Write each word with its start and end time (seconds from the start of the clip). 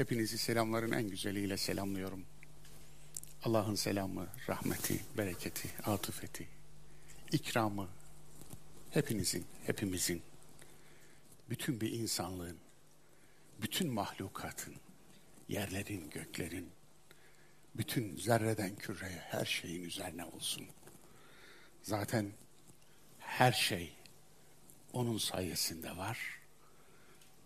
Hepinizi 0.00 0.38
selamların 0.38 0.92
en 0.92 1.08
güzeliyle 1.08 1.56
selamlıyorum. 1.56 2.24
Allah'ın 3.42 3.74
selamı, 3.74 4.28
rahmeti, 4.48 5.00
bereketi, 5.18 5.68
atıfeti, 5.84 6.48
ikramı 7.32 7.88
hepinizin, 8.90 9.46
hepimizin, 9.66 10.22
bütün 11.50 11.80
bir 11.80 11.92
insanlığın, 11.92 12.58
bütün 13.62 13.90
mahlukatın, 13.90 14.74
yerlerin, 15.48 16.10
göklerin, 16.10 16.70
bütün 17.74 18.16
zerreden 18.16 18.76
küreye 18.76 19.18
her 19.18 19.44
şeyin 19.44 19.84
üzerine 19.84 20.24
olsun. 20.24 20.66
Zaten 21.82 22.32
her 23.18 23.52
şey 23.52 23.92
onun 24.92 25.18
sayesinde 25.18 25.96
var 25.96 26.39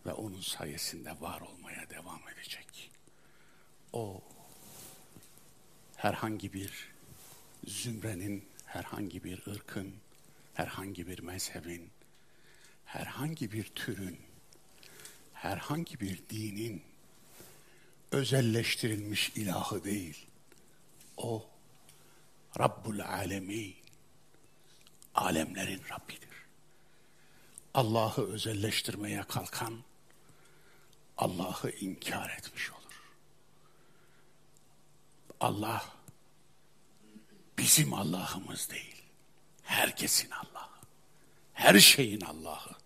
ve 0.06 0.12
onun 0.12 0.40
sayesinde 0.40 1.20
var 1.20 1.40
olmaya 1.40 1.90
devam 1.90 2.20
edecek. 2.28 2.90
O 3.92 4.22
herhangi 5.96 6.52
bir 6.52 6.88
zümrenin, 7.66 8.48
herhangi 8.66 9.24
bir 9.24 9.46
ırkın, 9.46 9.94
herhangi 10.54 11.06
bir 11.06 11.18
mezhebin, 11.18 11.90
herhangi 12.84 13.52
bir 13.52 13.64
türün, 13.64 14.20
herhangi 15.32 16.00
bir 16.00 16.22
dinin 16.30 16.82
özelleştirilmiş 18.10 19.28
ilahı 19.28 19.84
değil. 19.84 20.26
O 21.16 21.46
Rabbul 22.58 23.00
Alemin, 23.00 23.76
alemlerin 25.14 25.82
Rabbidir. 25.90 26.28
Allah'ı 27.74 28.32
özelleştirmeye 28.32 29.22
kalkan 29.22 29.84
Allah'ı 31.16 31.70
inkar 31.70 32.30
etmiş 32.38 32.70
olur. 32.70 33.12
Allah 35.40 35.94
bizim 37.58 37.94
Allah'ımız 37.94 38.70
değil. 38.70 39.02
Herkesin 39.62 40.30
Allah'ı. 40.30 40.80
Her 41.52 41.78
şeyin 41.78 42.20
Allah'ı. 42.20 42.76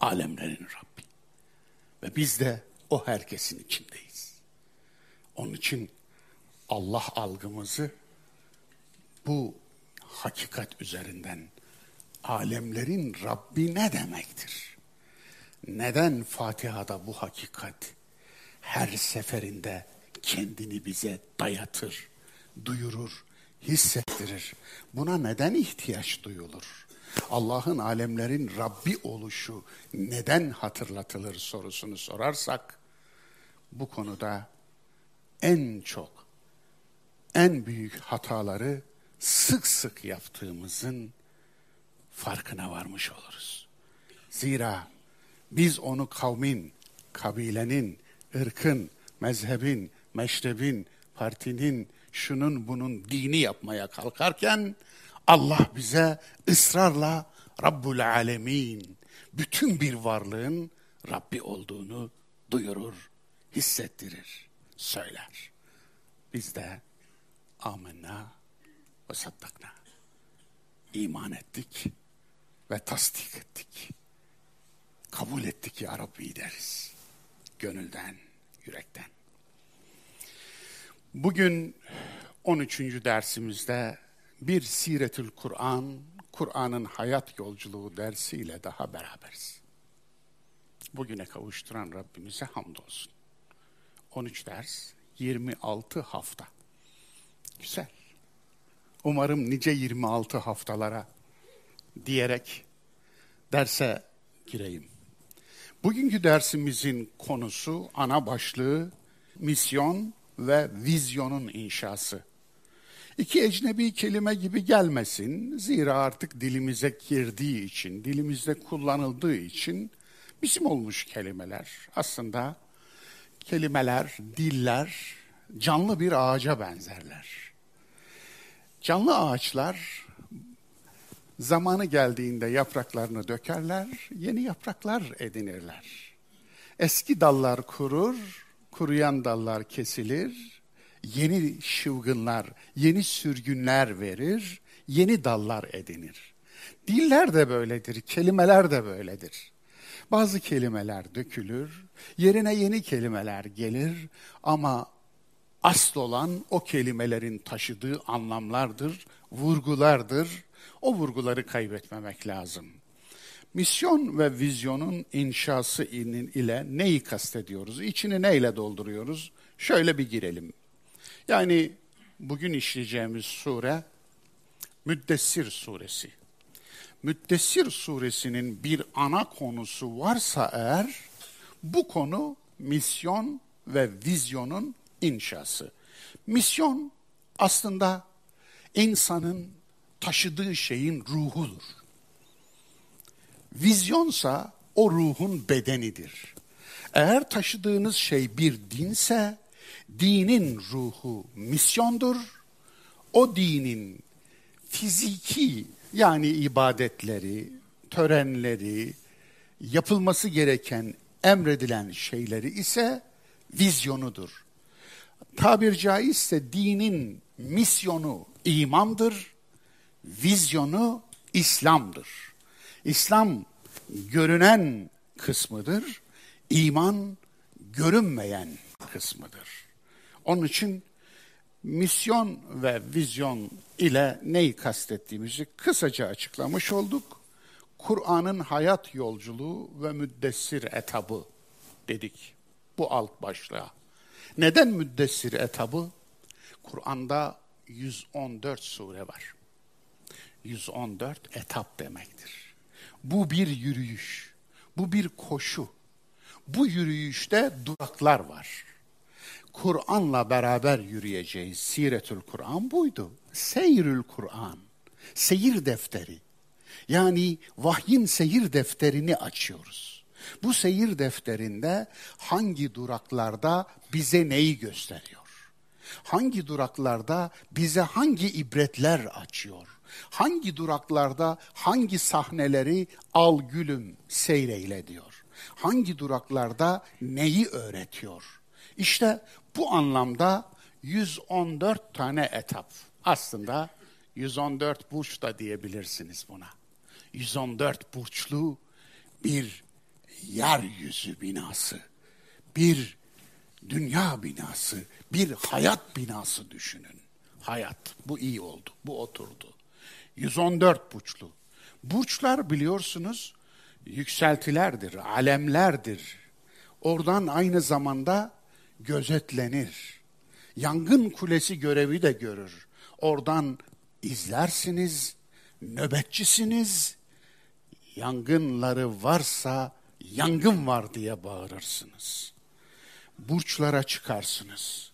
Alemlerin 0.00 0.66
Rabbi. 0.76 1.02
Ve 2.02 2.16
biz 2.16 2.40
de 2.40 2.64
o 2.90 3.06
herkesin 3.06 3.64
içindeyiz. 3.64 4.40
Onun 5.36 5.52
için 5.52 5.90
Allah 6.68 7.04
algımızı 7.16 7.94
bu 9.26 9.54
hakikat 10.04 10.82
üzerinden 10.82 11.48
alemlerin 12.24 13.16
Rabbi 13.24 13.74
ne 13.74 13.92
demektir? 13.92 14.79
Neden 15.76 16.22
Fatiha'da 16.22 17.06
bu 17.06 17.12
hakikat 17.12 17.94
her 18.60 18.88
seferinde 18.88 19.86
kendini 20.22 20.84
bize 20.84 21.20
dayatır, 21.40 22.08
duyurur, 22.64 23.24
hissettirir? 23.62 24.54
Buna 24.94 25.18
neden 25.18 25.54
ihtiyaç 25.54 26.22
duyulur? 26.22 26.86
Allah'ın 27.30 27.78
alemlerin 27.78 28.50
Rabbi 28.56 28.98
oluşu 29.02 29.64
neden 29.94 30.50
hatırlatılır 30.50 31.34
sorusunu 31.34 31.96
sorarsak 31.96 32.78
bu 33.72 33.88
konuda 33.88 34.48
en 35.42 35.80
çok 35.80 36.26
en 37.34 37.66
büyük 37.66 38.00
hataları 38.00 38.82
sık 39.18 39.66
sık 39.66 40.04
yaptığımızın 40.04 41.12
farkına 42.10 42.70
varmış 42.70 43.12
oluruz. 43.12 43.68
Zira 44.30 44.88
biz 45.50 45.78
onu 45.78 46.08
kavmin, 46.08 46.72
kabilenin, 47.12 47.98
ırkın, 48.34 48.90
mezhebin, 49.20 49.90
meşrebin, 50.14 50.86
partinin, 51.14 51.88
şunun 52.12 52.68
bunun 52.68 53.04
dini 53.04 53.36
yapmaya 53.36 53.86
kalkarken 53.86 54.76
Allah 55.26 55.70
bize 55.76 56.18
ısrarla 56.48 57.30
Rabbul 57.62 57.98
Alemin, 57.98 58.96
bütün 59.32 59.80
bir 59.80 59.94
varlığın 59.94 60.70
Rabbi 61.10 61.42
olduğunu 61.42 62.10
duyurur, 62.50 63.10
hissettirir, 63.56 64.48
söyler. 64.76 65.50
Biz 66.34 66.54
de 66.54 66.80
amenna 67.60 68.32
ve 69.10 69.14
saddakna. 69.14 69.70
İman 70.94 71.32
ettik 71.32 71.84
ve 72.70 72.78
tasdik 72.78 73.36
ettik. 73.36 73.99
Kabul 75.10 75.44
ettik 75.44 75.82
ya 75.82 75.98
Rabbi 75.98 76.36
deriz. 76.36 76.94
Gönülden, 77.58 78.16
yürekten. 78.66 79.04
Bugün 81.14 81.76
13. 82.44 82.80
dersimizde 82.80 83.98
bir 84.40 84.60
Siretül 84.60 85.30
Kur'an, 85.30 86.00
Kur'an'ın 86.32 86.84
hayat 86.84 87.38
yolculuğu 87.38 87.96
dersiyle 87.96 88.62
daha 88.62 88.92
beraberiz. 88.92 89.60
Bugüne 90.94 91.24
kavuşturan 91.24 91.92
Rabbimize 91.92 92.44
hamdolsun. 92.44 93.12
13 94.14 94.46
ders, 94.46 94.92
26 95.18 96.00
hafta. 96.00 96.48
Güzel. 97.60 97.88
Umarım 99.04 99.50
nice 99.50 99.70
26 99.70 100.38
haftalara 100.38 101.08
diyerek 102.06 102.64
derse 103.52 104.02
gireyim. 104.46 104.99
Bugünkü 105.84 106.24
dersimizin 106.24 107.10
konusu, 107.18 107.90
ana 107.94 108.26
başlığı 108.26 108.90
misyon 109.36 110.14
ve 110.38 110.70
vizyonun 110.72 111.50
inşası. 111.52 112.22
İki 113.18 113.42
ecnebi 113.42 113.92
kelime 113.92 114.34
gibi 114.34 114.64
gelmesin. 114.64 115.58
Zira 115.58 115.94
artık 115.94 116.40
dilimize 116.40 116.98
girdiği 117.08 117.64
için, 117.64 118.04
dilimizde 118.04 118.54
kullanıldığı 118.54 119.34
için 119.34 119.90
bizim 120.42 120.66
olmuş 120.66 121.04
kelimeler. 121.04 121.68
Aslında 121.96 122.56
kelimeler, 123.40 124.16
diller 124.36 125.14
canlı 125.58 126.00
bir 126.00 126.12
ağaca 126.12 126.60
benzerler. 126.60 127.26
Canlı 128.80 129.18
ağaçlar 129.18 130.06
zamanı 131.40 131.84
geldiğinde 131.84 132.46
yapraklarını 132.46 133.28
dökerler, 133.28 133.88
yeni 134.14 134.42
yapraklar 134.42 135.02
edinirler. 135.18 136.14
Eski 136.78 137.20
dallar 137.20 137.62
kurur, 137.62 138.16
kuruyan 138.70 139.24
dallar 139.24 139.64
kesilir, 139.64 140.62
yeni 141.04 141.62
şıvgınlar, 141.62 142.46
yeni 142.76 143.02
sürgünler 143.02 144.00
verir, 144.00 144.60
yeni 144.88 145.24
dallar 145.24 145.64
edinir. 145.72 146.34
Diller 146.86 147.34
de 147.34 147.48
böyledir, 147.48 148.00
kelimeler 148.00 148.70
de 148.70 148.84
böyledir. 148.84 149.52
Bazı 150.10 150.40
kelimeler 150.40 151.14
dökülür, 151.14 151.84
yerine 152.18 152.54
yeni 152.54 152.82
kelimeler 152.82 153.44
gelir 153.44 154.08
ama 154.42 154.86
asıl 155.62 156.00
olan 156.00 156.44
o 156.50 156.64
kelimelerin 156.64 157.38
taşıdığı 157.38 158.00
anlamlardır, 158.06 159.06
vurgulardır. 159.32 160.44
O 160.82 160.94
vurguları 160.94 161.46
kaybetmemek 161.46 162.26
lazım. 162.26 162.66
Misyon 163.54 164.18
ve 164.18 164.38
vizyonun 164.38 165.04
inşası 165.12 165.84
ile 165.84 166.66
neyi 166.70 167.02
kastediyoruz? 167.02 167.82
İçini 167.82 168.22
neyle 168.22 168.56
dolduruyoruz? 168.56 169.32
Şöyle 169.58 169.98
bir 169.98 170.10
girelim. 170.10 170.52
Yani 171.28 171.72
bugün 172.20 172.52
işleyeceğimiz 172.52 173.24
sure 173.24 173.82
Müddessir 174.84 175.50
suresi. 175.50 176.10
Müddessir 177.02 177.70
suresinin 177.70 178.64
bir 178.64 178.82
ana 178.94 179.24
konusu 179.24 179.98
varsa 179.98 180.50
eğer 180.52 180.94
bu 181.62 181.88
konu 181.88 182.36
misyon 182.58 183.40
ve 183.66 183.90
vizyonun 184.06 184.74
inşası. 185.00 185.72
Misyon 186.26 186.92
aslında 187.38 188.04
insanın 188.74 189.50
taşıdığı 190.00 190.56
şeyin 190.56 191.04
ruhudur. 191.08 191.62
Vizyonsa 193.54 194.52
o 194.74 194.90
ruhun 194.90 195.48
bedenidir. 195.48 196.34
Eğer 196.94 197.30
taşıdığınız 197.30 197.96
şey 197.96 198.38
bir 198.38 198.58
dinse, 198.70 199.38
dinin 199.98 200.60
ruhu 200.72 201.24
misyondur. 201.34 202.16
O 203.12 203.36
dinin 203.36 203.98
fiziki 204.68 205.66
yani 205.92 206.28
ibadetleri, 206.28 207.52
törenleri, 207.90 208.94
yapılması 209.60 210.28
gereken 210.28 210.94
emredilen 211.24 211.90
şeyleri 211.90 212.50
ise 212.50 213.02
vizyonudur. 213.54 214.44
Tabir 215.36 215.74
caizse 215.74 216.52
dinin 216.52 217.22
misyonu 217.38 218.26
imandır, 218.44 219.32
vizyonu 220.04 221.02
İslam'dır. 221.32 222.08
İslam 222.84 223.44
görünen 223.88 224.90
kısmıdır, 225.18 226.02
iman 226.50 227.16
görünmeyen 227.60 228.48
kısmıdır. 228.92 229.48
Onun 230.24 230.44
için 230.44 230.82
misyon 231.62 232.38
ve 232.50 232.82
vizyon 232.94 233.50
ile 233.78 234.20
neyi 234.24 234.56
kastettiğimizi 234.56 235.46
kısaca 235.56 236.06
açıklamış 236.06 236.72
olduk. 236.72 237.20
Kur'an'ın 237.78 238.40
hayat 238.40 238.94
yolculuğu 238.94 239.70
ve 239.82 239.92
müddessir 239.92 240.62
etabı 240.72 241.24
dedik 241.88 242.34
bu 242.78 242.92
alt 242.92 243.22
başlığa. 243.22 243.70
Neden 244.38 244.68
müddessir 244.68 245.32
etabı? 245.32 245.90
Kur'an'da 246.62 247.38
114 247.66 248.60
sure 248.60 249.08
var. 249.08 249.34
114 250.44 251.36
etap 251.36 251.78
demektir. 251.78 252.54
Bu 253.04 253.30
bir 253.30 253.46
yürüyüş, 253.46 254.34
bu 254.76 254.92
bir 254.92 255.08
koşu. 255.08 255.68
Bu 256.48 256.66
yürüyüşte 256.66 257.52
duraklar 257.66 258.20
var. 258.20 258.64
Kur'an'la 259.52 260.30
beraber 260.30 260.78
yürüyeceğiz. 260.78 261.58
Siretül 261.58 262.20
Kur'an 262.20 262.70
buydu. 262.70 263.12
Seyrül 263.32 264.02
Kur'an. 264.02 264.58
Seyir 265.14 265.66
defteri. 265.66 266.18
Yani 266.88 267.38
vahyin 267.58 268.06
seyir 268.06 268.52
defterini 268.52 269.16
açıyoruz. 269.16 270.04
Bu 270.42 270.54
seyir 270.54 270.98
defterinde 270.98 271.86
hangi 272.18 272.74
duraklarda 272.74 273.66
bize 273.92 274.28
neyi 274.28 274.58
gösteriyor? 274.58 275.50
Hangi 276.02 276.46
duraklarda 276.46 277.30
bize 277.52 277.80
hangi 277.80 278.28
ibretler 278.28 279.00
açıyor? 279.00 279.79
Hangi 280.10 280.56
duraklarda 280.56 281.38
hangi 281.52 281.98
sahneleri 281.98 282.86
al 283.14 283.40
gülüm 283.40 283.96
seyreyle 284.08 284.86
diyor? 284.86 285.24
Hangi 285.54 285.98
duraklarda 285.98 286.84
neyi 287.00 287.46
öğretiyor? 287.46 288.40
İşte 288.76 289.22
bu 289.56 289.70
anlamda 289.72 290.50
114 290.82 291.94
tane 291.94 292.28
etap. 292.32 292.72
Aslında 293.04 293.68
114 294.14 294.92
burç 294.92 295.22
da 295.22 295.38
diyebilirsiniz 295.38 296.26
buna. 296.28 296.48
114 297.12 297.94
burçlu 297.94 298.58
bir 299.24 299.62
yeryüzü 300.26 301.20
binası, 301.20 301.80
bir 302.56 302.98
dünya 303.68 304.22
binası, 304.22 304.84
bir 305.12 305.30
hayat 305.30 305.96
binası 305.96 306.50
düşünün. 306.50 307.00
Hayat, 307.40 307.94
bu 308.06 308.18
iyi 308.18 308.40
oldu, 308.40 308.70
bu 308.84 309.02
oturdu. 309.02 309.52
114 310.20 310.94
burçlu. 310.94 311.30
Burçlar 311.84 312.50
biliyorsunuz 312.50 313.34
yükseltilerdir, 313.86 314.94
alemlerdir. 314.94 316.18
Oradan 316.80 317.26
aynı 317.26 317.60
zamanda 317.60 318.32
gözetlenir. 318.80 320.00
Yangın 320.56 321.10
kulesi 321.10 321.58
görevi 321.58 322.02
de 322.02 322.12
görür. 322.12 322.66
Oradan 322.98 323.58
izlersiniz, 324.02 325.16
nöbetçisiniz. 325.62 326.96
Yangınları 327.96 329.02
varsa 329.02 329.72
yangın 330.00 330.66
var 330.66 330.94
diye 330.94 331.24
bağırırsınız. 331.24 332.32
Burçlara 333.18 333.82
çıkarsınız. 333.82 334.92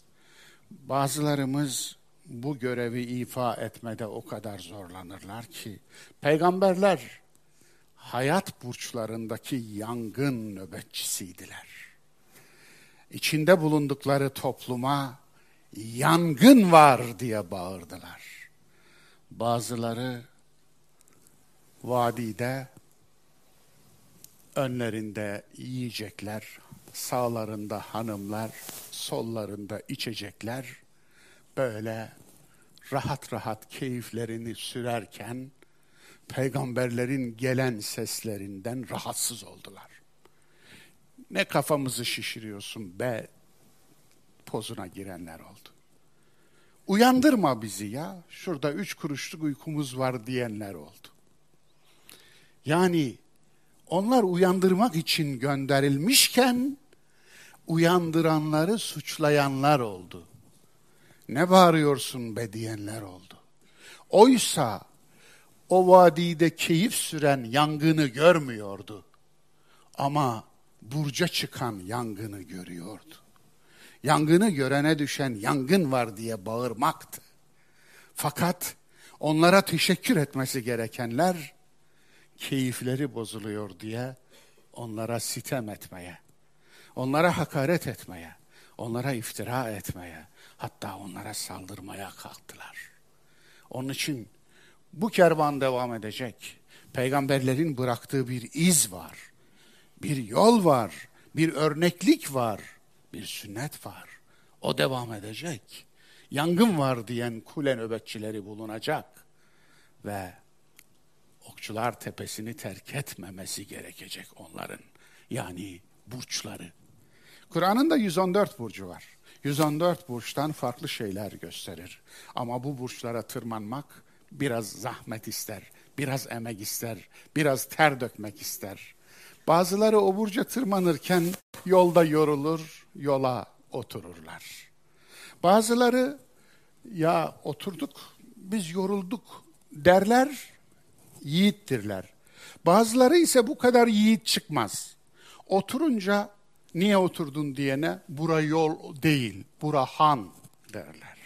Bazılarımız 0.70 1.96
bu 2.26 2.58
görevi 2.58 3.02
ifa 3.02 3.55
etmede 3.55 4.06
o 4.06 4.25
kadar 4.25 4.58
zorlanırlar 4.58 5.46
ki 5.46 5.81
peygamberler 6.20 7.20
hayat 7.96 8.62
burçlarındaki 8.62 9.56
yangın 9.56 10.56
nöbetçisiydiler. 10.56 11.67
İçinde 13.11 13.61
bulundukları 13.61 14.31
topluma 14.31 15.19
yangın 15.76 16.73
var 16.73 17.19
diye 17.19 17.50
bağırdılar. 17.50 18.23
Bazıları 19.31 20.23
vadide 21.84 22.69
önlerinde 24.55 25.43
yiyecekler, 25.56 26.58
sağlarında 26.93 27.78
hanımlar, 27.78 28.50
sollarında 28.90 29.82
içecekler 29.88 30.86
böyle 31.56 32.12
rahat 32.93 33.32
rahat 33.32 33.69
keyiflerini 33.69 34.55
sürerken 34.55 35.50
peygamberlerin 36.29 37.37
gelen 37.37 37.81
seslerinden 37.81 38.91
rahatsız 38.91 39.44
oldular. 39.44 39.91
Ne 41.31 41.44
kafamızı 41.44 42.05
şişiriyorsun 42.05 42.99
be 42.99 43.29
pozuna 44.47 44.87
girenler 44.87 45.41
oldu. 45.41 45.69
Uyandırma 46.87 47.62
bizi 47.62 47.87
ya. 47.87 48.23
Şurada 48.29 48.73
üç 48.73 48.94
kuruşluk 48.94 49.43
uykumuz 49.43 49.99
var 49.99 50.26
diyenler 50.26 50.75
oldu. 50.75 51.09
Yani 52.64 53.19
onlar 53.87 54.23
uyandırmak 54.23 54.97
için 54.97 55.38
gönderilmişken 55.38 56.79
uyandıranları 57.67 58.79
suçlayanlar 58.79 59.81
oldu. 59.81 60.26
Ne 61.28 61.50
bağırıyorsun 61.50 62.37
be 62.37 62.52
diyenler 62.52 63.02
oldu. 63.02 63.34
Oysa 64.11 64.81
o 65.69 65.88
vadide 65.88 66.56
keyif 66.56 66.94
süren 66.94 67.44
yangını 67.44 68.06
görmüyordu. 68.06 69.05
Ama 69.94 70.44
burca 70.82 71.28
çıkan 71.28 71.82
yangını 71.87 72.43
görüyordu. 72.43 73.14
Yangını 74.02 74.50
görene 74.50 74.99
düşen 74.99 75.34
yangın 75.34 75.93
var 75.93 76.17
diye 76.17 76.46
bağırmaktı. 76.46 77.23
Fakat 78.14 78.76
onlara 79.20 79.62
teşekkür 79.62 80.17
etmesi 80.17 80.62
gerekenler 80.62 81.55
keyifleri 82.37 83.14
bozuluyor 83.14 83.81
diye 83.81 84.17
onlara 84.73 85.20
sitem 85.20 85.68
etmeye, 85.68 86.18
onlara 86.97 87.38
hakaret 87.38 87.87
etmeye, 87.87 88.35
onlara 88.78 89.12
iftira 89.12 89.71
etmeye, 89.71 90.26
hatta 90.56 90.96
onlara 90.96 91.34
saldırmaya 91.34 92.10
kalktılar. 92.10 92.90
Onun 93.70 93.88
için 93.88 94.28
bu 94.92 95.08
kervan 95.08 95.60
devam 95.60 95.94
edecek. 95.94 96.60
Peygamberlerin 96.92 97.78
bıraktığı 97.78 98.28
bir 98.28 98.50
iz 98.54 98.92
var. 98.92 99.18
Bir 100.02 100.16
yol 100.16 100.64
var. 100.64 101.08
Bir 101.36 101.52
örneklik 101.52 102.34
var. 102.34 102.60
Bir 103.12 103.25
sünnet 103.25 103.86
var. 103.86 104.08
O 104.60 104.78
devam 104.78 105.12
edecek. 105.12 105.86
Yangın 106.30 106.78
var 106.78 107.08
diyen 107.08 107.40
kule 107.40 107.76
nöbetçileri 107.76 108.44
bulunacak. 108.44 109.26
Ve 110.04 110.32
okçular 111.50 112.00
tepesini 112.00 112.56
terk 112.56 112.94
etmemesi 112.94 113.66
gerekecek 113.66 114.26
onların. 114.36 114.80
Yani 115.30 115.80
burçları. 116.06 116.72
Kur'an'ın 117.48 117.90
da 117.90 117.96
114 117.96 118.58
burcu 118.58 118.88
var. 118.88 119.15
114 119.45 120.09
burçtan 120.09 120.52
farklı 120.52 120.88
şeyler 120.88 121.33
gösterir. 121.33 122.00
Ama 122.35 122.64
bu 122.64 122.78
burçlara 122.78 123.23
tırmanmak 123.23 124.05
biraz 124.33 124.69
zahmet 124.69 125.28
ister, 125.28 125.62
biraz 125.99 126.26
emek 126.31 126.61
ister, 126.61 127.09
biraz 127.37 127.64
ter 127.64 128.00
dökmek 128.00 128.43
ister. 128.43 128.95
Bazıları 129.49 130.00
o 130.00 130.16
burca 130.16 130.45
tırmanırken 130.45 131.25
yolda 131.66 132.05
yorulur, 132.05 132.87
yola 132.95 133.47
otururlar. 133.73 134.71
Bazıları 135.43 136.19
ya 136.93 137.37
oturduk, 137.45 137.90
biz 138.37 138.71
yorulduk 138.71 139.45
derler, 139.73 140.50
yiğittirler. 141.23 142.05
Bazıları 142.66 143.16
ise 143.16 143.47
bu 143.47 143.59
kadar 143.59 143.87
yiğit 143.87 144.26
çıkmaz. 144.26 144.97
Oturunca 145.47 146.36
niye 146.76 146.97
oturdun 146.97 147.56
diyene 147.56 147.99
bura 148.09 148.40
yol 148.40 149.02
değil, 149.02 149.45
bura 149.62 149.85
han 149.85 150.28
derler. 150.73 151.16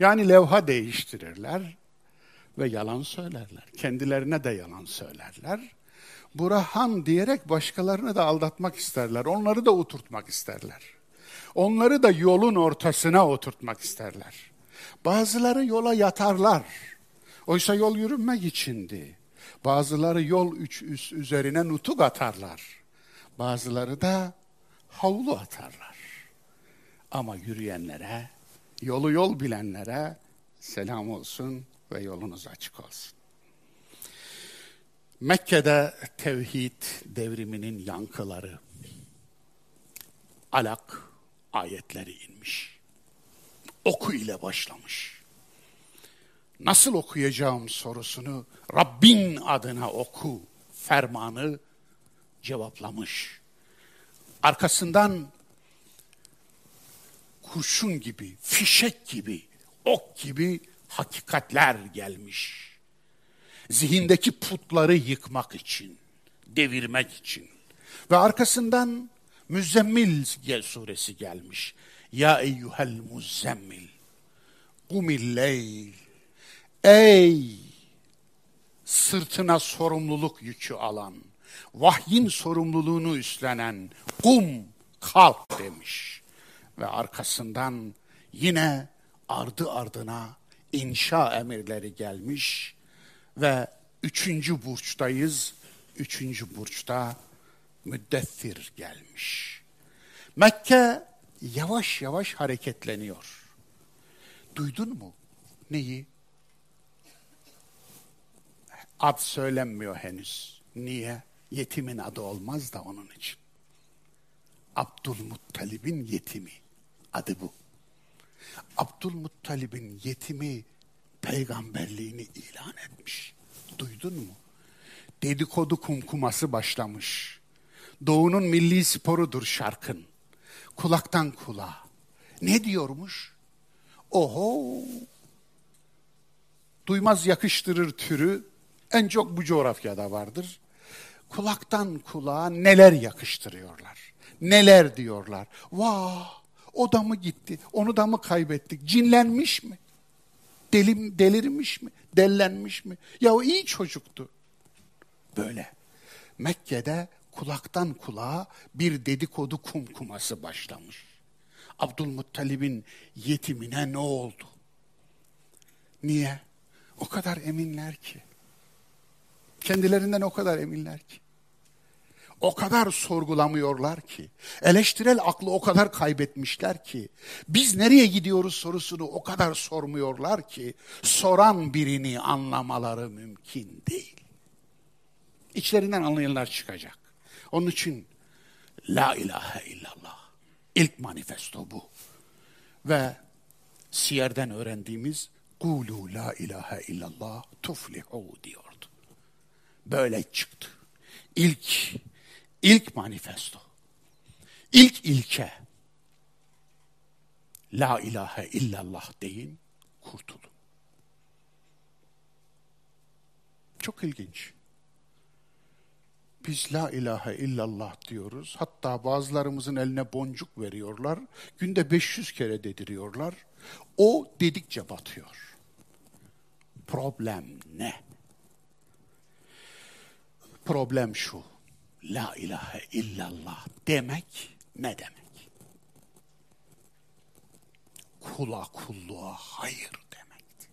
Yani 0.00 0.28
levha 0.28 0.66
değiştirirler 0.66 1.76
ve 2.58 2.68
yalan 2.68 3.02
söylerler. 3.02 3.64
Kendilerine 3.76 4.44
de 4.44 4.50
yalan 4.50 4.84
söylerler. 4.84 5.60
Burahan 6.34 7.06
diyerek 7.06 7.48
başkalarını 7.48 8.14
da 8.14 8.24
aldatmak 8.24 8.76
isterler. 8.76 9.24
Onları 9.24 9.66
da 9.66 9.70
oturtmak 9.70 10.28
isterler. 10.28 10.82
Onları 11.54 12.02
da 12.02 12.10
yolun 12.10 12.54
ortasına 12.54 13.28
oturtmak 13.28 13.80
isterler. 13.80 14.50
Bazıları 15.04 15.64
yola 15.64 15.94
yatarlar. 15.94 16.62
Oysa 17.46 17.74
yol 17.74 17.96
yürünmek 17.96 18.44
içindi. 18.44 19.18
Bazıları 19.64 20.22
yol 20.22 20.56
üç 20.56 20.82
üst 20.82 21.12
üzerine 21.12 21.68
nutuk 21.68 22.00
atarlar. 22.00 22.62
Bazıları 23.38 24.00
da 24.00 24.34
havlu 24.94 25.36
atarlar. 25.36 25.96
Ama 27.10 27.36
yürüyenlere, 27.36 28.30
yolu 28.82 29.12
yol 29.12 29.40
bilenlere 29.40 30.16
selam 30.60 31.10
olsun 31.10 31.66
ve 31.92 32.02
yolunuz 32.02 32.46
açık 32.46 32.80
olsun. 32.80 33.12
Mekke'de 35.20 35.94
tevhid 36.16 36.82
devriminin 37.04 37.78
yankıları 37.78 38.58
Alak 40.52 41.02
ayetleri 41.52 42.12
inmiş. 42.12 42.78
Oku 43.84 44.12
ile 44.12 44.42
başlamış. 44.42 45.22
Nasıl 46.60 46.94
okuyacağım 46.94 47.68
sorusunu 47.68 48.46
Rabbin 48.74 49.36
adına 49.36 49.90
oku 49.90 50.40
fermanı 50.72 51.58
cevaplamış. 52.42 53.43
Arkasından 54.44 55.28
kurşun 57.42 58.00
gibi, 58.00 58.36
fişek 58.42 59.06
gibi, 59.06 59.42
ok 59.84 60.16
gibi 60.16 60.60
hakikatler 60.88 61.76
gelmiş. 61.94 62.70
Zihindeki 63.70 64.32
putları 64.32 64.94
yıkmak 64.94 65.54
için, 65.54 65.98
devirmek 66.46 67.12
için. 67.12 67.48
Ve 68.10 68.16
arkasından 68.16 69.10
Müzzemmil 69.48 70.24
suresi 70.62 71.16
gelmiş. 71.16 71.74
Ya 72.12 72.40
eyyuhel 72.40 73.00
muzzemmil. 73.12 73.88
Kumil 74.88 75.36
leyl. 75.36 75.92
Ey 76.84 77.58
sırtına 78.84 79.58
sorumluluk 79.58 80.42
yükü 80.42 80.74
alan, 80.74 81.14
vahyin 81.74 82.28
sorumluluğunu 82.28 83.16
üstlenen, 83.16 83.90
kum 84.22 84.44
kalk 85.00 85.58
demiş. 85.58 86.22
Ve 86.78 86.86
arkasından 86.86 87.94
yine 88.32 88.88
ardı 89.28 89.70
ardına 89.70 90.36
inşa 90.72 91.36
emirleri 91.36 91.94
gelmiş 91.94 92.74
ve 93.36 93.66
üçüncü 94.02 94.64
burçtayız. 94.64 95.54
Üçüncü 95.96 96.56
burçta 96.56 97.16
müddessir 97.84 98.72
gelmiş. 98.76 99.60
Mekke 100.36 101.02
yavaş 101.42 102.02
yavaş 102.02 102.34
hareketleniyor. 102.34 103.44
Duydun 104.56 104.88
mu? 104.88 105.14
Neyi? 105.70 106.06
Ad 109.00 109.18
söylenmiyor 109.18 109.96
henüz. 109.96 110.62
Niye? 110.76 111.22
Yetimin 111.50 111.98
adı 111.98 112.20
olmaz 112.20 112.72
da 112.72 112.82
onun 112.82 113.08
için. 113.16 113.36
Abdülmuttalib'in 114.76 116.06
yetimi. 116.06 116.50
Adı 117.12 117.36
bu. 117.40 117.52
Abdülmuttalib'in 118.76 120.00
yetimi 120.04 120.64
peygamberliğini 121.22 122.22
ilan 122.22 122.74
etmiş. 122.86 123.34
Duydun 123.78 124.14
mu? 124.14 124.32
Dedikodu 125.22 125.76
kumkuması 125.76 126.52
başlamış. 126.52 127.40
Doğu'nun 128.06 128.42
milli 128.42 128.84
sporudur 128.84 129.42
şarkın. 129.44 130.04
Kulaktan 130.76 131.30
kulağa. 131.30 131.84
Ne 132.42 132.64
diyormuş? 132.64 133.34
Oho! 134.10 134.78
Duymaz 136.86 137.26
yakıştırır 137.26 137.90
türü 137.90 138.44
en 138.90 139.08
çok 139.08 139.36
bu 139.36 139.44
coğrafyada 139.44 140.10
vardır. 140.10 140.60
Kulaktan 141.36 141.98
kulağa 141.98 142.50
neler 142.50 142.92
yakıştırıyorlar. 142.92 144.12
Neler 144.40 144.96
diyorlar. 144.96 145.46
Vah! 145.72 146.44
O 146.72 146.92
da 146.92 147.02
mı 147.02 147.16
gitti? 147.16 147.58
Onu 147.72 147.96
da 147.96 148.06
mı 148.06 148.20
kaybettik? 148.20 148.84
Cinlenmiş 148.84 149.62
mi? 149.62 149.78
Delim, 150.72 151.18
delirmiş 151.18 151.82
mi? 151.82 151.90
Dellenmiş 152.16 152.84
mi? 152.84 152.96
Ya 153.20 153.34
o 153.34 153.42
iyi 153.42 153.64
çocuktu. 153.64 154.28
Böyle. 155.36 155.72
Mekke'de 156.38 157.08
kulaktan 157.32 157.94
kulağa 157.94 158.46
bir 158.74 159.06
dedikodu 159.06 159.58
kumkuması 159.62 160.42
başlamış. 160.42 161.04
Abdülmuttalib'in 161.78 162.84
yetimine 163.16 163.92
ne 163.92 163.98
oldu? 163.98 164.44
Niye? 166.02 166.40
O 166.98 167.08
kadar 167.08 167.36
eminler 167.36 167.94
ki. 167.94 168.22
Kendilerinden 169.60 170.20
o 170.20 170.30
kadar 170.30 170.58
eminler 170.58 170.98
ki. 170.98 171.23
O 172.40 172.54
kadar 172.54 172.90
sorgulamıyorlar 172.90 174.00
ki. 174.00 174.30
Eleştirel 174.62 175.18
aklı 175.22 175.50
o 175.50 175.60
kadar 175.60 175.92
kaybetmişler 175.92 176.84
ki. 176.84 177.08
Biz 177.48 177.76
nereye 177.76 178.06
gidiyoruz 178.06 178.54
sorusunu 178.54 179.04
o 179.04 179.22
kadar 179.22 179.54
sormuyorlar 179.54 180.48
ki. 180.48 180.74
Soran 181.02 181.74
birini 181.74 182.20
anlamaları 182.20 183.10
mümkün 183.10 183.82
değil. 183.88 184.16
İçlerinden 185.54 186.02
anlayanlar 186.02 186.46
çıkacak. 186.46 186.98
Onun 187.52 187.66
için 187.66 188.06
La 188.88 189.14
ilahe 189.14 189.64
illallah. 189.66 190.18
İlk 190.74 190.98
manifesto 190.98 191.70
bu. 191.70 191.88
Ve 192.86 193.16
Siyer'den 193.90 194.50
öğrendiğimiz 194.50 195.30
Kulu 195.60 196.14
la 196.14 196.32
ilahe 196.32 196.82
illallah 196.88 197.42
tuflihu 197.62 198.36
diyordu. 198.42 198.86
Böyle 199.86 200.22
çıktı. 200.22 200.68
İlk, 201.36 201.94
ilk 202.64 202.96
manifesto. 202.96 203.60
İlk 204.72 205.04
ilke. 205.04 205.52
La 207.72 208.00
ilahe 208.00 208.46
illallah 208.46 209.12
deyin, 209.22 209.58
kurtulun. 210.00 210.50
Çok 213.78 214.04
ilginç. 214.04 214.52
Biz 216.46 216.74
la 216.74 216.90
ilahe 216.90 217.36
illallah 217.36 218.08
diyoruz. 218.08 218.56
Hatta 218.58 219.04
bazılarımızın 219.04 219.76
eline 219.76 220.12
boncuk 220.12 220.58
veriyorlar. 220.58 221.18
Günde 221.58 221.90
500 221.90 222.32
kere 222.32 222.64
dediriyorlar. 222.64 223.34
O 223.96 224.28
dedikçe 224.40 224.88
batıyor. 224.88 225.56
Problem 226.86 227.44
ne? 227.76 227.94
Problem 230.64 231.16
şu. 231.16 231.53
La 232.10 232.34
ilahe 232.36 232.86
illallah 232.92 233.66
demek 233.86 234.56
ne 234.76 234.98
demek? 234.98 235.50
Kula 238.20 238.62
kulluğa 238.62 239.34
hayır 239.38 239.90
demekti. 240.12 240.68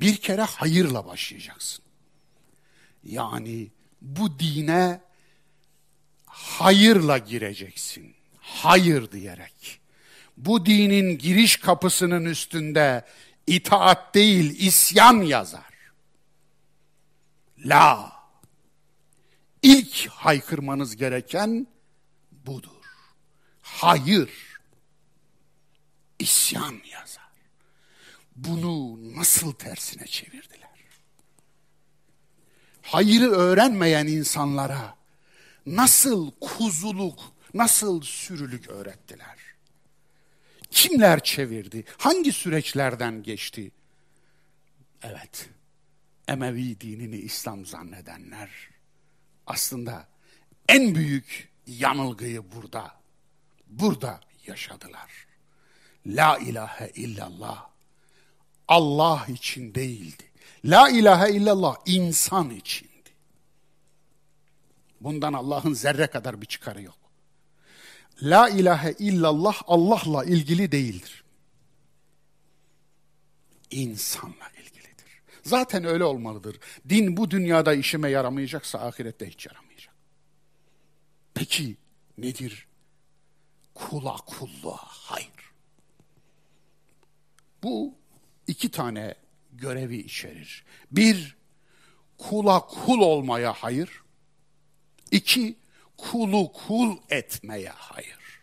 Bir 0.00 0.16
kere 0.16 0.42
hayırla 0.42 1.06
başlayacaksın. 1.06 1.84
Yani 3.04 3.70
bu 4.00 4.38
dine 4.38 5.00
hayırla 6.26 7.18
gireceksin. 7.18 8.14
Hayır 8.38 9.10
diyerek. 9.12 9.80
Bu 10.36 10.66
dinin 10.66 11.18
giriş 11.18 11.56
kapısının 11.56 12.24
üstünde 12.24 13.04
itaat 13.46 14.14
değil 14.14 14.66
isyan 14.66 15.22
yazar. 15.22 15.72
La. 17.58 18.11
İlk 19.62 20.08
haykırmanız 20.08 20.96
gereken 20.96 21.66
budur. 22.46 22.70
Hayır. 23.62 24.30
İsyan 26.18 26.80
yazar. 26.90 27.22
Bunu 28.36 28.98
nasıl 29.16 29.52
tersine 29.52 30.06
çevirdiler? 30.06 30.62
hayırı 32.82 33.30
öğrenmeyen 33.30 34.06
insanlara 34.06 34.96
nasıl 35.66 36.30
kuzuluk, 36.40 37.20
nasıl 37.54 38.02
sürülük 38.02 38.68
öğrettiler? 38.68 39.38
Kimler 40.70 41.22
çevirdi? 41.24 41.84
Hangi 41.98 42.32
süreçlerden 42.32 43.22
geçti? 43.22 43.70
Evet, 45.02 45.48
Emevi 46.28 46.80
dinini 46.80 47.16
İslam 47.16 47.66
zannedenler 47.66 48.50
aslında 49.46 50.08
en 50.68 50.94
büyük 50.94 51.52
yanılgıyı 51.66 52.52
burada, 52.52 52.94
burada 53.66 54.20
yaşadılar. 54.46 55.26
La 56.06 56.38
ilahe 56.38 56.92
illallah 56.94 57.66
Allah 58.68 59.26
için 59.28 59.74
değildi. 59.74 60.24
La 60.64 60.88
ilahe 60.88 61.32
illallah 61.32 61.76
insan 61.86 62.50
içindi. 62.50 62.92
Bundan 65.00 65.32
Allah'ın 65.32 65.74
zerre 65.74 66.06
kadar 66.06 66.40
bir 66.40 66.46
çıkarı 66.46 66.82
yok. 66.82 66.98
La 68.22 68.48
ilahe 68.48 68.94
illallah 68.98 69.62
Allah'la 69.66 70.24
ilgili 70.24 70.72
değildir. 70.72 71.24
İnsanla. 73.70 74.51
Zaten 75.42 75.84
öyle 75.84 76.04
olmalıdır. 76.04 76.58
Din 76.88 77.16
bu 77.16 77.30
dünyada 77.30 77.74
işime 77.74 78.10
yaramayacaksa 78.10 78.78
ahirette 78.78 79.28
hiç 79.28 79.46
yaramayacak. 79.46 79.94
Peki 81.34 81.76
nedir? 82.18 82.66
Kula 83.74 84.16
kulluğa 84.16 84.80
hayır. 84.82 85.52
Bu 87.62 87.94
iki 88.46 88.70
tane 88.70 89.14
görevi 89.52 89.96
içerir. 89.96 90.64
Bir, 90.90 91.36
kula 92.18 92.66
kul 92.66 93.00
olmaya 93.00 93.52
hayır. 93.52 94.02
İki, 95.10 95.56
Kulu 96.10 96.52
kul 96.52 96.96
etmeye 97.10 97.68
hayır. 97.68 98.40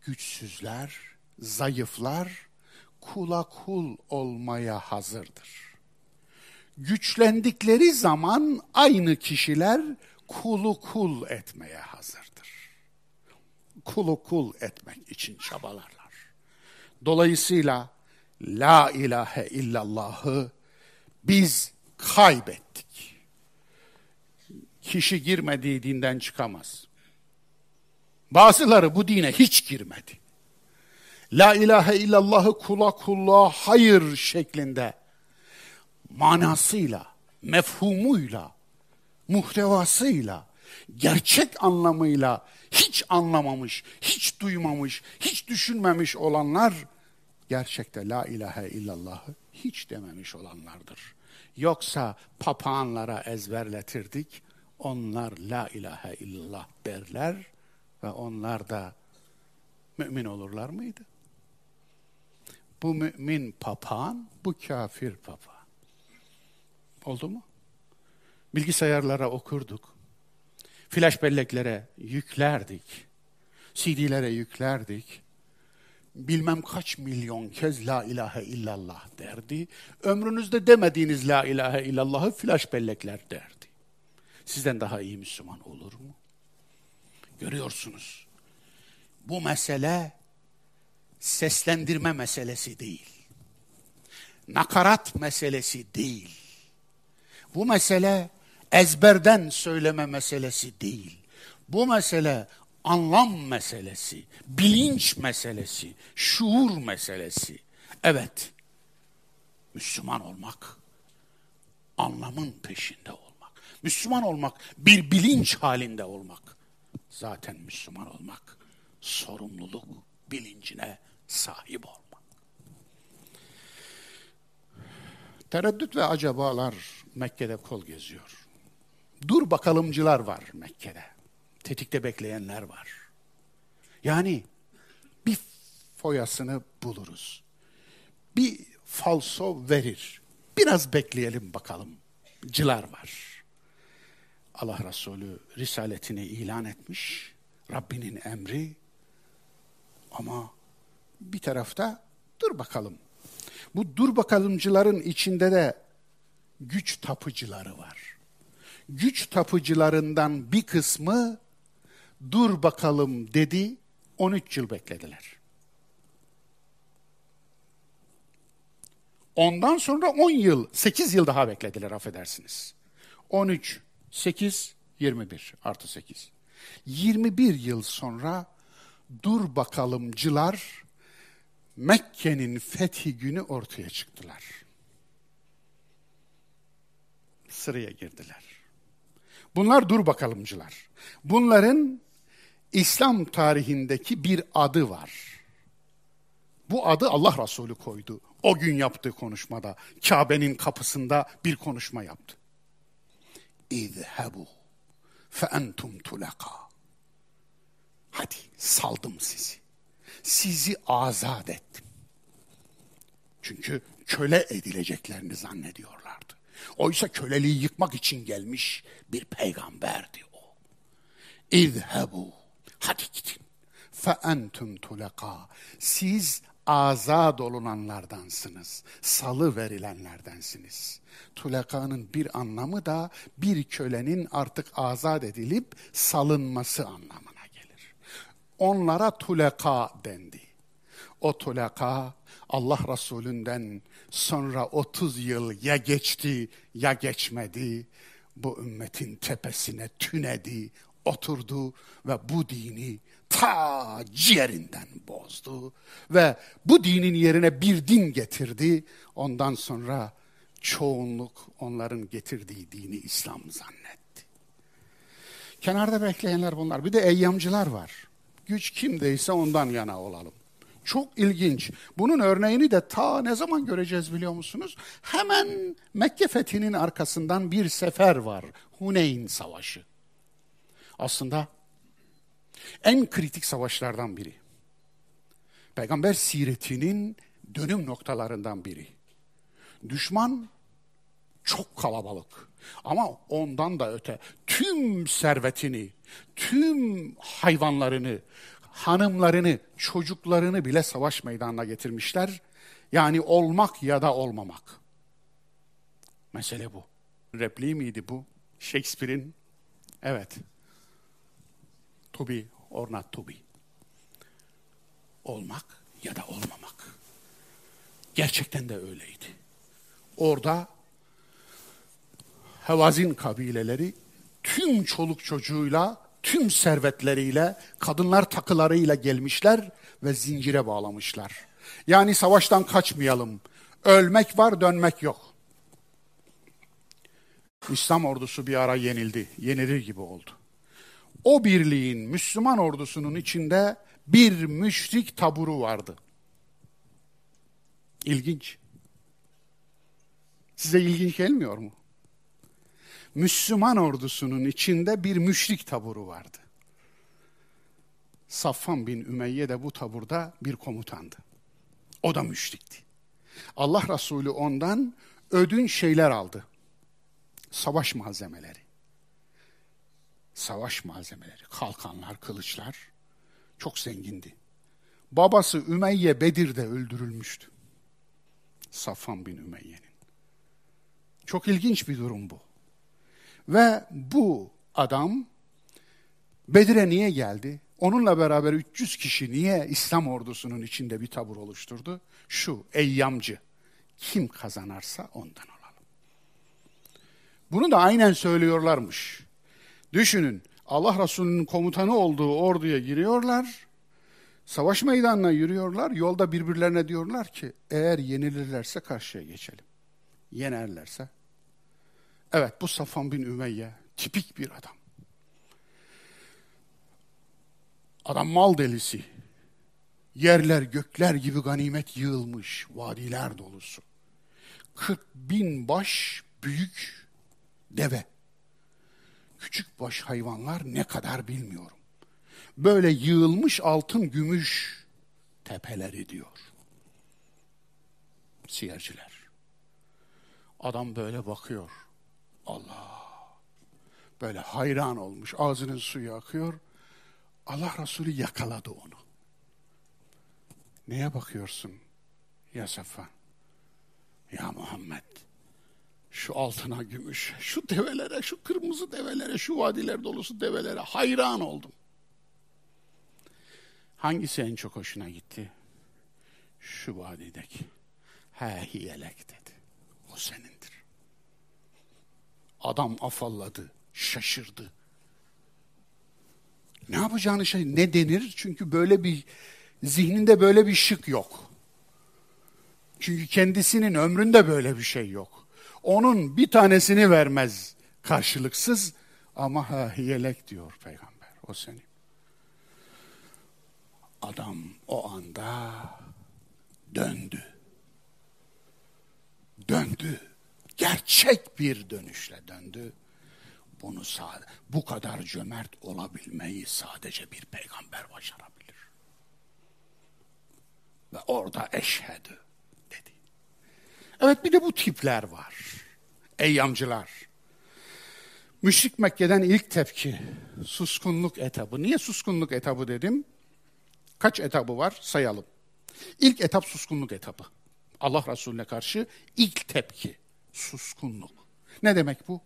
Güçsüzler, 0.00 1.00
zayıflar 1.38 2.46
kula 3.12 3.42
kul 3.42 3.96
olmaya 4.08 4.78
hazırdır. 4.78 5.48
Güçlendikleri 6.78 7.92
zaman 7.92 8.60
aynı 8.74 9.16
kişiler 9.16 9.80
kulu 10.28 10.80
kul 10.80 11.30
etmeye 11.30 11.78
hazırdır. 11.78 12.70
Kulu 13.84 14.22
kul 14.22 14.52
etmek 14.60 15.10
için 15.10 15.36
çabalarlar. 15.38 16.12
Dolayısıyla 17.04 17.90
la 18.42 18.90
ilahe 18.90 19.46
illallahı 19.46 20.50
biz 21.24 21.72
kaybettik. 21.96 23.16
Kişi 24.82 25.22
girmediği 25.22 25.82
dinden 25.82 26.18
çıkamaz. 26.18 26.86
Bazıları 28.30 28.94
bu 28.94 29.08
dine 29.08 29.32
hiç 29.32 29.68
girmedi. 29.68 30.23
La 31.34 31.54
ilahe 31.54 31.96
illallahı 31.96 32.58
kula 32.58 32.90
kulluğa 32.90 33.50
hayır 33.50 34.16
şeklinde 34.16 34.94
manasıyla, 36.10 37.06
mefhumuyla, 37.42 38.52
muhtevasıyla, 39.28 40.46
gerçek 40.96 41.64
anlamıyla 41.64 42.46
hiç 42.70 43.04
anlamamış, 43.08 43.84
hiç 44.00 44.40
duymamış, 44.40 45.02
hiç 45.20 45.48
düşünmemiş 45.48 46.16
olanlar 46.16 46.74
gerçekte 47.48 48.08
la 48.08 48.24
ilahe 48.24 48.68
illallahı 48.68 49.34
hiç 49.52 49.90
dememiş 49.90 50.34
olanlardır. 50.34 51.14
Yoksa 51.56 52.16
papağanlara 52.38 53.20
ezberletirdik, 53.20 54.42
onlar 54.78 55.32
la 55.38 55.68
ilahe 55.68 56.14
illallah 56.14 56.66
derler 56.86 57.36
ve 58.02 58.10
onlar 58.10 58.68
da 58.68 58.94
mümin 59.98 60.24
olurlar 60.24 60.68
mıydı? 60.68 61.00
Bu 62.84 62.94
mümin 62.94 63.54
papağan, 63.60 64.28
bu 64.44 64.54
kafir 64.68 65.16
papağan. 65.16 65.66
Oldu 67.04 67.28
mu? 67.28 67.42
Bilgisayarlara 68.54 69.30
okurduk. 69.30 69.94
Flash 70.88 71.22
belleklere 71.22 71.88
yüklerdik. 71.98 73.06
CD'lere 73.74 74.28
yüklerdik. 74.28 75.22
Bilmem 76.14 76.62
kaç 76.62 76.98
milyon 76.98 77.48
kez 77.48 77.86
la 77.86 78.04
ilahe 78.04 78.42
illallah 78.42 79.18
derdi. 79.18 79.68
Ömrünüzde 80.02 80.66
demediğiniz 80.66 81.28
la 81.28 81.44
ilahe 81.44 81.84
illallahı 81.84 82.30
flash 82.30 82.72
bellekler 82.72 83.30
derdi. 83.30 83.66
Sizden 84.44 84.80
daha 84.80 85.00
iyi 85.00 85.18
Müslüman 85.18 85.68
olur 85.68 85.92
mu? 85.92 86.14
Görüyorsunuz. 87.40 88.26
Bu 89.26 89.40
mesele 89.40 90.23
seslendirme 91.24 92.12
meselesi 92.12 92.78
değil. 92.78 93.10
Nakarat 94.48 95.14
meselesi 95.14 95.94
değil. 95.94 96.30
Bu 97.54 97.66
mesele 97.66 98.30
ezberden 98.72 99.48
söyleme 99.48 100.06
meselesi 100.06 100.80
değil. 100.80 101.18
Bu 101.68 101.86
mesele 101.86 102.48
anlam 102.84 103.46
meselesi, 103.46 104.24
bilinç 104.46 105.16
meselesi, 105.16 105.94
şuur 106.14 106.78
meselesi. 106.78 107.58
Evet, 108.02 108.52
Müslüman 109.74 110.20
olmak, 110.20 110.76
anlamın 111.98 112.52
peşinde 112.62 113.12
olmak. 113.12 113.52
Müslüman 113.82 114.22
olmak, 114.22 114.54
bir 114.78 115.10
bilinç 115.10 115.56
halinde 115.56 116.04
olmak. 116.04 116.56
Zaten 117.10 117.56
Müslüman 117.56 118.16
olmak, 118.16 118.56
sorumluluk 119.00 119.84
bilincine 120.30 120.98
sahip 121.28 121.86
olmak. 121.86 122.22
Tereddüt 125.50 125.96
ve 125.96 126.04
acabalar 126.04 126.74
Mekke'de 127.14 127.56
kol 127.56 127.86
geziyor. 127.86 128.46
Dur 129.28 129.50
bakalımcılar 129.50 130.20
var 130.20 130.44
Mekke'de. 130.52 131.04
Tetikte 131.64 132.04
bekleyenler 132.04 132.62
var. 132.62 132.88
Yani 134.04 134.44
bir 135.26 135.38
foyasını 135.96 136.62
buluruz. 136.82 137.42
Bir 138.36 138.60
falso 138.84 139.68
verir. 139.68 140.20
Biraz 140.58 140.92
bekleyelim 140.92 141.54
bakalım. 141.54 141.96
Cılar 142.46 142.92
var. 142.92 143.42
Allah 144.54 144.78
Resulü 144.88 145.38
risaletini 145.58 146.24
ilan 146.24 146.64
etmiş. 146.64 147.34
Rabbinin 147.72 148.20
emri. 148.24 148.76
Ama 150.10 150.53
bir 151.32 151.38
tarafta 151.38 152.04
dur 152.40 152.58
bakalım. 152.58 152.94
Bu 153.74 153.96
dur 153.96 154.16
bakalımcıların 154.16 155.00
içinde 155.00 155.52
de 155.52 155.78
güç 156.60 156.96
tapıcıları 156.96 157.78
var. 157.78 158.16
Güç 158.88 159.26
tapıcılarından 159.26 160.52
bir 160.52 160.62
kısmı 160.62 161.38
dur 162.30 162.62
bakalım 162.62 163.34
dedi, 163.34 163.76
13 164.18 164.56
yıl 164.56 164.70
beklediler. 164.70 165.36
Ondan 169.36 169.78
sonra 169.78 170.08
10 170.08 170.30
yıl, 170.30 170.66
8 170.72 171.14
yıl 171.14 171.26
daha 171.26 171.48
beklediler 171.48 171.90
affedersiniz. 171.90 172.74
13, 173.30 173.80
8, 174.10 174.74
21 175.00 175.54
artı 175.64 175.88
8. 175.88 176.30
21 176.86 177.54
yıl 177.54 177.82
sonra 177.82 178.46
dur 179.22 179.56
bakalımcılar 179.56 180.83
Mekke'nin 181.76 182.58
fethi 182.58 183.16
günü 183.16 183.40
ortaya 183.40 183.90
çıktılar. 183.90 184.44
Sıraya 187.48 187.90
girdiler. 187.90 188.44
Bunlar 189.56 189.88
dur 189.88 190.06
bakalımcılar. 190.06 190.88
Bunların 191.24 192.00
İslam 192.72 193.24
tarihindeki 193.24 194.24
bir 194.24 194.42
adı 194.54 194.90
var. 194.90 195.40
Bu 196.70 196.86
adı 196.88 197.08
Allah 197.08 197.42
Resulü 197.42 197.74
koydu. 197.74 198.20
O 198.42 198.58
gün 198.58 198.74
yaptığı 198.74 199.12
konuşmada 199.12 199.76
Kabe'nin 200.08 200.54
kapısında 200.54 201.26
bir 201.44 201.56
konuşma 201.56 202.04
yaptı. 202.04 202.36
İzhebu 203.70 204.46
fe 205.30 205.46
entum 205.46 205.98
tulaka. 205.98 206.50
Hadi 208.10 208.34
saldım 208.56 209.20
sizi. 209.20 209.63
Sizi 210.24 210.76
azat 210.86 211.50
ettim. 211.50 211.84
Çünkü 213.42 213.80
köle 214.06 214.46
edileceklerini 214.50 215.34
zannediyorlardı. 215.34 216.34
Oysa 216.76 217.08
köleliği 217.08 217.62
yıkmak 217.62 217.94
için 217.94 218.24
gelmiş 218.24 218.84
bir 219.12 219.24
peygamberdi 219.24 220.18
o. 220.32 220.38
İzhebu. 221.50 222.32
Hadi 222.78 223.02
gidin. 223.12 223.42
Fe 223.92 224.16
entum 224.24 224.76
tulaka. 224.76 225.48
Siz 225.78 226.42
azad 226.66 227.38
olunanlardansınız. 227.38 228.84
Salı 229.00 229.56
verilenlerdensiniz. 229.56 231.00
Tulakanın 231.36 232.14
bir 232.14 232.38
anlamı 232.38 232.86
da 232.86 233.10
bir 233.38 233.64
kölenin 233.64 234.28
artık 234.30 234.66
azat 234.74 235.24
edilip 235.24 235.74
salınması 235.92 236.86
gelir. 236.86 237.33
Onlara 238.58 239.10
tulaka 239.10 239.90
dendi. 240.04 240.40
O 241.20 241.38
tulaka 241.38 242.14
Allah 242.48 242.78
Resulünden 242.88 243.82
sonra 244.10 244.66
30 244.66 245.18
yıl 245.18 245.62
ya 245.62 245.76
geçti 245.76 246.48
ya 246.74 246.92
geçmedi. 246.92 247.86
Bu 248.36 248.58
ümmetin 248.58 249.16
tepesine 249.16 249.88
tünedi, 249.88 250.70
oturdu 251.04 251.72
ve 252.06 252.18
bu 252.28 252.48
dini 252.48 252.98
ta 253.28 254.04
ciğerinden 254.14 254.88
bozdu 255.08 255.72
ve 256.10 256.36
bu 256.66 256.84
dinin 256.84 257.14
yerine 257.14 257.60
bir 257.60 257.88
din 257.88 258.12
getirdi. 258.12 258.84
Ondan 259.14 259.54
sonra 259.54 260.12
çoğunluk 260.60 261.46
onların 261.60 262.10
getirdiği 262.10 262.72
dini 262.72 262.96
İslam 262.96 263.42
zannetti. 263.50 264.24
Kenarda 265.60 266.02
bekleyenler 266.02 266.56
bunlar. 266.56 266.84
Bir 266.84 266.92
de 266.92 267.00
eyyamcılar 267.00 267.66
var. 267.66 268.03
Güç 268.46 268.70
kimdeyse 268.70 269.32
ondan 269.32 269.66
yana 269.66 270.00
olalım. 270.00 270.34
Çok 270.84 271.18
ilginç. 271.18 271.70
Bunun 271.98 272.20
örneğini 272.20 272.70
de 272.70 272.88
ta 272.88 273.22
ne 273.22 273.34
zaman 273.34 273.66
göreceğiz 273.66 274.14
biliyor 274.14 274.32
musunuz? 274.32 274.76
Hemen 275.02 275.76
Mekke 275.94 276.28
fethinin 276.28 276.72
arkasından 276.72 277.50
bir 277.52 277.68
sefer 277.68 278.16
var. 278.16 278.44
Huneyn 278.78 279.26
Savaşı. 279.26 279.84
Aslında 280.98 281.48
en 282.84 283.10
kritik 283.10 283.44
savaşlardan 283.44 284.16
biri. 284.16 284.32
Peygamber 285.74 286.14
siretinin 286.14 287.16
dönüm 287.54 287.86
noktalarından 287.86 288.64
biri. 288.64 288.86
Düşman 289.88 290.48
Çok 291.44 291.76
kalabalık. 291.76 292.48
Ama 292.84 293.08
ondan 293.28 293.80
da 293.80 293.92
öte 293.92 294.18
tüm 294.46 295.06
servetini, 295.06 295.90
tüm 296.36 297.14
hayvanlarını, 297.18 298.18
hanımlarını, 298.60 299.58
çocuklarını 299.76 300.64
bile 300.64 300.82
savaş 300.82 301.24
meydanına 301.24 301.64
getirmişler. 301.64 302.40
Yani 302.92 303.20
olmak 303.20 303.82
ya 303.82 304.02
da 304.02 304.14
olmamak. 304.14 304.62
Mesele 306.32 306.72
bu. 306.72 306.84
Repliği 307.34 307.74
miydi 307.74 308.08
bu? 308.08 308.24
Shakespeare'in. 308.58 309.34
Evet. 310.02 310.36
To 312.12 312.28
be 312.28 312.44
or 312.70 312.92
not 312.92 313.12
to 313.12 313.28
be. 313.28 313.32
Olmak 315.24 315.64
ya 316.02 316.16
da 316.16 316.26
olmamak. 316.26 316.74
Gerçekten 318.14 318.68
de 318.68 318.76
öyleydi. 318.76 319.26
Orada 320.16 320.68
Hevazin 322.66 323.14
kabileleri 323.14 323.94
tüm 324.42 324.84
çoluk 324.84 325.24
çocuğuyla, 325.24 326.03
tüm 326.24 326.50
servetleriyle, 326.50 327.56
kadınlar 327.78 328.30
takılarıyla 328.30 328.94
gelmişler 328.94 329.70
ve 330.02 330.14
zincire 330.14 330.66
bağlamışlar. 330.66 331.32
Yani 331.86 332.14
savaştan 332.14 332.66
kaçmayalım. 332.66 333.40
Ölmek 333.84 334.38
var, 334.38 334.60
dönmek 334.60 335.02
yok. 335.02 335.34
İslam 337.70 338.04
ordusu 338.04 338.46
bir 338.46 338.54
ara 338.54 338.74
yenildi. 338.74 339.28
Yenilir 339.38 339.84
gibi 339.84 340.00
oldu. 340.00 340.30
O 341.24 341.44
birliğin 341.44 341.98
Müslüman 341.98 342.58
ordusunun 342.58 343.14
içinde 343.14 343.76
bir 344.06 344.44
müşrik 344.44 345.16
taburu 345.16 345.60
vardı. 345.60 345.96
İlginç. 348.04 348.58
Size 350.56 350.80
ilginç 350.80 351.16
gelmiyor 351.16 351.58
mu? 351.58 351.72
Müslüman 353.14 353.76
ordusunun 353.76 354.44
içinde 354.44 355.04
bir 355.04 355.16
müşrik 355.16 355.66
taburu 355.66 356.06
vardı. 356.06 356.38
Safvan 358.28 358.86
bin 358.86 359.00
Ümeyye 359.00 359.48
de 359.48 359.62
bu 359.62 359.70
taburda 359.70 360.34
bir 360.42 360.56
komutandı. 360.56 361.16
O 362.02 362.14
da 362.14 362.22
müşrikti. 362.22 362.78
Allah 363.56 363.82
Resulü 363.88 364.30
ondan 364.30 364.94
ödün 365.30 365.66
şeyler 365.66 366.10
aldı. 366.10 366.46
Savaş 367.50 367.94
malzemeleri. 367.94 368.58
Savaş 370.34 370.84
malzemeleri, 370.84 371.42
kalkanlar, 371.50 372.20
kılıçlar. 372.20 372.88
Çok 373.58 373.78
zengindi. 373.78 374.34
Babası 375.12 375.58
Ümeyye 375.58 376.20
Bedir'de 376.20 376.66
öldürülmüştü. 376.66 377.50
Safvan 378.70 379.26
bin 379.26 379.36
Ümeyye'nin. 379.36 379.94
Çok 381.26 381.48
ilginç 381.48 381.88
bir 381.88 381.98
durum 381.98 382.30
bu. 382.30 382.40
Ve 383.48 383.84
bu 383.90 384.50
adam 384.74 385.26
Bedir'e 386.48 386.88
niye 386.88 387.10
geldi? 387.10 387.60
Onunla 387.78 388.18
beraber 388.18 388.52
300 388.52 388.96
kişi 388.96 389.32
niye 389.32 389.66
İslam 389.68 390.08
ordusunun 390.08 390.62
içinde 390.62 391.00
bir 391.00 391.06
tabur 391.06 391.36
oluşturdu? 391.36 392.00
Şu 392.28 392.64
eyyamcı. 392.72 393.38
Kim 393.98 394.28
kazanarsa 394.28 395.08
ondan 395.14 395.44
olalım. 395.44 395.84
Bunu 397.50 397.70
da 397.70 397.78
aynen 397.78 398.12
söylüyorlarmış. 398.12 399.24
Düşünün 399.92 400.42
Allah 400.66 401.02
Resulü'nün 401.02 401.44
komutanı 401.44 401.96
olduğu 401.96 402.36
orduya 402.36 402.78
giriyorlar. 402.78 403.66
Savaş 404.46 404.82
meydanına 404.82 405.30
yürüyorlar. 405.30 405.90
Yolda 405.90 406.32
birbirlerine 406.32 406.88
diyorlar 406.88 407.26
ki 407.26 407.52
eğer 407.70 407.98
yenilirlerse 407.98 408.80
karşıya 408.80 409.24
geçelim. 409.24 409.64
Yenerlerse. 410.32 411.08
Evet 412.34 412.60
bu 412.60 412.68
Safan 412.68 413.12
bin 413.12 413.22
Ümeyye 413.22 413.74
tipik 413.96 414.38
bir 414.38 414.50
adam. 414.50 414.76
Adam 418.04 418.28
mal 418.28 418.58
delisi. 418.58 419.04
Yerler 420.14 420.62
gökler 420.62 421.14
gibi 421.14 421.42
ganimet 421.42 421.96
yığılmış. 421.96 422.66
Vadiler 422.74 423.38
dolusu. 423.38 423.82
40 424.74 425.14
bin 425.14 425.68
baş 425.68 426.22
büyük 426.42 427.06
deve. 427.70 428.04
Küçük 429.38 429.80
baş 429.80 430.00
hayvanlar 430.00 430.62
ne 430.64 430.84
kadar 430.84 431.28
bilmiyorum. 431.28 431.78
Böyle 432.58 432.90
yığılmış 432.90 433.60
altın 433.60 434.10
gümüş 434.10 434.84
tepeleri 435.44 436.08
diyor. 436.08 436.38
Siyerciler. 438.48 439.12
Adam 440.60 440.96
böyle 440.96 441.26
bakıyor. 441.26 441.83
Allah. 442.46 442.94
Böyle 444.20 444.38
hayran 444.38 444.96
olmuş. 444.96 445.34
Ağzının 445.38 445.78
suyu 445.78 446.14
akıyor. 446.14 446.54
Allah 447.46 447.74
Resulü 447.78 448.10
yakaladı 448.10 448.70
onu. 448.70 448.94
Neye 450.88 451.14
bakıyorsun 451.14 451.72
ya 452.54 452.66
Safvan? 452.66 453.08
Ya 454.32 454.52
Muhammed 454.52 455.04
şu 456.10 456.38
altına 456.38 456.82
gümüş, 456.82 457.34
şu 457.40 457.68
develere, 457.68 458.22
şu 458.22 458.42
kırmızı 458.42 458.92
develere, 458.92 459.38
şu 459.38 459.58
vadiler 459.58 460.04
dolusu 460.04 460.40
develere 460.40 460.80
hayran 460.80 461.40
oldum. 461.40 461.72
Hangisi 463.96 464.42
en 464.42 464.54
çok 464.54 464.76
hoşuna 464.76 465.08
gitti? 465.08 465.52
Şu 466.60 466.98
vadideki. 466.98 467.64
He 468.32 468.68
hiyelek 468.74 469.28
dedi. 469.28 469.50
O 470.12 470.16
senindir. 470.16 470.53
Adam 472.64 472.96
afalladı, 473.00 473.72
şaşırdı. 473.92 474.72
Ne 476.88 476.96
yapacağını 476.96 477.46
şey 477.46 477.76
ne 477.76 477.92
denir? 477.92 478.32
Çünkü 478.36 478.72
böyle 478.72 479.04
bir 479.04 479.24
zihninde 479.82 480.40
böyle 480.40 480.66
bir 480.66 480.74
şık 480.74 481.08
yok. 481.08 481.50
Çünkü 483.00 483.26
kendisinin 483.26 483.94
ömründe 483.94 484.48
böyle 484.48 484.78
bir 484.78 484.82
şey 484.82 485.10
yok. 485.10 485.46
Onun 485.82 486.36
bir 486.36 486.50
tanesini 486.50 487.10
vermez 487.10 487.74
karşılıksız 488.02 488.92
ama 489.36 489.70
ha 489.70 489.94
yelek 489.96 490.48
diyor 490.48 490.78
peygamber. 490.84 491.28
O 491.48 491.54
senin. 491.54 491.82
Adam 494.22 494.56
o 494.88 495.10
anda 495.10 495.72
döndü. 496.94 497.42
Döndü. 499.68 500.33
Gerçek 500.76 501.58
bir 501.58 501.90
dönüşle 501.90 502.48
döndü 502.48 502.92
bunu 503.82 504.02
bu 504.68 504.84
kadar 504.84 505.22
cömert 505.22 505.70
olabilmeyi 505.80 506.66
sadece 506.66 507.30
bir 507.30 507.40
peygamber 507.40 508.10
başarabilir. 508.12 508.74
Ve 511.12 511.18
orada 511.26 511.68
eşhedü 511.72 512.38
dedi. 512.90 513.10
Evet 514.20 514.44
bir 514.44 514.52
de 514.52 514.62
bu 514.62 514.72
tipler 514.72 515.22
var. 515.22 515.54
Eyyamcılar. 516.38 517.10
Müşrik 518.62 518.98
Mekke'den 518.98 519.42
ilk 519.42 519.70
tepki 519.70 520.20
suskunluk 520.66 521.38
etabı. 521.38 521.82
Niye 521.82 521.98
suskunluk 521.98 522.52
etabı 522.52 522.88
dedim? 522.88 523.24
Kaç 524.18 524.40
etabı 524.40 524.78
var 524.78 524.98
sayalım. 525.00 525.44
İlk 526.20 526.40
etap 526.40 526.64
suskunluk 526.64 527.12
etabı. 527.12 527.42
Allah 528.00 528.24
Resulüne 528.28 528.64
karşı 528.64 529.06
ilk 529.36 529.68
tepki 529.68 530.16
suskunluk. 530.54 531.46
Ne 531.82 531.96
demek 531.96 532.28
bu? 532.28 532.40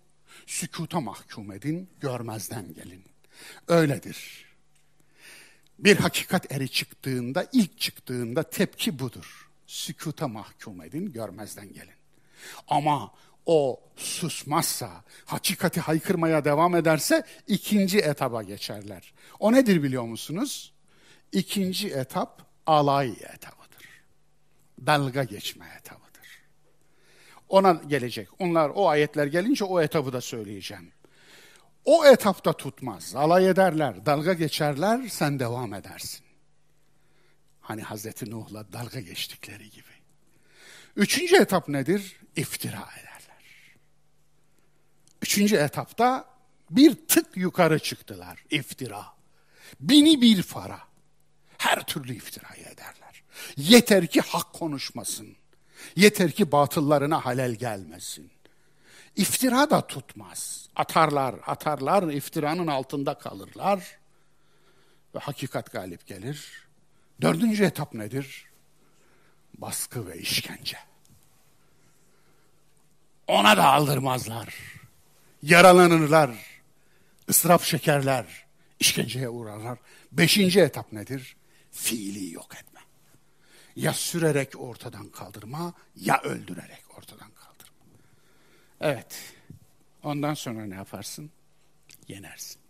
Sükuta 0.46 1.00
mahkum 1.00 1.52
edin, 1.52 1.90
görmezden 2.00 2.74
gelin. 2.74 3.04
Öyledir. 3.68 4.48
Bir 5.78 5.96
hakikat 5.96 6.52
eri 6.52 6.68
çıktığında, 6.68 7.46
ilk 7.52 7.78
çıktığında 7.78 8.42
tepki 8.42 8.98
budur. 8.98 9.50
Sükuta 9.66 10.28
mahkum 10.28 10.82
edin, 10.82 11.12
görmezden 11.12 11.72
gelin. 11.72 11.94
Ama 12.68 13.14
o 13.46 13.80
susmazsa, 13.96 15.04
hakikati 15.24 15.80
haykırmaya 15.80 16.44
devam 16.44 16.76
ederse 16.76 17.26
ikinci 17.46 17.98
etaba 17.98 18.42
geçerler. 18.42 19.12
O 19.38 19.52
nedir 19.52 19.82
biliyor 19.82 20.02
musunuz? 20.02 20.72
İkinci 21.32 21.88
etap 21.88 22.46
alay 22.66 23.08
etabıdır. 23.08 23.88
Dalga 24.86 25.24
geçme 25.24 25.66
etabı. 25.78 26.07
Ona 27.48 27.72
gelecek. 27.72 28.28
Onlar 28.38 28.70
o 28.74 28.88
ayetler 28.88 29.26
gelince 29.26 29.64
o 29.64 29.80
etabı 29.80 30.12
da 30.12 30.20
söyleyeceğim. 30.20 30.92
O 31.84 32.06
etapta 32.06 32.52
tutmaz. 32.52 33.16
Alay 33.16 33.48
ederler, 33.48 34.06
dalga 34.06 34.32
geçerler, 34.32 35.08
sen 35.08 35.38
devam 35.38 35.74
edersin. 35.74 36.24
Hani 37.60 37.82
Hazreti 37.82 38.30
Nuh'la 38.30 38.72
dalga 38.72 39.00
geçtikleri 39.00 39.70
gibi. 39.70 39.98
Üçüncü 40.96 41.36
etap 41.36 41.68
nedir? 41.68 42.16
İftira 42.36 42.88
ederler. 43.00 43.44
Üçüncü 45.22 45.56
etapta 45.56 46.24
bir 46.70 46.94
tık 46.94 47.36
yukarı 47.36 47.78
çıktılar. 47.78 48.44
İftira. 48.50 49.06
Bini 49.80 50.22
bir 50.22 50.42
fara. 50.42 50.80
Her 51.58 51.86
türlü 51.86 52.14
iftirayı 52.14 52.62
ederler. 52.62 53.22
Yeter 53.56 54.06
ki 54.06 54.20
hak 54.20 54.52
konuşmasın. 54.52 55.36
Yeter 55.96 56.30
ki 56.30 56.52
batıllarına 56.52 57.26
halel 57.26 57.54
gelmesin. 57.54 58.30
İftira 59.16 59.70
da 59.70 59.86
tutmaz. 59.86 60.68
Atarlar, 60.76 61.34
atarlar, 61.46 62.02
iftiranın 62.02 62.66
altında 62.66 63.14
kalırlar. 63.14 63.98
Ve 65.14 65.18
hakikat 65.18 65.72
galip 65.72 66.06
gelir. 66.06 66.68
Dördüncü 67.20 67.64
etap 67.64 67.94
nedir? 67.94 68.44
Baskı 69.54 70.06
ve 70.06 70.18
işkence. 70.18 70.78
Ona 73.26 73.56
da 73.56 73.64
aldırmazlar. 73.64 74.54
Yaralanırlar. 75.42 76.30
ıstırap 77.28 77.62
şekerler. 77.62 78.46
işkenceye 78.80 79.28
uğrarlar. 79.28 79.78
Beşinci 80.12 80.60
etap 80.60 80.92
nedir? 80.92 81.36
Fiili 81.70 82.32
yok 82.34 82.54
etme. 82.54 82.77
Ya 83.78 83.92
sürerek 83.92 84.60
ortadan 84.60 85.08
kaldırma 85.08 85.72
ya 85.96 86.20
öldürerek 86.22 86.84
ortadan 86.98 87.30
kaldırma. 87.30 87.76
Evet. 88.80 89.34
Ondan 90.02 90.34
sonra 90.34 90.66
ne 90.66 90.74
yaparsın? 90.74 91.30
Yenersin. 92.08 92.60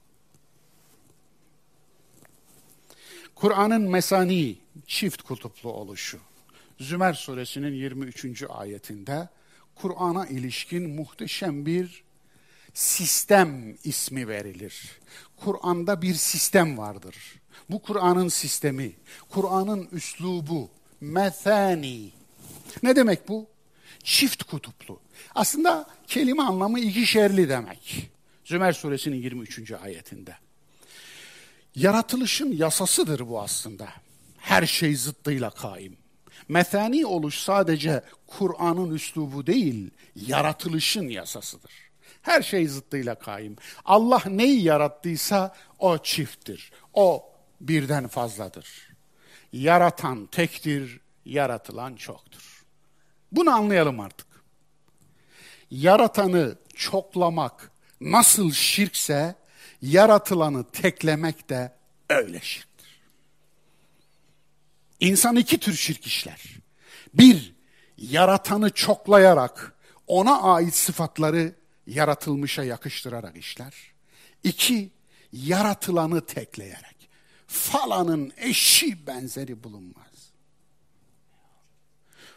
Kur'an'ın 3.34 3.90
mesani 3.90 4.58
çift 4.86 5.22
kutuplu 5.22 5.72
oluşu. 5.72 6.18
Zümer 6.80 7.14
suresinin 7.14 7.72
23. 7.72 8.42
ayetinde 8.48 9.28
Kur'an'a 9.74 10.26
ilişkin 10.26 10.90
muhteşem 10.90 11.66
bir 11.66 12.04
sistem 12.74 13.76
ismi 13.84 14.28
verilir. 14.28 15.00
Kur'an'da 15.36 16.02
bir 16.02 16.14
sistem 16.14 16.78
vardır. 16.78 17.16
Bu 17.70 17.82
Kur'an'ın 17.82 18.28
sistemi, 18.28 18.92
Kur'an'ın 19.28 19.88
üslubu, 19.92 20.70
methani. 21.00 22.10
Ne 22.82 22.96
demek 22.96 23.28
bu? 23.28 23.46
Çift 24.02 24.42
kutuplu. 24.42 25.00
Aslında 25.34 25.86
kelime 26.06 26.42
anlamı 26.42 26.80
ikişerli 26.80 27.48
demek. 27.48 28.10
Zümer 28.44 28.72
suresinin 28.72 29.16
23. 29.16 29.72
ayetinde. 29.72 30.36
Yaratılışın 31.74 32.52
yasasıdır 32.52 33.28
bu 33.28 33.40
aslında. 33.40 33.88
Her 34.38 34.66
şey 34.66 34.96
zıttıyla 34.96 35.50
kaim. 35.50 35.96
Methani 36.48 37.06
oluş 37.06 37.38
sadece 37.38 38.02
Kur'an'ın 38.26 38.94
üslubu 38.94 39.46
değil, 39.46 39.90
yaratılışın 40.14 41.08
yasasıdır. 41.08 41.72
Her 42.22 42.42
şey 42.42 42.68
zıttıyla 42.68 43.14
kaim. 43.14 43.56
Allah 43.84 44.22
neyi 44.26 44.62
yarattıysa 44.62 45.54
o 45.78 45.98
çifttir. 45.98 46.72
O 46.94 47.32
birden 47.60 48.08
fazladır. 48.08 48.87
Yaratan 49.52 50.26
tektir, 50.26 51.00
yaratılan 51.24 51.96
çoktur. 51.96 52.64
Bunu 53.32 53.50
anlayalım 53.50 54.00
artık. 54.00 54.26
Yaratanı 55.70 56.58
çoklamak 56.74 57.70
nasıl 58.00 58.52
şirkse, 58.52 59.34
yaratılanı 59.82 60.64
teklemek 60.70 61.48
de 61.48 61.72
öyle 62.10 62.40
şirktir. 62.40 63.00
İnsan 65.00 65.36
iki 65.36 65.58
tür 65.60 65.74
şirk 65.74 66.06
işler. 66.06 66.42
Bir, 67.14 67.54
yaratanı 67.98 68.70
çoklayarak 68.70 69.74
ona 70.06 70.42
ait 70.42 70.74
sıfatları 70.74 71.54
yaratılmışa 71.86 72.64
yakıştırarak 72.64 73.36
işler. 73.36 73.74
İki, 74.44 74.90
yaratılanı 75.32 76.26
tekleyerek. 76.26 76.97
Falanın 77.48 78.32
eşi 78.36 79.06
benzeri 79.06 79.64
bulunmaz. 79.64 80.32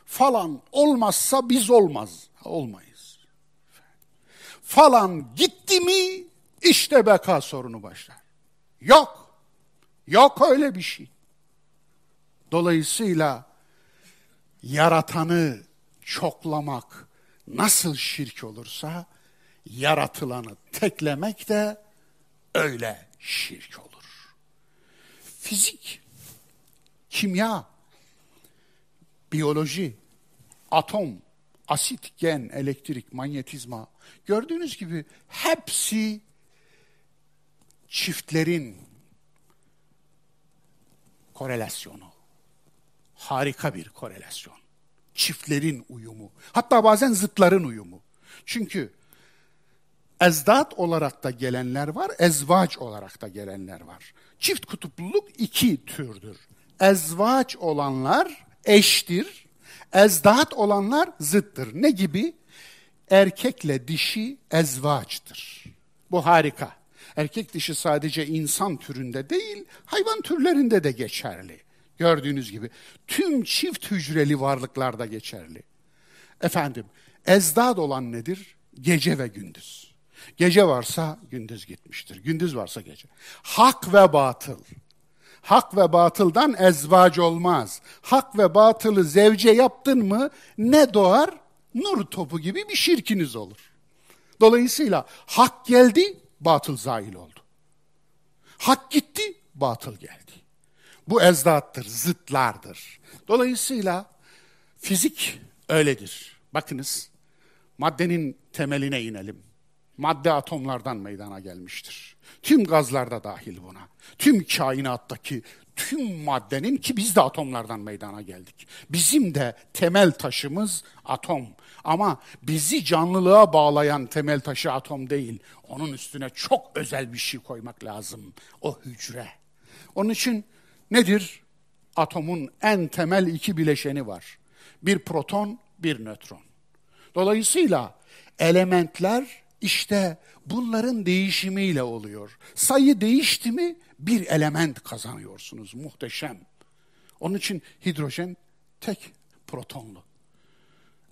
Falan 0.06 0.62
olmazsa 0.71 1.50
biz 1.50 1.69
olmaz. 1.69 2.28
Olmayız. 2.43 3.19
Falan 4.63 5.36
gitti 5.36 5.80
mi 5.80 6.24
işte 6.62 7.06
beka 7.06 7.41
sorunu 7.41 7.84
başlar. 7.84 8.17
Yok. 8.82 9.36
Yok 10.08 10.41
öyle 10.41 10.76
bir 10.76 10.82
şey. 10.82 11.10
Dolayısıyla 12.52 13.45
yaratanı 14.63 15.62
çoklamak 16.02 17.08
nasıl 17.47 17.95
şirk 17.95 18.43
olursa 18.43 19.06
yaratılanı 19.65 20.56
teklemek 20.71 21.50
de 21.50 21.82
öyle 22.56 23.08
şirk 23.19 23.80
olur. 23.80 23.91
Fizik, 25.52 26.02
kimya, 27.10 27.66
biyoloji, 29.32 29.98
atom, 30.72 31.22
asit, 31.68 32.18
gen, 32.18 32.50
elektrik, 32.54 33.14
manyetizma 33.14 33.88
gördüğünüz 34.26 34.78
gibi 34.78 35.06
hepsi 35.28 36.22
çiftlerin 37.88 38.78
korelasyonu. 41.34 42.12
Harika 43.16 43.76
bir 43.76 43.90
korelasyon. 43.90 44.58
Çiftlerin 45.14 45.86
uyumu. 45.90 46.32
Hatta 46.52 46.84
bazen 46.84 47.12
zıtların 47.12 47.64
uyumu. 47.64 48.02
Çünkü 48.46 48.94
ezdat 50.22 50.74
olarak 50.74 51.24
da 51.24 51.32
gelenler 51.32 51.88
var, 51.88 52.12
ezvaç 52.20 52.78
olarak 52.78 53.22
da 53.22 53.28
gelenler 53.28 53.82
var. 53.82 54.14
Çift 54.42 54.66
kutupluluk 54.66 55.30
iki 55.38 55.86
türdür. 55.86 56.38
Ezvaç 56.80 57.58
olanlar 57.58 58.46
eştir, 58.66 59.46
ezdat 59.94 60.54
olanlar 60.54 61.10
zıttır. 61.20 61.70
Ne 61.74 61.90
gibi? 61.90 62.34
Erkekle 63.10 63.88
dişi 63.88 64.38
ezvaçtır. 64.52 65.66
Bu 66.12 66.26
harika. 66.26 66.76
Erkek 67.16 67.54
dişi 67.54 67.76
sadece 67.76 68.28
insan 68.28 68.78
türünde 68.78 69.30
değil, 69.30 69.66
hayvan 69.86 70.22
türlerinde 70.22 70.84
de 70.84 70.92
geçerli. 70.92 71.62
Gördüğünüz 71.98 72.52
gibi 72.52 72.70
tüm 73.08 73.44
çift 73.44 73.92
hücreli 73.92 74.40
varlıklarda 74.40 75.06
geçerli. 75.06 75.64
Efendim, 76.42 76.86
ezdad 77.26 77.78
olan 77.78 78.12
nedir? 78.12 78.56
Gece 78.82 79.18
ve 79.18 79.28
gündüz. 79.28 79.91
Gece 80.38 80.68
varsa 80.68 81.20
gündüz 81.32 81.66
gitmiştir. 81.66 82.24
Gündüz 82.24 82.56
varsa 82.56 82.82
gece. 82.82 83.08
Hak 83.44 83.94
ve 83.94 84.14
batıl. 84.14 84.60
Hak 85.42 85.78
ve 85.78 85.94
batıldan 85.94 86.56
ezvac 86.60 87.20
olmaz. 87.20 87.82
Hak 88.02 88.38
ve 88.38 88.56
batılı 88.56 89.04
zevce 89.04 89.52
yaptın 89.52 90.06
mı 90.06 90.30
ne 90.58 90.94
doğar? 90.94 91.30
Nur 91.76 92.06
topu 92.06 92.40
gibi 92.40 92.70
bir 92.70 92.76
şirkiniz 92.76 93.36
olur. 93.36 93.72
Dolayısıyla 94.40 95.06
hak 95.26 95.66
geldi, 95.66 96.18
batıl 96.40 96.78
zail 96.78 97.14
oldu. 97.14 97.40
Hak 98.58 98.92
gitti, 98.92 99.22
batıl 99.56 99.96
geldi. 99.96 100.32
Bu 101.08 101.22
ezdattır, 101.22 101.86
zıtlardır. 101.86 103.00
Dolayısıyla 103.28 104.06
fizik 104.78 105.40
öyledir. 105.70 106.40
Bakınız, 106.54 107.10
maddenin 107.78 108.38
temeline 108.54 109.02
inelim. 109.02 109.44
Madde 110.02 110.32
atomlardan 110.32 110.98
meydana 110.98 111.40
gelmiştir. 111.40 112.16
Tüm 112.42 112.64
gazlarda 112.64 113.24
dahil 113.24 113.58
buna. 113.64 113.88
Tüm 114.18 114.46
kainattaki 114.46 115.42
tüm 115.76 116.24
maddenin 116.24 116.78
ki 116.78 116.98
biz 116.98 117.16
de 117.16 117.22
atomlardan 117.22 117.80
meydana 117.80 118.22
geldik. 118.22 118.68
Bizim 118.90 119.36
de 119.36 119.56
temel 119.74 120.12
taşımız 120.12 120.84
atom. 121.06 121.48
Ama 121.84 122.22
bizi 122.42 122.86
canlılığa 122.86 123.54
bağlayan 123.54 124.06
temel 124.06 124.40
taşı 124.40 124.72
atom 124.72 125.10
değil. 125.10 125.40
Onun 125.64 125.94
üstüne 125.94 126.30
çok 126.30 126.72
özel 126.76 127.14
bir 127.14 127.18
şey 127.18 127.40
koymak 127.40 127.84
lazım. 127.84 128.34
O 128.62 128.80
hücre. 128.86 129.28
Onun 129.96 130.10
için 130.10 130.46
nedir? 130.92 131.42
Atomun 131.96 132.50
en 132.62 132.88
temel 132.88 133.28
iki 133.28 133.58
bileşeni 133.58 134.08
var. 134.08 134.38
Bir 134.84 135.00
proton, 135.00 135.60
bir 135.80 136.06
nötron. 136.06 136.42
Dolayısıyla 137.16 137.96
elementler 138.40 139.41
işte 139.62 140.17
bunların 140.45 141.06
değişimiyle 141.06 141.84
oluyor. 141.84 142.38
Sayı 142.56 143.02
değişti 143.02 143.52
mi 143.52 143.76
bir 144.00 144.28
element 144.28 144.84
kazanıyorsunuz. 144.84 145.76
Muhteşem. 145.76 146.39
Onun 147.19 147.36
için 147.36 147.62
hidrojen 147.86 148.38
tek 148.82 149.13
protonlu. 149.47 150.04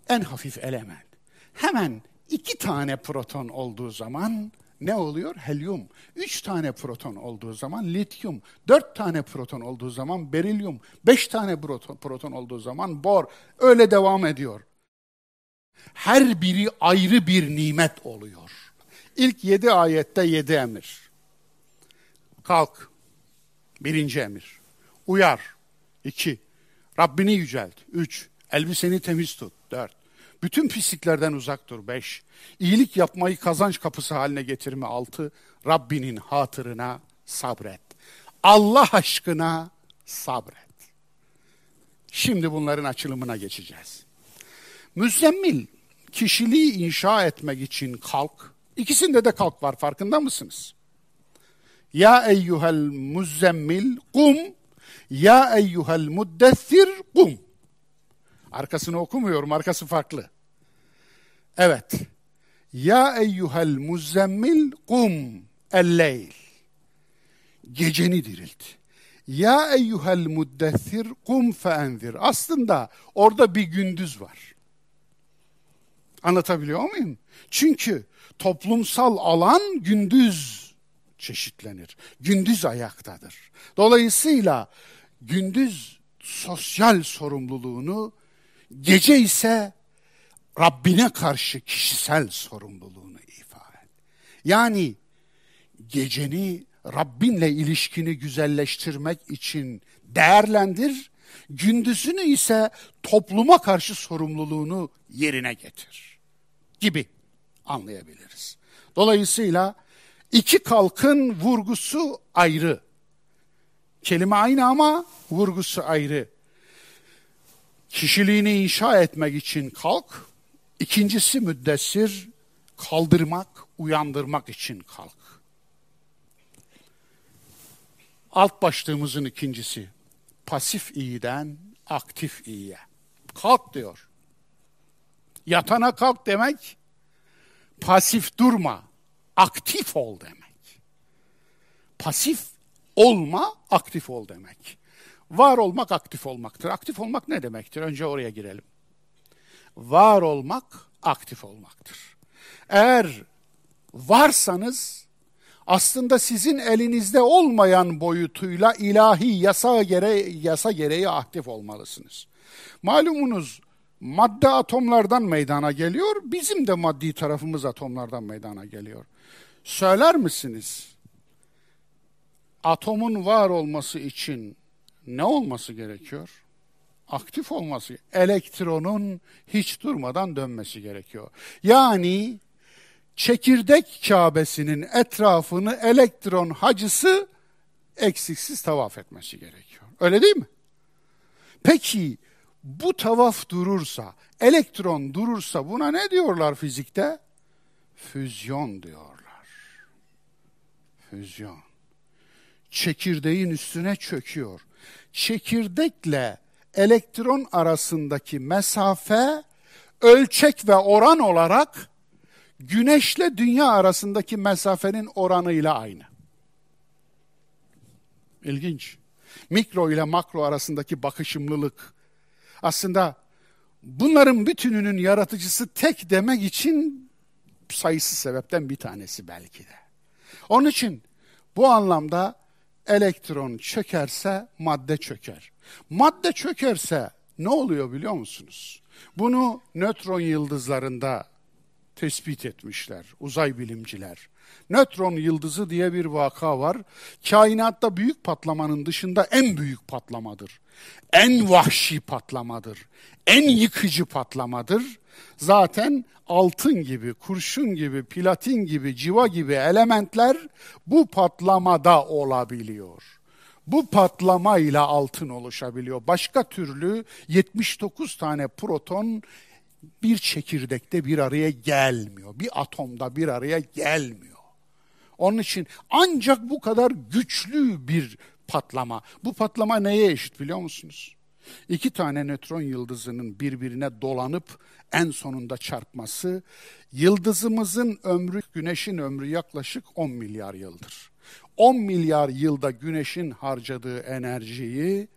En 0.09 0.21
hafif 0.21 0.57
element. 0.57 1.05
Hemen 1.53 2.01
iki 2.29 2.57
tane 2.57 2.95
proton 2.95 3.47
olduğu 3.47 3.91
zaman 3.91 4.51
ne 4.81 4.95
oluyor? 4.95 5.35
Helyum. 5.35 5.87
Üç 6.15 6.41
tane 6.41 6.71
proton 6.71 7.15
olduğu 7.15 7.53
zaman 7.53 7.85
lityum. 7.85 8.41
Dört 8.67 8.95
tane 8.95 9.21
proton 9.21 9.61
olduğu 9.61 9.89
zaman 9.89 10.33
berilyum. 10.33 10.79
Beş 11.05 11.27
tane 11.27 11.61
proton, 11.61 11.95
proton 11.95 12.31
olduğu 12.31 12.59
zaman 12.59 13.03
bor. 13.03 13.25
Öyle 13.59 13.91
devam 13.91 14.25
ediyor. 14.25 14.61
Her 15.93 16.41
biri 16.41 16.69
ayrı 16.81 17.27
bir 17.27 17.55
nimet 17.55 18.05
oluyor. 18.05 18.51
İlk 19.15 19.43
yedi 19.43 19.71
ayette 19.71 20.23
yedi 20.23 20.53
emir. 20.53 21.09
Kalk. 22.43 22.89
Birinci 23.81 24.19
emir. 24.19 24.59
Uyar. 25.07 25.39
İki. 26.03 26.39
Rabbini 26.99 27.33
yücelt. 27.33 27.73
Üç. 27.91 28.27
Elbiseni 28.51 28.99
temiz 28.99 29.35
tut. 29.35 29.53
Dört. 29.71 29.91
Bütün 30.43 30.67
pisliklerden 30.67 31.33
uzak 31.33 31.67
dur. 31.67 31.87
Beş. 31.87 32.23
İyilik 32.59 32.97
yapmayı 32.97 33.37
kazanç 33.37 33.79
kapısı 33.79 34.15
haline 34.15 34.43
getirme. 34.43 34.85
Altı. 34.85 35.31
Rabbinin 35.67 36.15
hatırına 36.15 36.99
sabret. 37.25 37.81
Allah 38.43 38.87
aşkına 38.91 39.69
sabret. 40.05 40.69
Şimdi 42.11 42.51
bunların 42.51 42.83
açılımına 42.83 43.37
geçeceğiz. 43.37 44.08
Müzzemmil 44.95 45.65
kişiliği 46.11 46.73
inşa 46.73 47.25
etmek 47.25 47.61
için 47.61 47.93
kalk. 47.93 48.53
İkisinde 48.75 49.25
de 49.25 49.31
kalk 49.31 49.63
var 49.63 49.75
farkında 49.75 50.19
mısınız? 50.19 50.73
Ya 51.93 52.25
eyyuhel 52.27 52.89
muzzemmil 52.91 53.97
kum. 54.13 54.37
Ya 55.09 55.57
eyyuhel 55.57 56.07
muddessir 56.07 56.89
kum. 57.15 57.39
Arkasını 58.51 58.99
okumuyorum, 58.99 59.51
arkası 59.51 59.85
farklı. 59.85 60.29
Evet. 61.57 61.93
Ya 62.73 63.17
eyyuhel 63.17 63.77
muzzemmil 63.77 64.71
kum 64.87 65.43
elleyl. 65.71 66.31
Geceni 67.71 68.25
dirilt. 68.25 68.63
Ya 69.27 69.75
eyyuhel 69.75 70.27
muddessir 70.27 71.07
kum 71.25 71.51
feenzir. 71.51 72.15
Aslında 72.19 72.89
orada 73.15 73.55
bir 73.55 73.61
gündüz 73.63 74.21
var. 74.21 74.55
Anlatabiliyor 76.23 76.83
muyum? 76.83 77.17
Çünkü 77.51 78.05
toplumsal 78.39 79.17
alan 79.17 79.79
gündüz 79.79 80.69
çeşitlenir. 81.17 81.97
Gündüz 82.19 82.65
ayaktadır. 82.65 83.35
Dolayısıyla 83.77 84.69
gündüz 85.21 85.99
sosyal 86.19 87.03
sorumluluğunu, 87.03 88.13
gece 88.81 89.19
ise 89.19 89.73
Rabbine 90.59 91.09
karşı 91.09 91.59
kişisel 91.59 92.27
sorumluluğunu 92.29 93.19
ifade. 93.39 93.77
Yani 94.45 94.95
geceni 95.87 96.65
Rabbinle 96.85 97.49
ilişkini 97.49 98.17
güzelleştirmek 98.17 99.19
için 99.29 99.81
değerlendir, 100.03 101.11
gündüzünü 101.49 102.21
ise 102.21 102.69
topluma 103.03 103.61
karşı 103.61 103.95
sorumluluğunu 103.95 104.89
yerine 105.09 105.53
getir 105.53 106.08
gibi 106.79 107.05
anlayabiliriz. 107.65 108.57
Dolayısıyla 108.95 109.75
iki 110.31 110.59
kalkın 110.59 111.31
vurgusu 111.31 112.21
ayrı. 112.33 112.81
Kelime 114.03 114.35
aynı 114.35 114.65
ama 114.65 115.05
vurgusu 115.31 115.83
ayrı. 115.83 116.29
Kişiliğini 117.89 118.63
inşa 118.63 119.01
etmek 119.01 119.35
için 119.35 119.69
kalk. 119.69 120.25
İkincisi 120.79 121.39
müddessir, 121.39 122.29
kaldırmak, 122.77 123.47
uyandırmak 123.77 124.49
için 124.49 124.79
kalk. 124.79 125.41
Alt 128.31 128.61
başlığımızın 128.61 129.25
ikincisi, 129.25 129.89
pasif 130.45 130.97
iyiden 130.97 131.57
aktif 131.85 132.47
iyiye. 132.47 132.77
Kalk 133.41 133.73
diyor. 133.73 134.08
Yatana 135.49 135.95
kalk 135.95 136.25
demek, 136.25 136.77
pasif 137.81 138.37
durma, 138.37 138.83
aktif 139.35 139.95
ol 139.95 140.19
demek. 140.19 140.81
Pasif 141.99 142.47
olma, 142.95 143.53
aktif 143.69 144.09
ol 144.09 144.27
demek. 144.27 144.77
Var 145.31 145.57
olmak 145.57 145.91
aktif 145.91 146.27
olmaktır. 146.27 146.69
Aktif 146.69 146.99
olmak 146.99 147.27
ne 147.27 147.43
demektir? 147.43 147.81
Önce 147.81 148.05
oraya 148.05 148.29
girelim. 148.29 148.63
Var 149.77 150.21
olmak 150.21 150.65
aktif 151.03 151.43
olmaktır. 151.43 151.97
Eğer 152.69 153.23
varsanız 153.93 155.07
aslında 155.67 156.19
sizin 156.19 156.57
elinizde 156.57 157.21
olmayan 157.21 157.99
boyutuyla 157.99 158.73
ilahi 158.73 159.27
yasa 159.27 159.83
gereği, 159.83 160.45
yasa 160.45 160.71
gereği 160.71 161.09
aktif 161.09 161.47
olmalısınız. 161.47 162.27
Malumunuz 162.83 163.61
madde 163.99 164.49
atomlardan 164.49 165.23
meydana 165.23 165.71
geliyor, 165.71 166.15
bizim 166.23 166.67
de 166.67 166.73
maddi 166.73 167.13
tarafımız 167.13 167.65
atomlardan 167.65 168.23
meydana 168.23 168.65
geliyor. 168.65 169.05
Söyler 169.63 170.15
misiniz? 170.15 170.87
Atomun 172.63 173.25
var 173.25 173.49
olması 173.49 173.99
için 173.99 174.57
ne 175.07 175.23
olması 175.23 175.73
gerekiyor? 175.73 176.29
Aktif 177.07 177.51
olması, 177.51 177.97
elektronun 178.13 179.21
hiç 179.47 179.81
durmadan 179.81 180.35
dönmesi 180.35 180.81
gerekiyor. 180.81 181.29
Yani 181.63 182.39
çekirdek 183.15 184.01
Kabe'sinin 184.07 184.87
etrafını 184.93 185.79
elektron 185.83 186.49
hacısı 186.49 187.27
eksiksiz 187.97 188.61
tavaf 188.61 188.97
etmesi 188.97 189.39
gerekiyor. 189.39 189.83
Öyle 189.99 190.21
değil 190.21 190.37
mi? 190.37 190.45
Peki 191.63 192.17
bu 192.69 192.93
tavaf 192.93 193.49
durursa, 193.49 194.13
elektron 194.39 195.13
durursa 195.13 195.69
buna 195.69 195.91
ne 195.91 196.09
diyorlar 196.11 196.55
fizikte? 196.55 197.19
Füzyon 197.95 198.83
diyorlar. 198.83 199.45
Füzyon. 201.09 201.59
Çekirdeğin 202.69 203.49
üstüne 203.49 203.95
çöküyor. 203.95 204.61
Çekirdekle 205.13 206.37
elektron 206.73 207.47
arasındaki 207.51 208.39
mesafe 208.39 209.43
ölçek 210.01 210.67
ve 210.67 210.75
oran 210.75 211.19
olarak 211.19 211.89
güneşle 212.59 213.37
dünya 213.37 213.67
arasındaki 213.67 214.37
mesafenin 214.37 215.09
oranıyla 215.15 215.79
aynı. 215.79 216.03
İlginç. 218.43 218.97
Mikro 219.49 219.91
ile 219.91 220.03
makro 220.03 220.43
arasındaki 220.43 221.03
bakışımlılık. 221.03 221.98
Aslında 222.61 223.15
bunların 223.83 224.45
bütününün 224.45 224.97
yaratıcısı 224.97 225.67
tek 225.67 226.09
demek 226.09 226.43
için 226.43 227.09
sayısız 227.69 228.17
sebepten 228.17 228.69
bir 228.69 228.75
tanesi 228.75 229.27
belki 229.27 229.63
de. 229.63 229.73
Onun 230.49 230.69
için 230.69 231.03
bu 231.55 231.67
anlamda 231.67 232.35
elektron 232.87 233.57
çökerse 233.57 234.47
madde 234.59 234.97
çöker. 234.97 235.51
Madde 235.89 236.31
çökerse 236.31 237.09
ne 237.37 237.49
oluyor 237.49 237.91
biliyor 237.91 238.13
musunuz? 238.13 238.83
Bunu 239.17 239.61
nötron 239.75 240.19
yıldızlarında 240.19 241.27
tespit 241.95 242.45
etmişler 242.45 243.05
uzay 243.19 243.57
bilimciler. 243.57 244.29
Nötron 244.69 245.11
yıldızı 245.11 245.69
diye 245.69 245.93
bir 245.93 246.05
vaka 246.05 246.59
var. 246.59 246.77
Kainatta 247.29 247.97
büyük 247.97 248.23
patlamanın 248.23 248.85
dışında 248.85 249.27
en 249.31 249.57
büyük 249.57 249.87
patlamadır. 249.87 250.59
En 251.13 251.49
vahşi 251.49 251.99
patlamadır. 251.99 252.87
En 253.27 253.49
yıkıcı 253.49 254.05
patlamadır. 254.05 254.83
Zaten 255.37 256.05
altın 256.27 256.83
gibi, 256.83 257.13
kurşun 257.13 257.75
gibi, 257.75 258.03
platin 258.03 258.65
gibi, 258.65 258.95
civa 258.95 259.27
gibi 259.27 259.53
elementler 259.53 260.37
bu 260.87 261.07
patlamada 261.07 262.05
olabiliyor. 262.05 263.03
Bu 263.67 263.89
patlamayla 263.89 264.81
altın 264.87 265.29
oluşabiliyor. 265.29 266.01
Başka 266.07 266.43
türlü 266.43 267.05
79 267.27 268.17
tane 268.17 268.47
proton 268.47 269.21
bir 270.03 270.17
çekirdekte 270.17 271.05
bir 271.05 271.17
araya 271.17 271.49
gelmiyor. 271.49 272.39
Bir 272.39 272.61
atomda 272.61 273.15
bir 273.15 273.27
araya 273.27 273.59
gelmiyor. 273.59 274.39
Onun 275.17 275.37
için 275.37 275.67
ancak 275.89 276.49
bu 276.49 276.59
kadar 276.59 276.91
güçlü 276.91 277.87
bir 277.87 278.17
patlama. 278.49 279.01
Bu 279.23 279.33
patlama 279.33 279.79
neye 279.79 280.11
eşit 280.11 280.39
biliyor 280.39 280.59
musunuz? 280.59 281.15
İki 281.69 281.89
tane 281.89 282.27
nötron 282.27 282.61
yıldızının 282.61 283.39
birbirine 283.39 284.01
dolanıp 284.01 284.59
en 284.91 285.11
sonunda 285.11 285.57
çarpması, 285.57 286.43
yıldızımızın 286.91 287.99
ömrü, 288.03 288.41
güneşin 288.53 288.97
ömrü 288.97 289.27
yaklaşık 289.27 289.83
10 289.95 290.11
milyar 290.11 290.53
yıldır. 290.53 291.11
10 291.57 291.75
milyar 291.77 292.29
yılda 292.29 292.71
güneşin 292.71 293.31
harcadığı 293.31 293.99
enerjiyi 293.99 295.07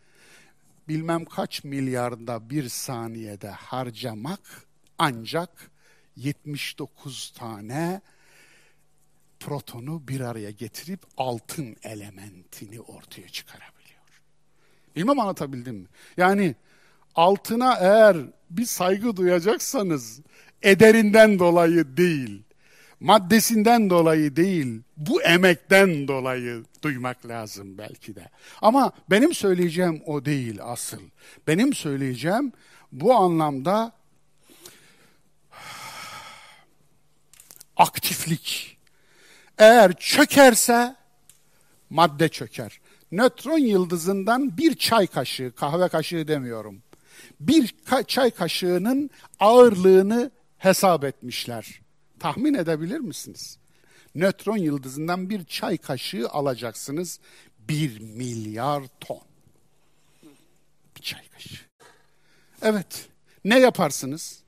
bilmem 0.89 1.24
kaç 1.24 1.64
milyarda 1.64 2.51
bir 2.51 2.68
saniyede 2.68 3.51
harcamak 3.51 4.66
ancak 4.99 5.70
79 6.16 7.30
tane 7.30 8.01
protonu 9.45 10.09
bir 10.09 10.20
araya 10.20 10.51
getirip 10.51 11.01
altın 11.16 11.76
elementini 11.82 12.80
ortaya 12.80 13.28
çıkarabiliyor. 13.28 14.03
Bilmem 14.97 15.20
anlatabildim 15.20 15.76
mi? 15.76 15.86
Yani 16.16 16.55
altına 17.14 17.76
eğer 17.76 18.16
bir 18.51 18.64
saygı 18.64 19.16
duyacaksanız 19.16 20.20
ederinden 20.62 21.38
dolayı 21.38 21.97
değil, 21.97 22.43
maddesinden 23.01 23.90
dolayı 23.90 24.36
değil, 24.36 24.82
bu 24.97 25.22
emekten 25.22 26.09
dolayı 26.09 26.64
duymak 26.82 27.26
lazım 27.26 27.78
belki 27.78 28.14
de. 28.14 28.28
Ama 28.62 28.93
benim 29.11 29.34
söyleyeceğim 29.34 30.03
o 30.07 30.24
değil 30.24 30.59
asıl. 30.62 31.01
Benim 31.47 31.74
söyleyeceğim 31.74 32.53
bu 32.93 33.14
anlamda 33.14 33.93
aktiflik. 37.76 38.82
Eğer 39.59 39.93
çökerse 39.93 40.97
madde 41.91 42.29
çöker. 42.29 42.81
Nötron 43.13 43.59
yıldızından 43.59 44.59
bir 44.59 44.75
çay 44.75 45.07
kaşığı, 45.07 45.53
kahve 45.57 45.89
kaşığı 45.89 46.29
demiyorum. 46.29 46.83
Bir 47.41 47.69
ka- 47.69 48.07
çay 48.07 48.31
kaşığının 48.31 49.11
ağırlığını 49.41 50.31
hesap 50.59 51.05
etmişler. 51.05 51.81
Tahmin 52.21 52.55
edebilir 52.55 52.99
misiniz? 52.99 53.59
Nötron 54.15 54.57
yıldızından 54.57 55.31
bir 55.31 55.45
çay 55.45 55.79
kaşığı 55.79 56.29
alacaksınız. 56.29 57.21
Bir 57.59 58.01
milyar 58.01 58.83
ton. 59.01 59.23
Bir 60.97 61.03
çay 61.03 61.29
kaşığı. 61.29 61.65
Evet. 62.63 63.09
Ne 63.45 63.59
yaparsınız? 63.59 64.41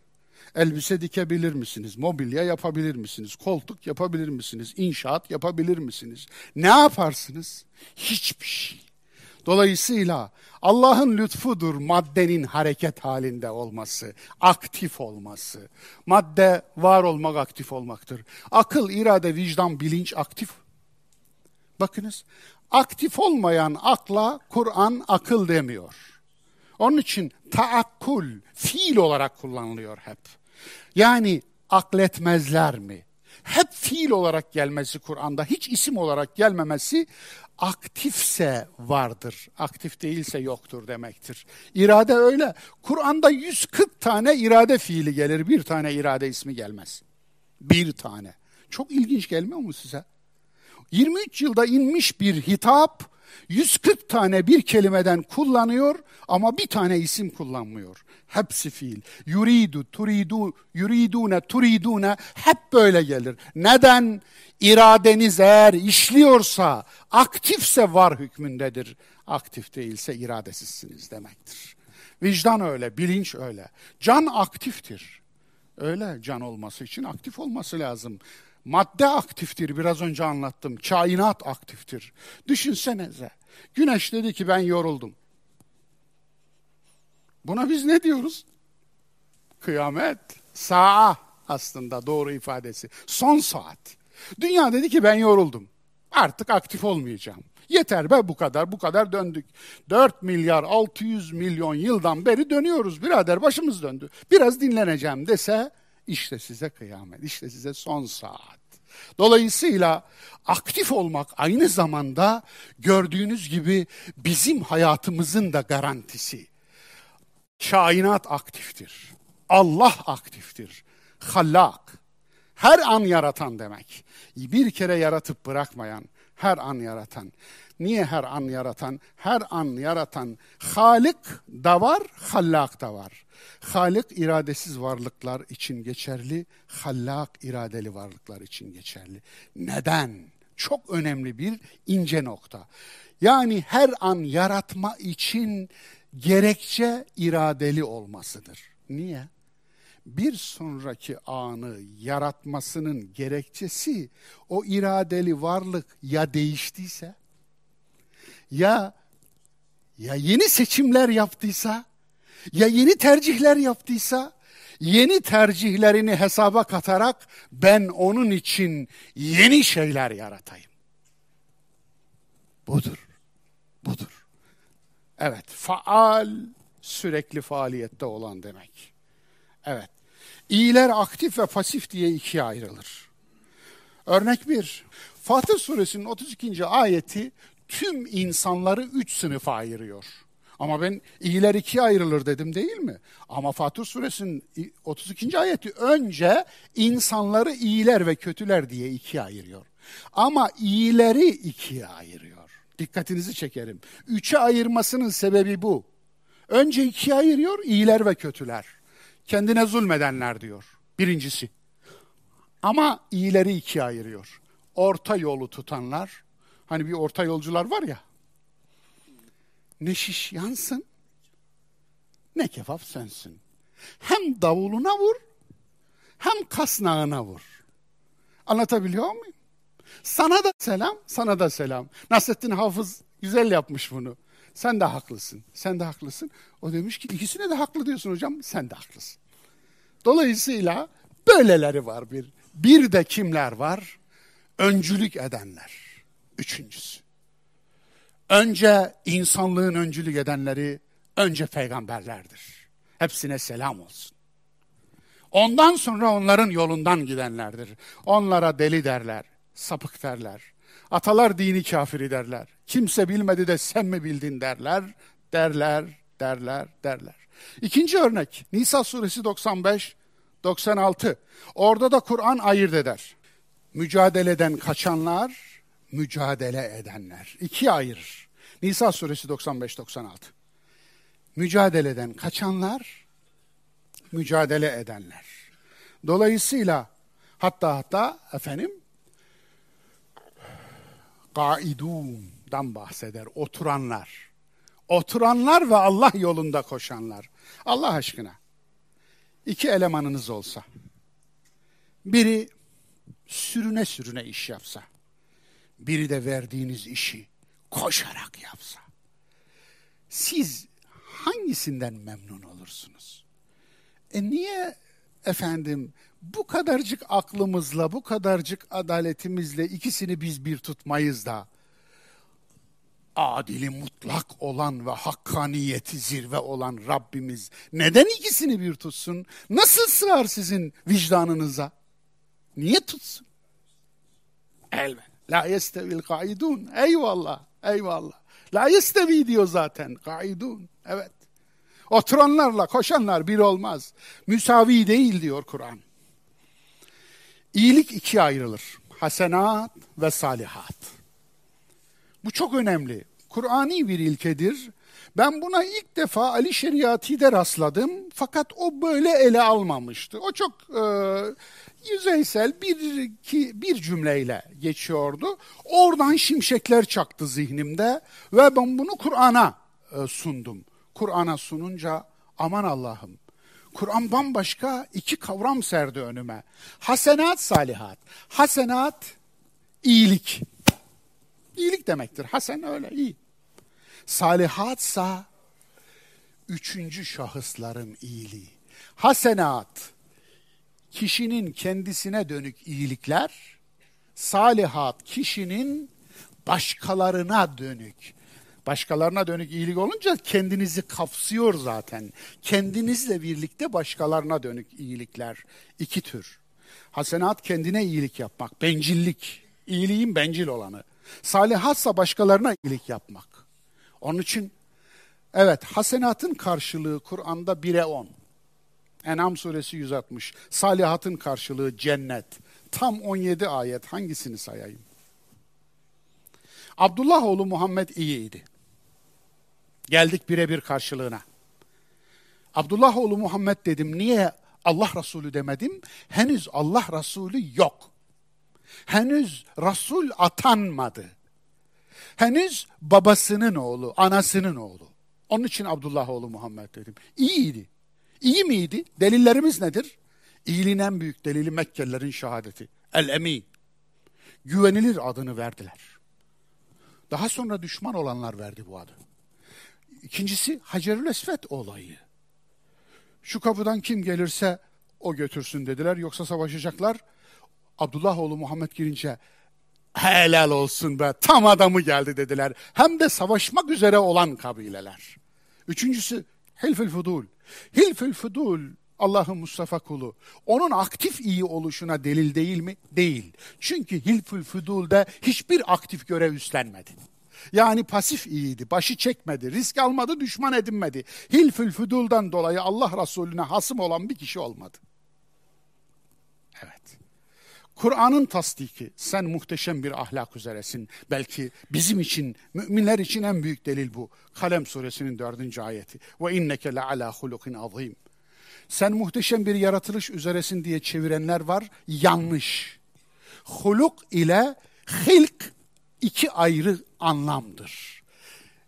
Elbise 0.54 1.00
dikebilir 1.00 1.52
misiniz? 1.52 1.98
Mobilya 1.98 2.42
yapabilir 2.42 2.94
misiniz? 2.94 3.36
Koltuk 3.36 3.86
yapabilir 3.86 4.28
misiniz? 4.28 4.74
İnşaat 4.76 5.30
yapabilir 5.30 5.78
misiniz? 5.78 6.26
Ne 6.56 6.68
yaparsınız? 6.68 7.64
Hiçbir 7.96 8.46
şey. 8.46 8.80
Dolayısıyla 9.46 10.30
Allah'ın 10.62 11.18
lütfudur 11.18 11.74
maddenin 11.74 12.42
hareket 12.42 13.00
halinde 13.00 13.50
olması, 13.50 14.14
aktif 14.40 15.00
olması. 15.00 15.68
Madde 16.06 16.62
var 16.76 17.02
olmak 17.02 17.36
aktif 17.36 17.72
olmaktır. 17.72 18.24
Akıl, 18.50 18.90
irade, 18.90 19.34
vicdan, 19.34 19.80
bilinç 19.80 20.12
aktif. 20.16 20.50
Bakınız, 21.80 22.24
aktif 22.70 23.18
olmayan 23.18 23.76
akla 23.82 24.40
Kur'an 24.48 25.04
akıl 25.08 25.48
demiyor. 25.48 25.94
Onun 26.78 26.96
için 26.96 27.32
taakkul 27.50 28.24
fiil 28.54 28.96
olarak 28.96 29.38
kullanılıyor 29.38 29.98
hep. 29.98 30.18
Yani 30.94 31.42
akletmezler 31.70 32.78
mi? 32.78 33.04
Hep 33.42 33.72
fiil 33.72 34.10
olarak 34.10 34.52
gelmesi 34.52 34.98
Kur'an'da, 34.98 35.44
hiç 35.44 35.68
isim 35.68 35.96
olarak 35.96 36.36
gelmemesi 36.36 37.06
aktifse 37.58 38.68
vardır, 38.78 39.48
aktif 39.58 40.02
değilse 40.02 40.38
yoktur 40.38 40.86
demektir. 40.86 41.46
İrade 41.74 42.14
öyle. 42.14 42.54
Kur'an'da 42.82 43.30
140 43.30 44.00
tane 44.00 44.36
irade 44.36 44.78
fiili 44.78 45.14
gelir, 45.14 45.48
bir 45.48 45.62
tane 45.62 45.92
irade 45.92 46.28
ismi 46.28 46.54
gelmez. 46.54 47.02
Bir 47.60 47.92
tane. 47.92 48.34
Çok 48.70 48.90
ilginç 48.90 49.28
gelmiyor 49.28 49.58
mu 49.58 49.72
size? 49.72 50.04
23 50.90 51.42
yılda 51.42 51.66
inmiş 51.66 52.20
bir 52.20 52.42
hitap, 52.42 53.13
140 53.48 54.08
tane 54.08 54.46
bir 54.46 54.62
kelimeden 54.62 55.22
kullanıyor 55.22 55.98
ama 56.28 56.58
bir 56.58 56.66
tane 56.66 56.98
isim 56.98 57.30
kullanmıyor. 57.30 58.04
Hepsi 58.26 58.70
fiil. 58.70 59.00
Yuridu, 59.26 59.84
turidu, 59.84 60.52
yuridune, 60.74 61.40
turidune 61.40 62.16
hep 62.34 62.72
böyle 62.72 63.02
gelir. 63.02 63.36
Neden? 63.54 64.22
İradeniz 64.60 65.40
eğer 65.40 65.74
işliyorsa, 65.74 66.84
aktifse 67.10 67.92
var 67.92 68.18
hükmündedir. 68.18 68.96
Aktif 69.26 69.74
değilse 69.74 70.14
iradesizsiniz 70.14 71.10
demektir. 71.10 71.76
Vicdan 72.22 72.60
öyle, 72.60 72.96
bilinç 72.96 73.34
öyle. 73.34 73.68
Can 74.00 74.26
aktiftir. 74.26 75.22
Öyle 75.76 76.18
can 76.22 76.40
olması 76.40 76.84
için 76.84 77.04
aktif 77.04 77.38
olması 77.38 77.78
lazım. 77.78 78.18
Madde 78.64 79.06
aktiftir 79.06 79.76
biraz 79.76 80.02
önce 80.02 80.24
anlattım. 80.24 80.76
Kainat 80.76 81.46
aktiftir. 81.46 82.12
Düşünsenize. 82.48 83.30
Güneş 83.74 84.12
dedi 84.12 84.32
ki 84.32 84.48
ben 84.48 84.58
yoruldum. 84.58 85.14
Buna 87.44 87.70
biz 87.70 87.84
ne 87.84 88.02
diyoruz? 88.02 88.44
Kıyamet. 89.60 90.18
Sa'a 90.54 91.16
aslında 91.48 92.06
doğru 92.06 92.32
ifadesi. 92.32 92.88
Son 93.06 93.38
saat. 93.38 93.96
Dünya 94.40 94.72
dedi 94.72 94.88
ki 94.88 95.02
ben 95.02 95.14
yoruldum. 95.14 95.68
Artık 96.10 96.50
aktif 96.50 96.84
olmayacağım. 96.84 97.44
Yeter 97.68 98.10
be 98.10 98.28
bu 98.28 98.36
kadar, 98.36 98.72
bu 98.72 98.78
kadar 98.78 99.12
döndük. 99.12 99.46
4 99.90 100.22
milyar 100.22 100.64
600 100.64 101.32
milyon 101.32 101.74
yıldan 101.74 102.26
beri 102.26 102.50
dönüyoruz 102.50 103.02
birader 103.02 103.42
başımız 103.42 103.82
döndü. 103.82 104.08
Biraz 104.30 104.60
dinleneceğim 104.60 105.26
dese 105.26 105.70
işte 106.06 106.38
size 106.38 106.70
kıyamet, 106.70 107.24
işte 107.24 107.50
size 107.50 107.74
son 107.74 108.04
saat. 108.04 108.64
Dolayısıyla 109.18 110.02
aktif 110.46 110.92
olmak 110.92 111.28
aynı 111.36 111.68
zamanda 111.68 112.42
gördüğünüz 112.78 113.48
gibi 113.48 113.86
bizim 114.16 114.62
hayatımızın 114.62 115.52
da 115.52 115.60
garantisi. 115.60 116.46
Kainat 117.70 118.32
aktiftir. 118.32 119.12
Allah 119.48 119.94
aktiftir. 120.06 120.84
Hallak. 121.18 121.98
Her 122.54 122.78
an 122.78 123.00
yaratan 123.00 123.58
demek. 123.58 124.04
Bir 124.36 124.70
kere 124.70 124.94
yaratıp 124.94 125.46
bırakmayan, 125.46 126.04
her 126.34 126.58
an 126.58 126.74
yaratan. 126.74 127.32
Niye 127.80 128.04
her 128.04 128.24
an 128.24 128.40
yaratan? 128.40 129.00
Her 129.16 129.42
an 129.50 129.64
yaratan 129.64 130.38
Halik 130.58 131.16
da 131.48 131.80
var, 131.80 132.02
Hallak 132.20 132.80
da 132.80 132.94
var. 132.94 133.23
Halik 133.60 134.06
iradesiz 134.10 134.80
varlıklar 134.80 135.42
için 135.50 135.84
geçerli, 135.84 136.46
Hallak 136.66 137.30
iradeli 137.44 137.94
varlıklar 137.94 138.40
için 138.40 138.72
geçerli. 138.72 139.22
Neden? 139.56 140.10
Çok 140.56 140.90
önemli 140.90 141.38
bir 141.38 141.60
ince 141.86 142.24
nokta. 142.24 142.68
Yani 143.20 143.60
her 143.60 143.90
an 144.00 144.16
yaratma 144.16 144.96
için 144.96 145.68
gerekçe 146.16 147.04
iradeli 147.16 147.84
olmasıdır. 147.84 148.60
Niye? 148.90 149.28
Bir 150.06 150.32
sonraki 150.32 151.18
anı 151.26 151.80
yaratmasının 152.00 153.12
gerekçesi 153.14 154.10
o 154.48 154.64
iradeli 154.64 155.42
varlık 155.42 155.86
ya 156.02 156.34
değiştiyse 156.34 157.14
ya 158.50 158.94
ya 159.98 160.14
yeni 160.14 160.48
seçimler 160.48 161.08
yaptıysa 161.08 161.84
ya 162.52 162.66
yeni 162.66 162.98
tercihler 162.98 163.56
yaptıysa 163.56 164.32
yeni 164.80 165.20
tercihlerini 165.20 166.16
hesaba 166.16 166.64
katarak 166.64 167.28
ben 167.52 167.88
onun 167.88 168.30
için 168.30 168.88
yeni 169.14 169.64
şeyler 169.64 170.10
yaratayım. 170.10 170.70
Budur. 172.66 173.08
Budur. 173.84 174.26
Evet, 175.18 175.44
faal 175.48 176.28
sürekli 176.80 177.40
faaliyette 177.40 178.04
olan 178.04 178.42
demek. 178.42 178.92
Evet. 179.64 179.90
İyiler 180.48 180.90
aktif 180.94 181.38
ve 181.38 181.46
pasif 181.46 181.90
diye 181.90 182.10
ikiye 182.10 182.42
ayrılır. 182.42 183.08
Örnek 184.06 184.48
bir, 184.48 184.84
Fatih 185.22 185.58
suresinin 185.58 186.04
32. 186.04 186.64
ayeti 186.64 187.32
tüm 187.68 188.06
insanları 188.06 188.82
üç 188.82 189.12
sınıfa 189.12 189.52
ayırıyor. 189.52 190.04
Ama 190.64 190.80
ben 190.80 191.00
iyiler 191.20 191.54
ikiye 191.54 191.82
ayrılır 191.82 192.26
dedim 192.26 192.54
değil 192.54 192.76
mi? 192.76 192.98
Ama 193.28 193.52
Fatır 193.52 193.84
Suresinin 193.84 194.42
32. 194.84 195.38
ayeti 195.38 195.70
önce 195.70 196.44
insanları 196.74 197.52
iyiler 197.52 198.06
ve 198.06 198.14
kötüler 198.14 198.70
diye 198.70 198.90
ikiye 198.90 199.22
ayırıyor. 199.22 199.66
Ama 200.12 200.50
iyileri 200.58 201.28
ikiye 201.28 201.86
ayırıyor. 201.86 202.50
Dikkatinizi 202.78 203.34
çekerim. 203.34 203.80
Üçe 204.06 204.38
ayırmasının 204.38 205.08
sebebi 205.08 205.62
bu. 205.62 205.84
Önce 206.48 206.84
ikiye 206.84 207.16
ayırıyor 207.16 207.64
iyiler 207.64 208.06
ve 208.06 208.14
kötüler. 208.14 208.66
Kendine 209.26 209.66
zulmedenler 209.66 210.40
diyor. 210.40 210.64
Birincisi. 210.98 211.50
Ama 212.62 213.00
iyileri 213.10 213.52
ikiye 213.52 213.84
ayırıyor. 213.84 214.40
Orta 214.74 215.16
yolu 215.16 215.50
tutanlar, 215.50 216.24
hani 216.66 216.86
bir 216.86 216.92
orta 216.92 217.24
yolcular 217.24 217.70
var 217.70 217.82
ya, 217.82 218.00
ne 219.80 219.94
şiş 219.94 220.32
yansın 220.32 220.84
ne 222.36 222.48
kebap 222.48 222.82
sönsün. 222.82 223.40
Hem 223.98 224.42
davuluna 224.42 224.98
vur 224.98 225.14
hem 226.18 226.48
kasnağına 226.48 227.24
vur. 227.24 227.40
Anlatabiliyor 228.46 229.10
muyum? 229.10 229.34
Sana 230.02 230.44
da 230.44 230.52
selam, 230.58 230.98
sana 231.06 231.38
da 231.38 231.50
selam. 231.50 231.88
Nasrettin 232.10 232.50
Hafız 232.50 233.02
güzel 233.22 233.50
yapmış 233.50 233.92
bunu. 233.92 234.16
Sen 234.54 234.80
de 234.80 234.84
haklısın, 234.84 235.44
sen 235.54 235.80
de 235.80 235.84
haklısın. 235.84 236.30
O 236.62 236.72
demiş 236.72 236.98
ki 236.98 237.08
ikisine 237.08 237.50
de 237.50 237.54
haklı 237.54 237.86
diyorsun 237.86 238.10
hocam, 238.10 238.42
sen 238.42 238.70
de 238.70 238.74
haklısın. 238.74 239.20
Dolayısıyla 240.04 240.88
böyleleri 241.28 241.86
var 241.86 242.10
bir. 242.10 242.32
Bir 242.54 242.92
de 242.92 243.04
kimler 243.04 243.52
var? 243.52 243.98
Öncülük 244.58 245.16
edenler. 245.16 245.72
Üçüncüsü. 246.38 247.03
Önce 248.34 248.94
insanlığın 249.04 249.74
öncülük 249.74 250.16
edenleri 250.16 250.80
önce 251.16 251.46
peygamberlerdir. 251.46 252.68
Hepsine 252.98 253.38
selam 253.38 253.80
olsun. 253.80 254.16
Ondan 255.30 255.76
sonra 255.76 256.10
onların 256.10 256.50
yolundan 256.50 257.06
gidenlerdir. 257.06 257.68
Onlara 258.06 258.58
deli 258.58 258.84
derler, 258.84 259.24
sapık 259.54 260.02
derler. 260.02 260.42
Atalar 260.90 261.38
dini 261.38 261.62
kafiri 261.62 262.10
derler. 262.10 262.48
Kimse 262.66 263.08
bilmedi 263.08 263.46
de 263.46 263.58
sen 263.58 263.86
mi 263.86 264.04
bildin 264.04 264.40
derler, 264.40 264.84
derler, 265.32 265.84
derler, 266.20 266.66
derler. 266.84 267.16
İkinci 267.60 267.98
örnek 267.98 268.46
Nisa 268.52 268.84
suresi 268.84 269.24
95, 269.24 269.96
96. 270.44 271.18
Orada 271.54 271.92
da 271.92 272.00
Kur'an 272.00 272.38
ayırt 272.38 272.74
eder. 272.74 273.16
Mücadeleden 273.74 274.56
kaçanlar, 274.56 275.53
mücadele 275.94 276.78
edenler. 276.78 277.36
İkiye 277.40 277.70
ayırır. 277.70 278.28
Nisa 278.62 278.92
suresi 278.92 279.28
95-96. 279.28 280.10
Mücadeleden 281.36 282.14
kaçanlar, 282.14 283.06
mücadele 284.12 284.80
edenler. 284.80 285.24
Dolayısıyla 286.06 286.90
hatta 287.38 287.76
hatta 287.76 288.18
efendim 288.32 288.70
gaidundan 291.34 292.74
bahseder. 292.74 293.26
Oturanlar. 293.34 294.30
Oturanlar 294.88 295.70
ve 295.70 295.76
Allah 295.76 296.10
yolunda 296.14 296.62
koşanlar. 296.62 297.30
Allah 297.66 297.92
aşkına. 297.92 298.34
iki 299.46 299.68
elemanınız 299.68 300.30
olsa. 300.30 300.64
Biri 302.04 302.48
sürüne 303.26 303.84
sürüne 303.84 304.24
iş 304.24 304.48
yapsa. 304.48 304.82
Biri 305.86 306.08
de 306.08 306.24
verdiğiniz 306.24 306.86
işi 306.86 307.26
koşarak 307.70 308.42
yapsa. 308.42 308.80
Siz 310.08 310.66
hangisinden 311.24 311.94
memnun 311.94 312.42
olursunuz? 312.42 313.24
E 314.12 314.22
niye 314.30 314.74
efendim 315.24 315.92
bu 316.22 316.46
kadarcık 316.46 317.02
aklımızla, 317.08 317.92
bu 317.92 318.02
kadarcık 318.02 318.66
adaletimizle 318.70 319.64
ikisini 319.64 320.20
biz 320.20 320.44
bir 320.44 320.58
tutmayız 320.58 321.26
da 321.26 321.48
adili 323.16 323.70
mutlak 323.70 324.42
olan 324.42 324.86
ve 324.86 324.90
hakkaniyeti 324.90 325.98
zirve 325.98 326.38
olan 326.38 326.78
Rabbimiz 326.88 327.50
neden 327.72 328.06
ikisini 328.18 328.60
bir 328.60 328.74
tutsun? 328.74 329.26
Nasıl 329.50 329.86
sığar 329.86 330.24
sizin 330.24 330.72
vicdanınıza? 330.88 331.70
Niye 332.56 332.80
tutsun? 332.80 333.26
Elbet. 334.72 335.13
La 335.30 335.44
yestevil 335.46 336.02
kaidun. 336.02 336.70
Eyvallah. 336.76 337.40
Eyvallah. 337.62 338.12
La 338.54 338.68
yestevi 338.68 339.26
diyor 339.26 339.46
zaten. 339.46 339.94
Kaidun. 339.94 340.68
Evet. 340.86 341.10
Oturanlarla 341.90 342.66
koşanlar 342.66 343.26
bir 343.26 343.38
olmaz. 343.38 343.92
Müsavi 344.26 344.86
değil 344.86 345.22
diyor 345.22 345.42
Kur'an. 345.42 345.78
İyilik 347.54 347.92
ikiye 347.92 348.22
ayrılır. 348.22 348.78
Hasenat 349.00 349.70
ve 349.98 350.10
salihat. 350.10 350.76
Bu 352.24 352.30
çok 352.30 352.54
önemli. 352.54 353.04
Kur'ani 353.28 353.88
bir 353.88 353.98
ilkedir. 353.98 354.70
Ben 355.16 355.42
buna 355.42 355.64
ilk 355.64 355.96
defa 355.96 356.30
Ali 356.30 356.54
Şeriati'de 356.54 357.32
rastladım. 357.32 357.90
Fakat 358.14 358.46
o 358.56 358.82
böyle 358.82 359.10
ele 359.10 359.42
almamıştı. 359.42 360.18
O 360.20 360.32
çok 360.32 360.52
e, 360.70 360.82
yüzeysel 361.92 362.62
bir, 362.62 363.02
iki, 363.02 363.62
bir 363.62 363.74
cümleyle 363.74 364.42
geçiyordu. 364.58 365.38
Oradan 365.64 366.16
şimşekler 366.16 366.84
çaktı 366.84 367.26
zihnimde 367.26 368.00
ve 368.32 368.56
ben 368.56 368.78
bunu 368.78 368.90
Kur'an'a 368.90 369.58
e, 369.92 370.06
sundum. 370.06 370.64
Kur'an'a 370.94 371.36
sununca 371.36 372.04
aman 372.38 372.64
Allah'ım 372.64 373.18
Kur'an 373.74 374.12
bambaşka 374.12 374.86
iki 374.94 375.16
kavram 375.16 375.62
serdi 375.62 376.00
önüme. 376.00 376.42
Hasenat, 376.78 377.40
salihat. 377.40 377.98
Hasenat, 378.28 379.16
iyilik. 379.82 380.42
İyilik 381.56 381.86
demektir. 381.86 382.24
Hasen 382.24 382.62
öyle, 382.62 382.90
iyi. 382.90 383.16
Salihatsa, 384.06 385.24
üçüncü 386.48 387.04
şahısların 387.04 387.96
iyiliği. 388.02 388.50
Hasenat, 388.96 389.90
kişinin 390.94 391.52
kendisine 391.52 392.28
dönük 392.28 392.68
iyilikler. 392.68 393.30
Salihat, 394.14 395.04
kişinin 395.04 395.90
başkalarına 396.46 397.58
dönük 397.58 398.14
Başkalarına 398.66 399.26
dönük 399.26 399.52
iyilik 399.52 399.78
olunca 399.78 400.16
kendinizi 400.16 400.82
kapsıyor 400.82 401.54
zaten. 401.54 402.12
Kendinizle 402.42 403.22
birlikte 403.22 403.72
başkalarına 403.72 404.42
dönük 404.42 404.66
iyilikler. 404.80 405.44
iki 405.78 406.00
tür. 406.00 406.38
Hasenat 406.90 407.42
kendine 407.42 407.84
iyilik 407.84 408.20
yapmak, 408.20 408.62
bencillik. 408.62 409.42
İyiliğin 409.66 410.14
bencil 410.14 410.46
olanı. 410.46 410.82
Salihatsa 411.22 411.96
başkalarına 411.96 412.54
iyilik 412.64 412.88
yapmak. 412.88 413.28
Onun 414.00 414.18
için 414.18 414.52
evet 415.34 415.64
hasenatın 415.64 416.34
karşılığı 416.34 417.00
Kur'an'da 417.00 417.52
1'e 417.52 417.84
10. 417.84 418.23
En'am 419.04 419.36
suresi 419.36 419.76
160. 419.76 420.34
Salihatın 420.50 421.16
karşılığı 421.16 421.76
cennet. 421.76 422.26
Tam 422.70 423.00
17 423.00 423.48
ayet 423.48 423.86
hangisini 423.86 424.38
sayayım? 424.38 424.82
Abdullah 426.78 427.22
oğlu 427.22 427.46
Muhammed 427.46 427.88
iyiydi. 427.88 428.44
Geldik 429.86 430.28
birebir 430.28 430.60
karşılığına. 430.60 431.20
Abdullah 432.54 432.96
oğlu 432.96 433.18
Muhammed 433.18 433.56
dedim. 433.66 433.98
Niye 433.98 434.32
Allah 434.64 434.90
Resulü 434.96 435.32
demedim? 435.32 435.80
Henüz 436.08 436.48
Allah 436.52 436.84
Resulü 436.92 437.58
yok. 437.58 437.90
Henüz 438.86 439.44
Resul 439.58 440.10
atanmadı. 440.18 441.10
Henüz 442.16 442.66
babasının 442.82 443.54
oğlu, 443.54 443.94
anasının 443.96 444.56
oğlu. 444.56 444.88
Onun 445.28 445.44
için 445.44 445.64
Abdullah 445.64 446.08
oğlu 446.08 446.28
Muhammed 446.28 446.74
dedim. 446.74 446.94
İyiydi. 447.16 447.68
İyi 448.24 448.44
miydi? 448.44 448.84
Delillerimiz 449.00 449.60
nedir? 449.60 449.98
İyiliğin 450.46 450.78
en 450.78 451.00
büyük 451.00 451.24
delili 451.24 451.50
Mekkelilerin 451.50 452.10
şehadeti. 452.10 452.68
El-Emin. 452.92 453.44
Güvenilir 454.44 455.10
adını 455.10 455.36
verdiler. 455.36 455.80
Daha 457.10 457.28
sonra 457.28 457.62
düşman 457.62 457.94
olanlar 457.94 458.38
verdi 458.38 458.64
bu 458.66 458.78
adı. 458.78 458.92
İkincisi 460.02 460.60
Hacerül 460.62 461.06
Esved 461.06 461.42
olayı. 461.48 461.96
Şu 463.22 463.40
kapıdan 463.40 463.80
kim 463.80 464.02
gelirse 464.02 464.58
o 465.00 465.14
götürsün 465.14 465.66
dediler. 465.66 465.96
Yoksa 465.96 466.26
savaşacaklar. 466.26 466.96
Abdullah 467.78 468.18
oğlu 468.18 468.36
Muhammed 468.36 468.72
girince 468.72 469.18
helal 469.94 470.50
olsun 470.50 470.98
be 470.98 471.12
tam 471.20 471.46
adamı 471.46 471.80
geldi 471.80 472.16
dediler. 472.16 472.52
Hem 472.72 473.00
de 473.00 473.08
savaşmak 473.08 473.70
üzere 473.70 473.98
olan 473.98 474.36
kabileler. 474.36 475.16
Üçüncüsü 475.68 476.24
Hilfül 476.62 476.88
Fudul. 476.90 477.24
Hilfül 477.76 478.12
Fudul 478.12 478.60
Allah'ın 478.98 479.38
Mustafa 479.38 479.78
kulu. 479.78 480.14
Onun 480.46 480.70
aktif 480.70 481.20
iyi 481.20 481.44
oluşuna 481.44 482.04
delil 482.04 482.34
değil 482.34 482.60
mi? 482.60 482.76
Değil. 482.92 483.32
Çünkü 483.60 484.04
Hilfül 484.04 484.44
Fudul'de 484.44 485.06
hiçbir 485.22 485.72
aktif 485.72 486.06
görev 486.06 486.32
üstlenmedi. 486.32 486.90
Yani 487.52 487.84
pasif 487.84 488.26
iyiydi, 488.26 488.70
başı 488.70 488.96
çekmedi, 488.96 489.52
risk 489.52 489.78
almadı, 489.78 490.20
düşman 490.20 490.52
edinmedi. 490.52 491.04
Hilfül 491.32 491.72
füduldan 491.72 492.32
dolayı 492.32 492.62
Allah 492.62 493.02
Resulüne 493.02 493.40
hasım 493.40 493.80
olan 493.80 494.08
bir 494.08 494.14
kişi 494.14 494.38
olmadı. 494.38 494.78
Evet. 496.62 497.03
Kur'an'ın 497.84 498.26
tasdiki, 498.26 498.90
sen 498.96 499.24
muhteşem 499.24 499.82
bir 499.82 500.00
ahlak 500.02 500.36
üzeresin. 500.36 500.88
Belki 501.10 501.50
bizim 501.72 502.00
için, 502.00 502.36
müminler 502.54 502.98
için 502.98 503.22
en 503.22 503.42
büyük 503.42 503.66
delil 503.66 503.94
bu. 503.94 504.10
Kalem 504.34 504.66
suresinin 504.66 505.18
dördüncü 505.18 505.60
ayeti. 505.60 505.98
Ve 506.20 506.34
inneke 506.34 506.74
le 506.74 506.80
ala 506.80 507.12
hulukin 507.12 507.54
azim. 507.54 507.96
Sen 508.68 508.92
muhteşem 508.92 509.46
bir 509.46 509.54
yaratılış 509.54 510.10
üzeresin 510.10 510.64
diye 510.64 510.80
çevirenler 510.80 511.40
var. 511.40 511.70
Yanlış. 511.88 512.78
Huluk 513.44 514.02
ile 514.10 514.54
hilk 515.06 515.52
iki 516.00 516.30
ayrı 516.30 516.78
anlamdır. 517.00 518.02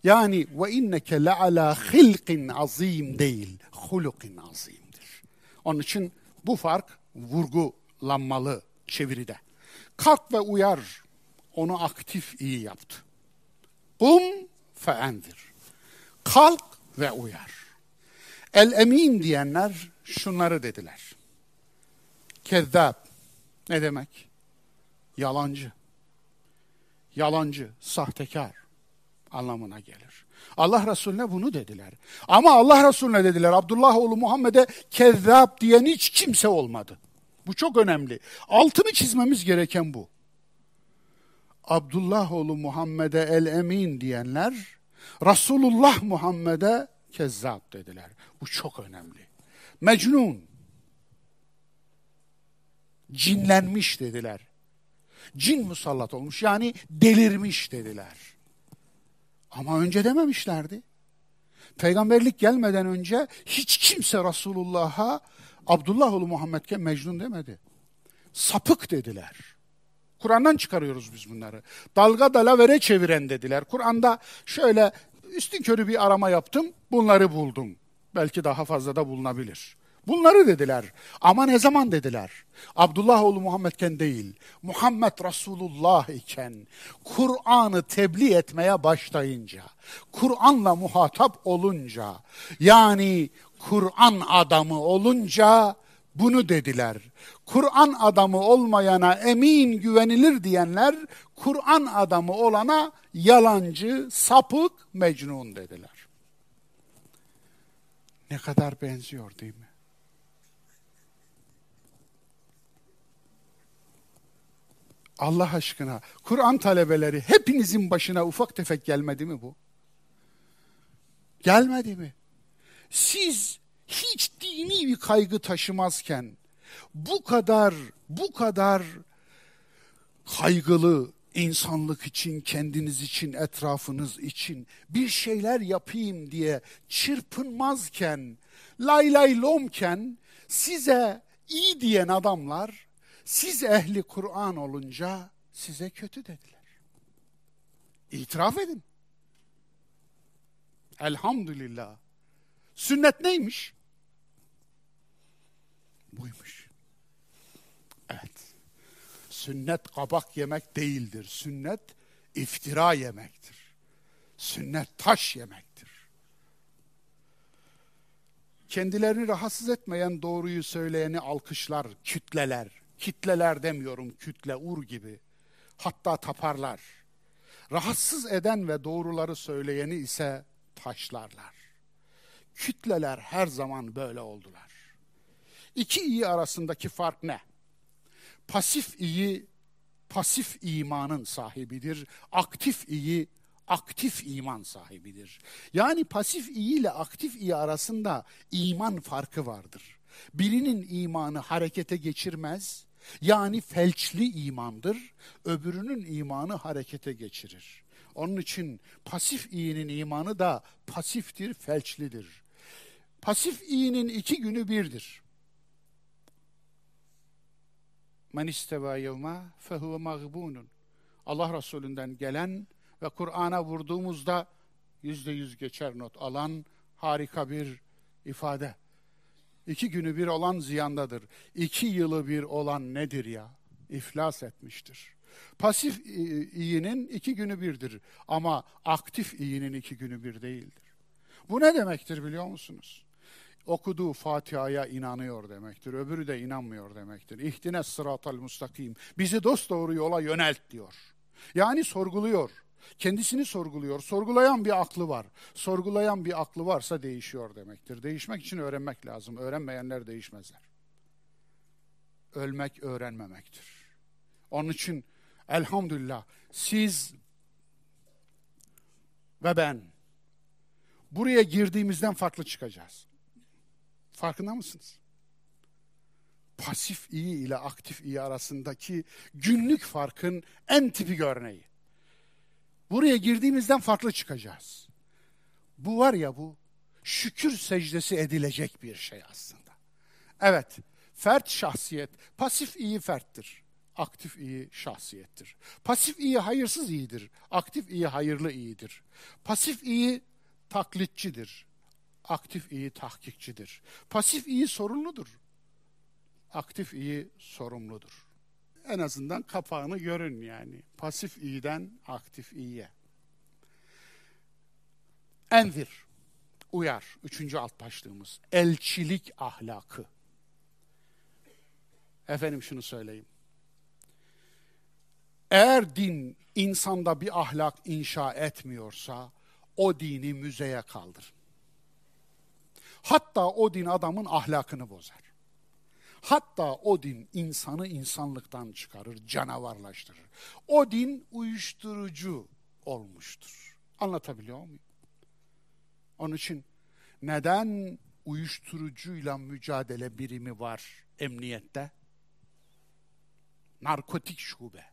Yani 0.04 0.46
ve 0.54 0.70
inneke 0.70 1.24
le 1.24 1.32
ala 1.32 1.74
hilkin 1.74 2.48
azim 2.48 3.18
değil, 3.18 3.58
hulukin 3.72 4.36
azimdir. 4.36 5.22
Onun 5.64 5.80
için 5.80 6.12
bu 6.46 6.56
fark 6.56 6.98
vurgulanmalı 7.14 8.62
çeviride. 8.86 9.36
Kalk 9.96 10.32
ve 10.32 10.40
uyar, 10.40 11.02
onu 11.54 11.84
aktif 11.84 12.40
iyi 12.40 12.60
yaptı. 12.60 12.96
Kum 13.98 14.22
feendir. 14.74 15.52
Kalk 16.24 16.64
ve 16.98 17.10
uyar. 17.10 17.52
El 18.54 18.72
emin 18.72 19.22
diyenler 19.22 19.88
şunları 20.04 20.62
dediler. 20.62 21.16
Kezzab 22.44 22.94
ne 23.68 23.82
demek? 23.82 24.28
Yalancı 25.16 25.72
yalancı, 27.16 27.68
sahtekar 27.80 28.52
anlamına 29.30 29.80
gelir. 29.80 30.26
Allah 30.56 30.86
Resulüne 30.86 31.30
bunu 31.30 31.54
dediler. 31.54 31.92
Ama 32.28 32.52
Allah 32.52 32.88
Resulüne 32.88 33.24
dediler 33.24 33.52
Abdullah 33.52 33.96
oğlu 33.96 34.16
Muhammed'e 34.16 34.66
kezzap 34.90 35.60
diyen 35.60 35.86
hiç 35.86 36.10
kimse 36.10 36.48
olmadı. 36.48 36.98
Bu 37.46 37.54
çok 37.54 37.76
önemli. 37.76 38.20
Altını 38.48 38.92
çizmemiz 38.92 39.44
gereken 39.44 39.94
bu. 39.94 40.08
Abdullah 41.64 42.32
oğlu 42.32 42.56
Muhammed'e 42.56 43.20
el 43.20 43.46
emin 43.46 44.00
diyenler 44.00 44.54
Resulullah 45.22 46.02
Muhammed'e 46.02 46.88
kezzap 47.12 47.72
dediler. 47.72 48.10
Bu 48.40 48.46
çok 48.46 48.80
önemli. 48.80 49.26
Mecnun. 49.80 50.46
cinlenmiş 53.12 54.00
dediler. 54.00 54.40
Cin 55.36 55.66
musallat 55.66 56.14
olmuş 56.14 56.42
yani 56.42 56.74
delirmiş 56.90 57.72
dediler. 57.72 58.16
Ama 59.50 59.80
önce 59.80 60.04
dememişlerdi. 60.04 60.82
Peygamberlik 61.78 62.38
gelmeden 62.38 62.86
önce 62.86 63.26
hiç 63.46 63.76
kimse 63.76 64.24
Resulullah'a 64.24 65.20
Abdullah 65.66 66.14
oğlu 66.14 66.26
Muhammed'ke 66.26 66.76
Mecnun 66.76 67.20
demedi. 67.20 67.58
Sapık 68.32 68.90
dediler. 68.90 69.56
Kur'an'dan 70.18 70.56
çıkarıyoruz 70.56 71.12
biz 71.14 71.30
bunları. 71.30 71.62
Dalga 71.96 72.34
dalavere 72.34 72.78
çeviren 72.78 73.28
dediler. 73.28 73.64
Kur'an'da 73.64 74.18
şöyle 74.46 74.92
üstün 75.32 75.62
körü 75.62 75.88
bir 75.88 76.06
arama 76.06 76.30
yaptım, 76.30 76.66
bunları 76.90 77.32
buldum. 77.32 77.76
Belki 78.14 78.44
daha 78.44 78.64
fazla 78.64 78.96
da 78.96 79.08
bulunabilir. 79.08 79.76
Bunları 80.06 80.46
dediler. 80.46 80.84
Ama 81.20 81.46
ne 81.46 81.58
zaman 81.58 81.92
dediler? 81.92 82.30
Abdullah 82.76 83.22
oğlu 83.22 83.40
Muhammedken 83.40 83.98
değil, 83.98 84.34
Muhammed 84.62 85.24
Resulullah 85.24 86.08
iken, 86.08 86.66
Kur'an'ı 87.04 87.82
tebliğ 87.82 88.34
etmeye 88.34 88.82
başlayınca, 88.82 89.62
Kur'an'la 90.12 90.74
muhatap 90.74 91.38
olunca, 91.44 92.14
yani 92.60 93.30
Kur'an 93.58 94.22
adamı 94.28 94.80
olunca 94.80 95.74
bunu 96.14 96.48
dediler. 96.48 96.96
Kur'an 97.46 97.94
adamı 98.00 98.40
olmayana 98.40 99.12
emin 99.12 99.72
güvenilir 99.72 100.44
diyenler, 100.44 100.94
Kur'an 101.36 101.86
adamı 101.86 102.32
olana 102.32 102.92
yalancı, 103.14 104.08
sapık, 104.10 104.72
mecnun 104.94 105.56
dediler. 105.56 106.06
Ne 108.30 108.38
kadar 108.38 108.80
benziyor 108.82 109.38
değil 109.38 109.54
mi? 109.56 109.65
Allah 115.18 115.54
aşkına 115.54 116.00
Kur'an 116.22 116.58
talebeleri 116.58 117.20
hepinizin 117.20 117.90
başına 117.90 118.26
ufak 118.26 118.56
tefek 118.56 118.84
gelmedi 118.84 119.26
mi 119.26 119.42
bu? 119.42 119.54
Gelmedi 121.42 121.96
mi? 121.96 122.14
Siz 122.90 123.58
hiç 123.88 124.30
dini 124.40 124.86
bir 124.86 124.96
kaygı 124.96 125.38
taşımazken 125.38 126.36
bu 126.94 127.24
kadar 127.24 127.74
bu 128.08 128.32
kadar 128.32 128.82
kaygılı 130.38 131.12
insanlık 131.34 132.06
için, 132.06 132.40
kendiniz 132.40 133.02
için, 133.02 133.32
etrafınız 133.32 134.18
için 134.18 134.66
bir 134.90 135.08
şeyler 135.08 135.60
yapayım 135.60 136.30
diye 136.30 136.60
çırpınmazken, 136.88 138.38
lay 138.80 139.12
lay 139.12 139.40
lomken 139.40 140.18
size 140.48 141.22
iyi 141.48 141.80
diyen 141.80 142.08
adamlar 142.08 142.85
siz 143.26 143.62
ehli 143.62 144.02
Kur'an 144.02 144.56
olunca 144.56 145.30
size 145.52 145.90
kötü 145.90 146.26
dediler. 146.26 146.62
İtiraf 148.10 148.58
edin. 148.58 148.82
Elhamdülillah. 151.00 151.96
Sünnet 152.74 153.20
neymiş? 153.20 153.74
Buymuş. 156.12 156.70
Evet. 158.10 158.54
Sünnet 159.30 159.88
kabak 159.88 160.36
yemek 160.36 160.76
değildir. 160.76 161.24
Sünnet 161.24 161.80
iftira 162.34 162.92
yemektir. 162.92 163.56
Sünnet 164.36 164.98
taş 164.98 165.36
yemektir. 165.36 165.90
Kendilerini 168.68 169.28
rahatsız 169.28 169.68
etmeyen 169.68 170.22
doğruyu 170.22 170.62
söyleyeni 170.62 171.20
alkışlar, 171.20 171.86
kütleler. 172.04 172.85
Kitleler 172.98 173.62
demiyorum, 173.62 174.10
kütle, 174.10 174.56
ur 174.56 174.82
gibi. 174.82 175.20
Hatta 175.76 176.16
taparlar. 176.16 176.80
Rahatsız 177.72 178.32
eden 178.32 178.68
ve 178.68 178.84
doğruları 178.84 179.36
söyleyeni 179.36 179.94
ise 179.94 180.44
taşlarlar. 180.74 181.54
Kütleler 182.54 183.18
her 183.18 183.46
zaman 183.46 183.96
böyle 183.96 184.20
oldular. 184.20 184.72
İki 185.74 186.00
iyi 186.00 186.26
arasındaki 186.26 186.88
fark 186.88 187.22
ne? 187.22 187.40
Pasif 188.48 189.00
iyi, 189.00 189.46
pasif 190.08 190.58
imanın 190.62 191.24
sahibidir. 191.24 192.06
Aktif 192.32 192.88
iyi, 192.88 193.28
aktif 193.66 194.26
iman 194.26 194.62
sahibidir. 194.62 195.38
Yani 195.72 196.04
pasif 196.04 196.48
iyi 196.48 196.80
ile 196.80 196.90
aktif 196.90 197.36
iyi 197.36 197.56
arasında 197.56 198.24
iman 198.50 199.00
farkı 199.00 199.46
vardır. 199.46 199.96
Birinin 200.34 200.86
imanı 200.90 201.38
harekete 201.38 201.96
geçirmez, 201.96 202.85
yani 203.20 203.60
felçli 203.60 204.24
imandır, 204.24 205.14
öbürünün 205.44 206.04
imanı 206.14 206.54
harekete 206.54 207.12
geçirir. 207.12 207.82
Onun 208.14 208.36
için 208.36 208.80
pasif 209.04 209.52
iyinin 209.52 209.88
imanı 209.88 210.38
da 210.38 210.62
pasiftir, 210.86 211.54
felçlidir. 211.54 212.42
Pasif 213.22 213.62
iyinin 213.62 214.08
iki 214.08 214.40
günü 214.40 214.68
birdir. 214.68 215.22
Men 218.32 218.46
isteva 218.46 218.96
yevma 218.96 219.44
fehuve 219.58 219.96
mağbunun. 219.96 220.68
Allah 221.26 221.56
Resulünden 221.56 222.16
gelen 222.16 222.66
ve 223.02 223.08
Kur'an'a 223.08 223.64
vurduğumuzda 223.64 224.46
yüzde 225.02 225.32
yüz 225.32 225.56
geçer 225.56 225.98
not 225.98 226.16
alan 226.16 226.64
harika 226.96 227.50
bir 227.50 227.80
ifade. 228.24 228.74
İki 229.66 229.90
günü 229.90 230.16
bir 230.16 230.26
olan 230.26 230.58
ziyandadır. 230.58 231.22
İki 231.54 231.86
yılı 231.86 232.28
bir 232.28 232.42
olan 232.42 232.94
nedir 232.94 233.24
ya? 233.24 233.50
İflas 233.90 234.42
etmiştir. 234.42 235.16
Pasif 235.58 236.06
iyinin 236.54 237.08
iki 237.08 237.34
günü 237.34 237.60
birdir 237.60 238.00
ama 238.28 238.64
aktif 238.84 239.40
iyinin 239.40 239.72
iki 239.72 239.96
günü 239.96 240.24
bir 240.24 240.42
değildir. 240.42 240.82
Bu 241.48 241.60
ne 241.60 241.74
demektir 241.74 242.24
biliyor 242.24 242.46
musunuz? 242.46 243.04
Okuduğu 243.66 244.12
Fatiha'ya 244.12 244.86
inanıyor 244.86 245.48
demektir. 245.48 245.94
Öbürü 245.94 246.26
de 246.26 246.40
inanmıyor 246.40 246.94
demektir. 246.94 247.38
İhtine 247.38 247.82
sıratal 247.82 248.34
mustakim. 248.34 248.96
Bizi 249.18 249.42
dost 249.42 249.70
doğru 249.70 249.94
yola 249.94 250.20
yönelt 250.20 250.70
diyor. 250.70 250.94
Yani 251.54 251.84
sorguluyor. 251.84 252.50
Kendisini 252.98 253.44
sorguluyor. 253.44 254.00
Sorgulayan 254.00 254.64
bir 254.64 254.80
aklı 254.80 255.08
var. 255.08 255.26
Sorgulayan 255.54 256.24
bir 256.24 256.40
aklı 256.40 256.66
varsa 256.66 257.02
değişiyor 257.02 257.54
demektir. 257.54 258.02
Değişmek 258.02 258.42
için 258.42 258.58
öğrenmek 258.58 259.06
lazım. 259.06 259.36
Öğrenmeyenler 259.36 260.06
değişmezler. 260.06 260.60
Ölmek 262.34 262.82
öğrenmemektir. 262.82 263.66
Onun 264.50 264.68
için 264.68 265.04
elhamdülillah 265.48 266.24
siz 266.52 267.14
ve 269.42 269.56
ben 269.56 269.82
buraya 271.10 271.42
girdiğimizden 271.42 272.14
farklı 272.14 272.44
çıkacağız. 272.44 273.06
Farkında 274.12 274.54
mısınız? 274.54 274.98
Pasif 276.58 277.12
iyi 277.12 277.46
ile 277.46 277.56
aktif 277.56 278.04
iyi 278.04 278.20
arasındaki 278.20 279.04
günlük 279.34 279.82
farkın 279.82 280.42
en 280.68 280.90
tipik 280.90 281.20
örneği. 281.20 281.64
Buraya 282.90 283.16
girdiğimizden 283.16 283.80
farklı 283.80 284.12
çıkacağız. 284.12 284.88
Bu 285.78 285.98
var 285.98 286.14
ya 286.14 286.36
bu 286.36 286.56
şükür 287.02 287.56
secdesi 287.56 288.16
edilecek 288.16 288.82
bir 288.82 288.94
şey 288.94 289.22
aslında. 289.30 289.70
Evet, 290.40 290.78
fert 291.14 291.48
şahsiyet, 291.48 292.10
pasif 292.36 292.76
iyi 292.76 293.00
ferttir. 293.00 293.62
Aktif 293.96 294.38
iyi 294.38 294.68
şahsiyettir. 294.72 295.56
Pasif 295.84 296.20
iyi 296.20 296.38
hayırsız 296.38 296.90
iyidir. 296.90 297.30
Aktif 297.50 297.90
iyi 297.90 298.06
hayırlı 298.06 298.52
iyidir. 298.52 299.02
Pasif 299.44 299.82
iyi 299.82 300.22
taklitçidir. 300.68 301.66
Aktif 302.24 302.72
iyi 302.72 302.90
tahkikçidir. 302.90 303.82
Pasif 304.10 304.48
iyi 304.48 304.68
sorumludur. 304.68 305.38
Aktif 306.52 306.94
iyi 306.94 307.28
sorumludur 307.38 308.25
en 308.88 308.98
azından 308.98 309.42
kapağını 309.42 309.98
görün 309.98 310.40
yani. 310.40 310.82
Pasif 310.96 311.38
iyiden 311.38 311.90
aktif 312.06 312.52
iyiye. 312.52 312.88
Envir, 315.50 315.88
uyar. 316.72 317.16
Üçüncü 317.24 317.58
alt 317.58 317.80
başlığımız. 317.80 318.40
Elçilik 318.52 319.32
ahlakı. 319.38 320.04
Efendim 322.28 322.62
şunu 322.62 322.82
söyleyeyim. 322.82 323.26
Eğer 325.50 325.96
din 325.96 326.36
insanda 326.54 327.20
bir 327.20 327.40
ahlak 327.40 327.74
inşa 327.84 328.32
etmiyorsa 328.32 329.32
o 329.76 330.00
dini 330.00 330.34
müzeye 330.34 330.82
kaldır. 330.82 331.32
Hatta 333.02 333.48
o 333.48 333.74
din 333.74 333.84
adamın 333.84 334.24
ahlakını 334.24 334.90
bozar. 334.90 335.25
Hatta 336.26 336.74
o 336.74 337.02
din 337.02 337.28
insanı 337.32 337.86
insanlıktan 337.86 338.72
çıkarır, 338.72 339.26
canavarlaştırır. 339.26 340.26
O 340.68 340.90
din 340.90 341.26
uyuşturucu 341.30 342.48
olmuştur. 342.86 343.76
Anlatabiliyor 343.98 344.58
muyum? 344.58 344.80
Onun 346.18 346.34
için 346.34 346.64
neden 347.22 347.98
uyuşturucuyla 348.24 349.38
mücadele 349.38 350.18
birimi 350.18 350.60
var 350.60 351.04
emniyette? 351.18 351.90
Narkotik 353.82 354.38
şube. 354.38 354.84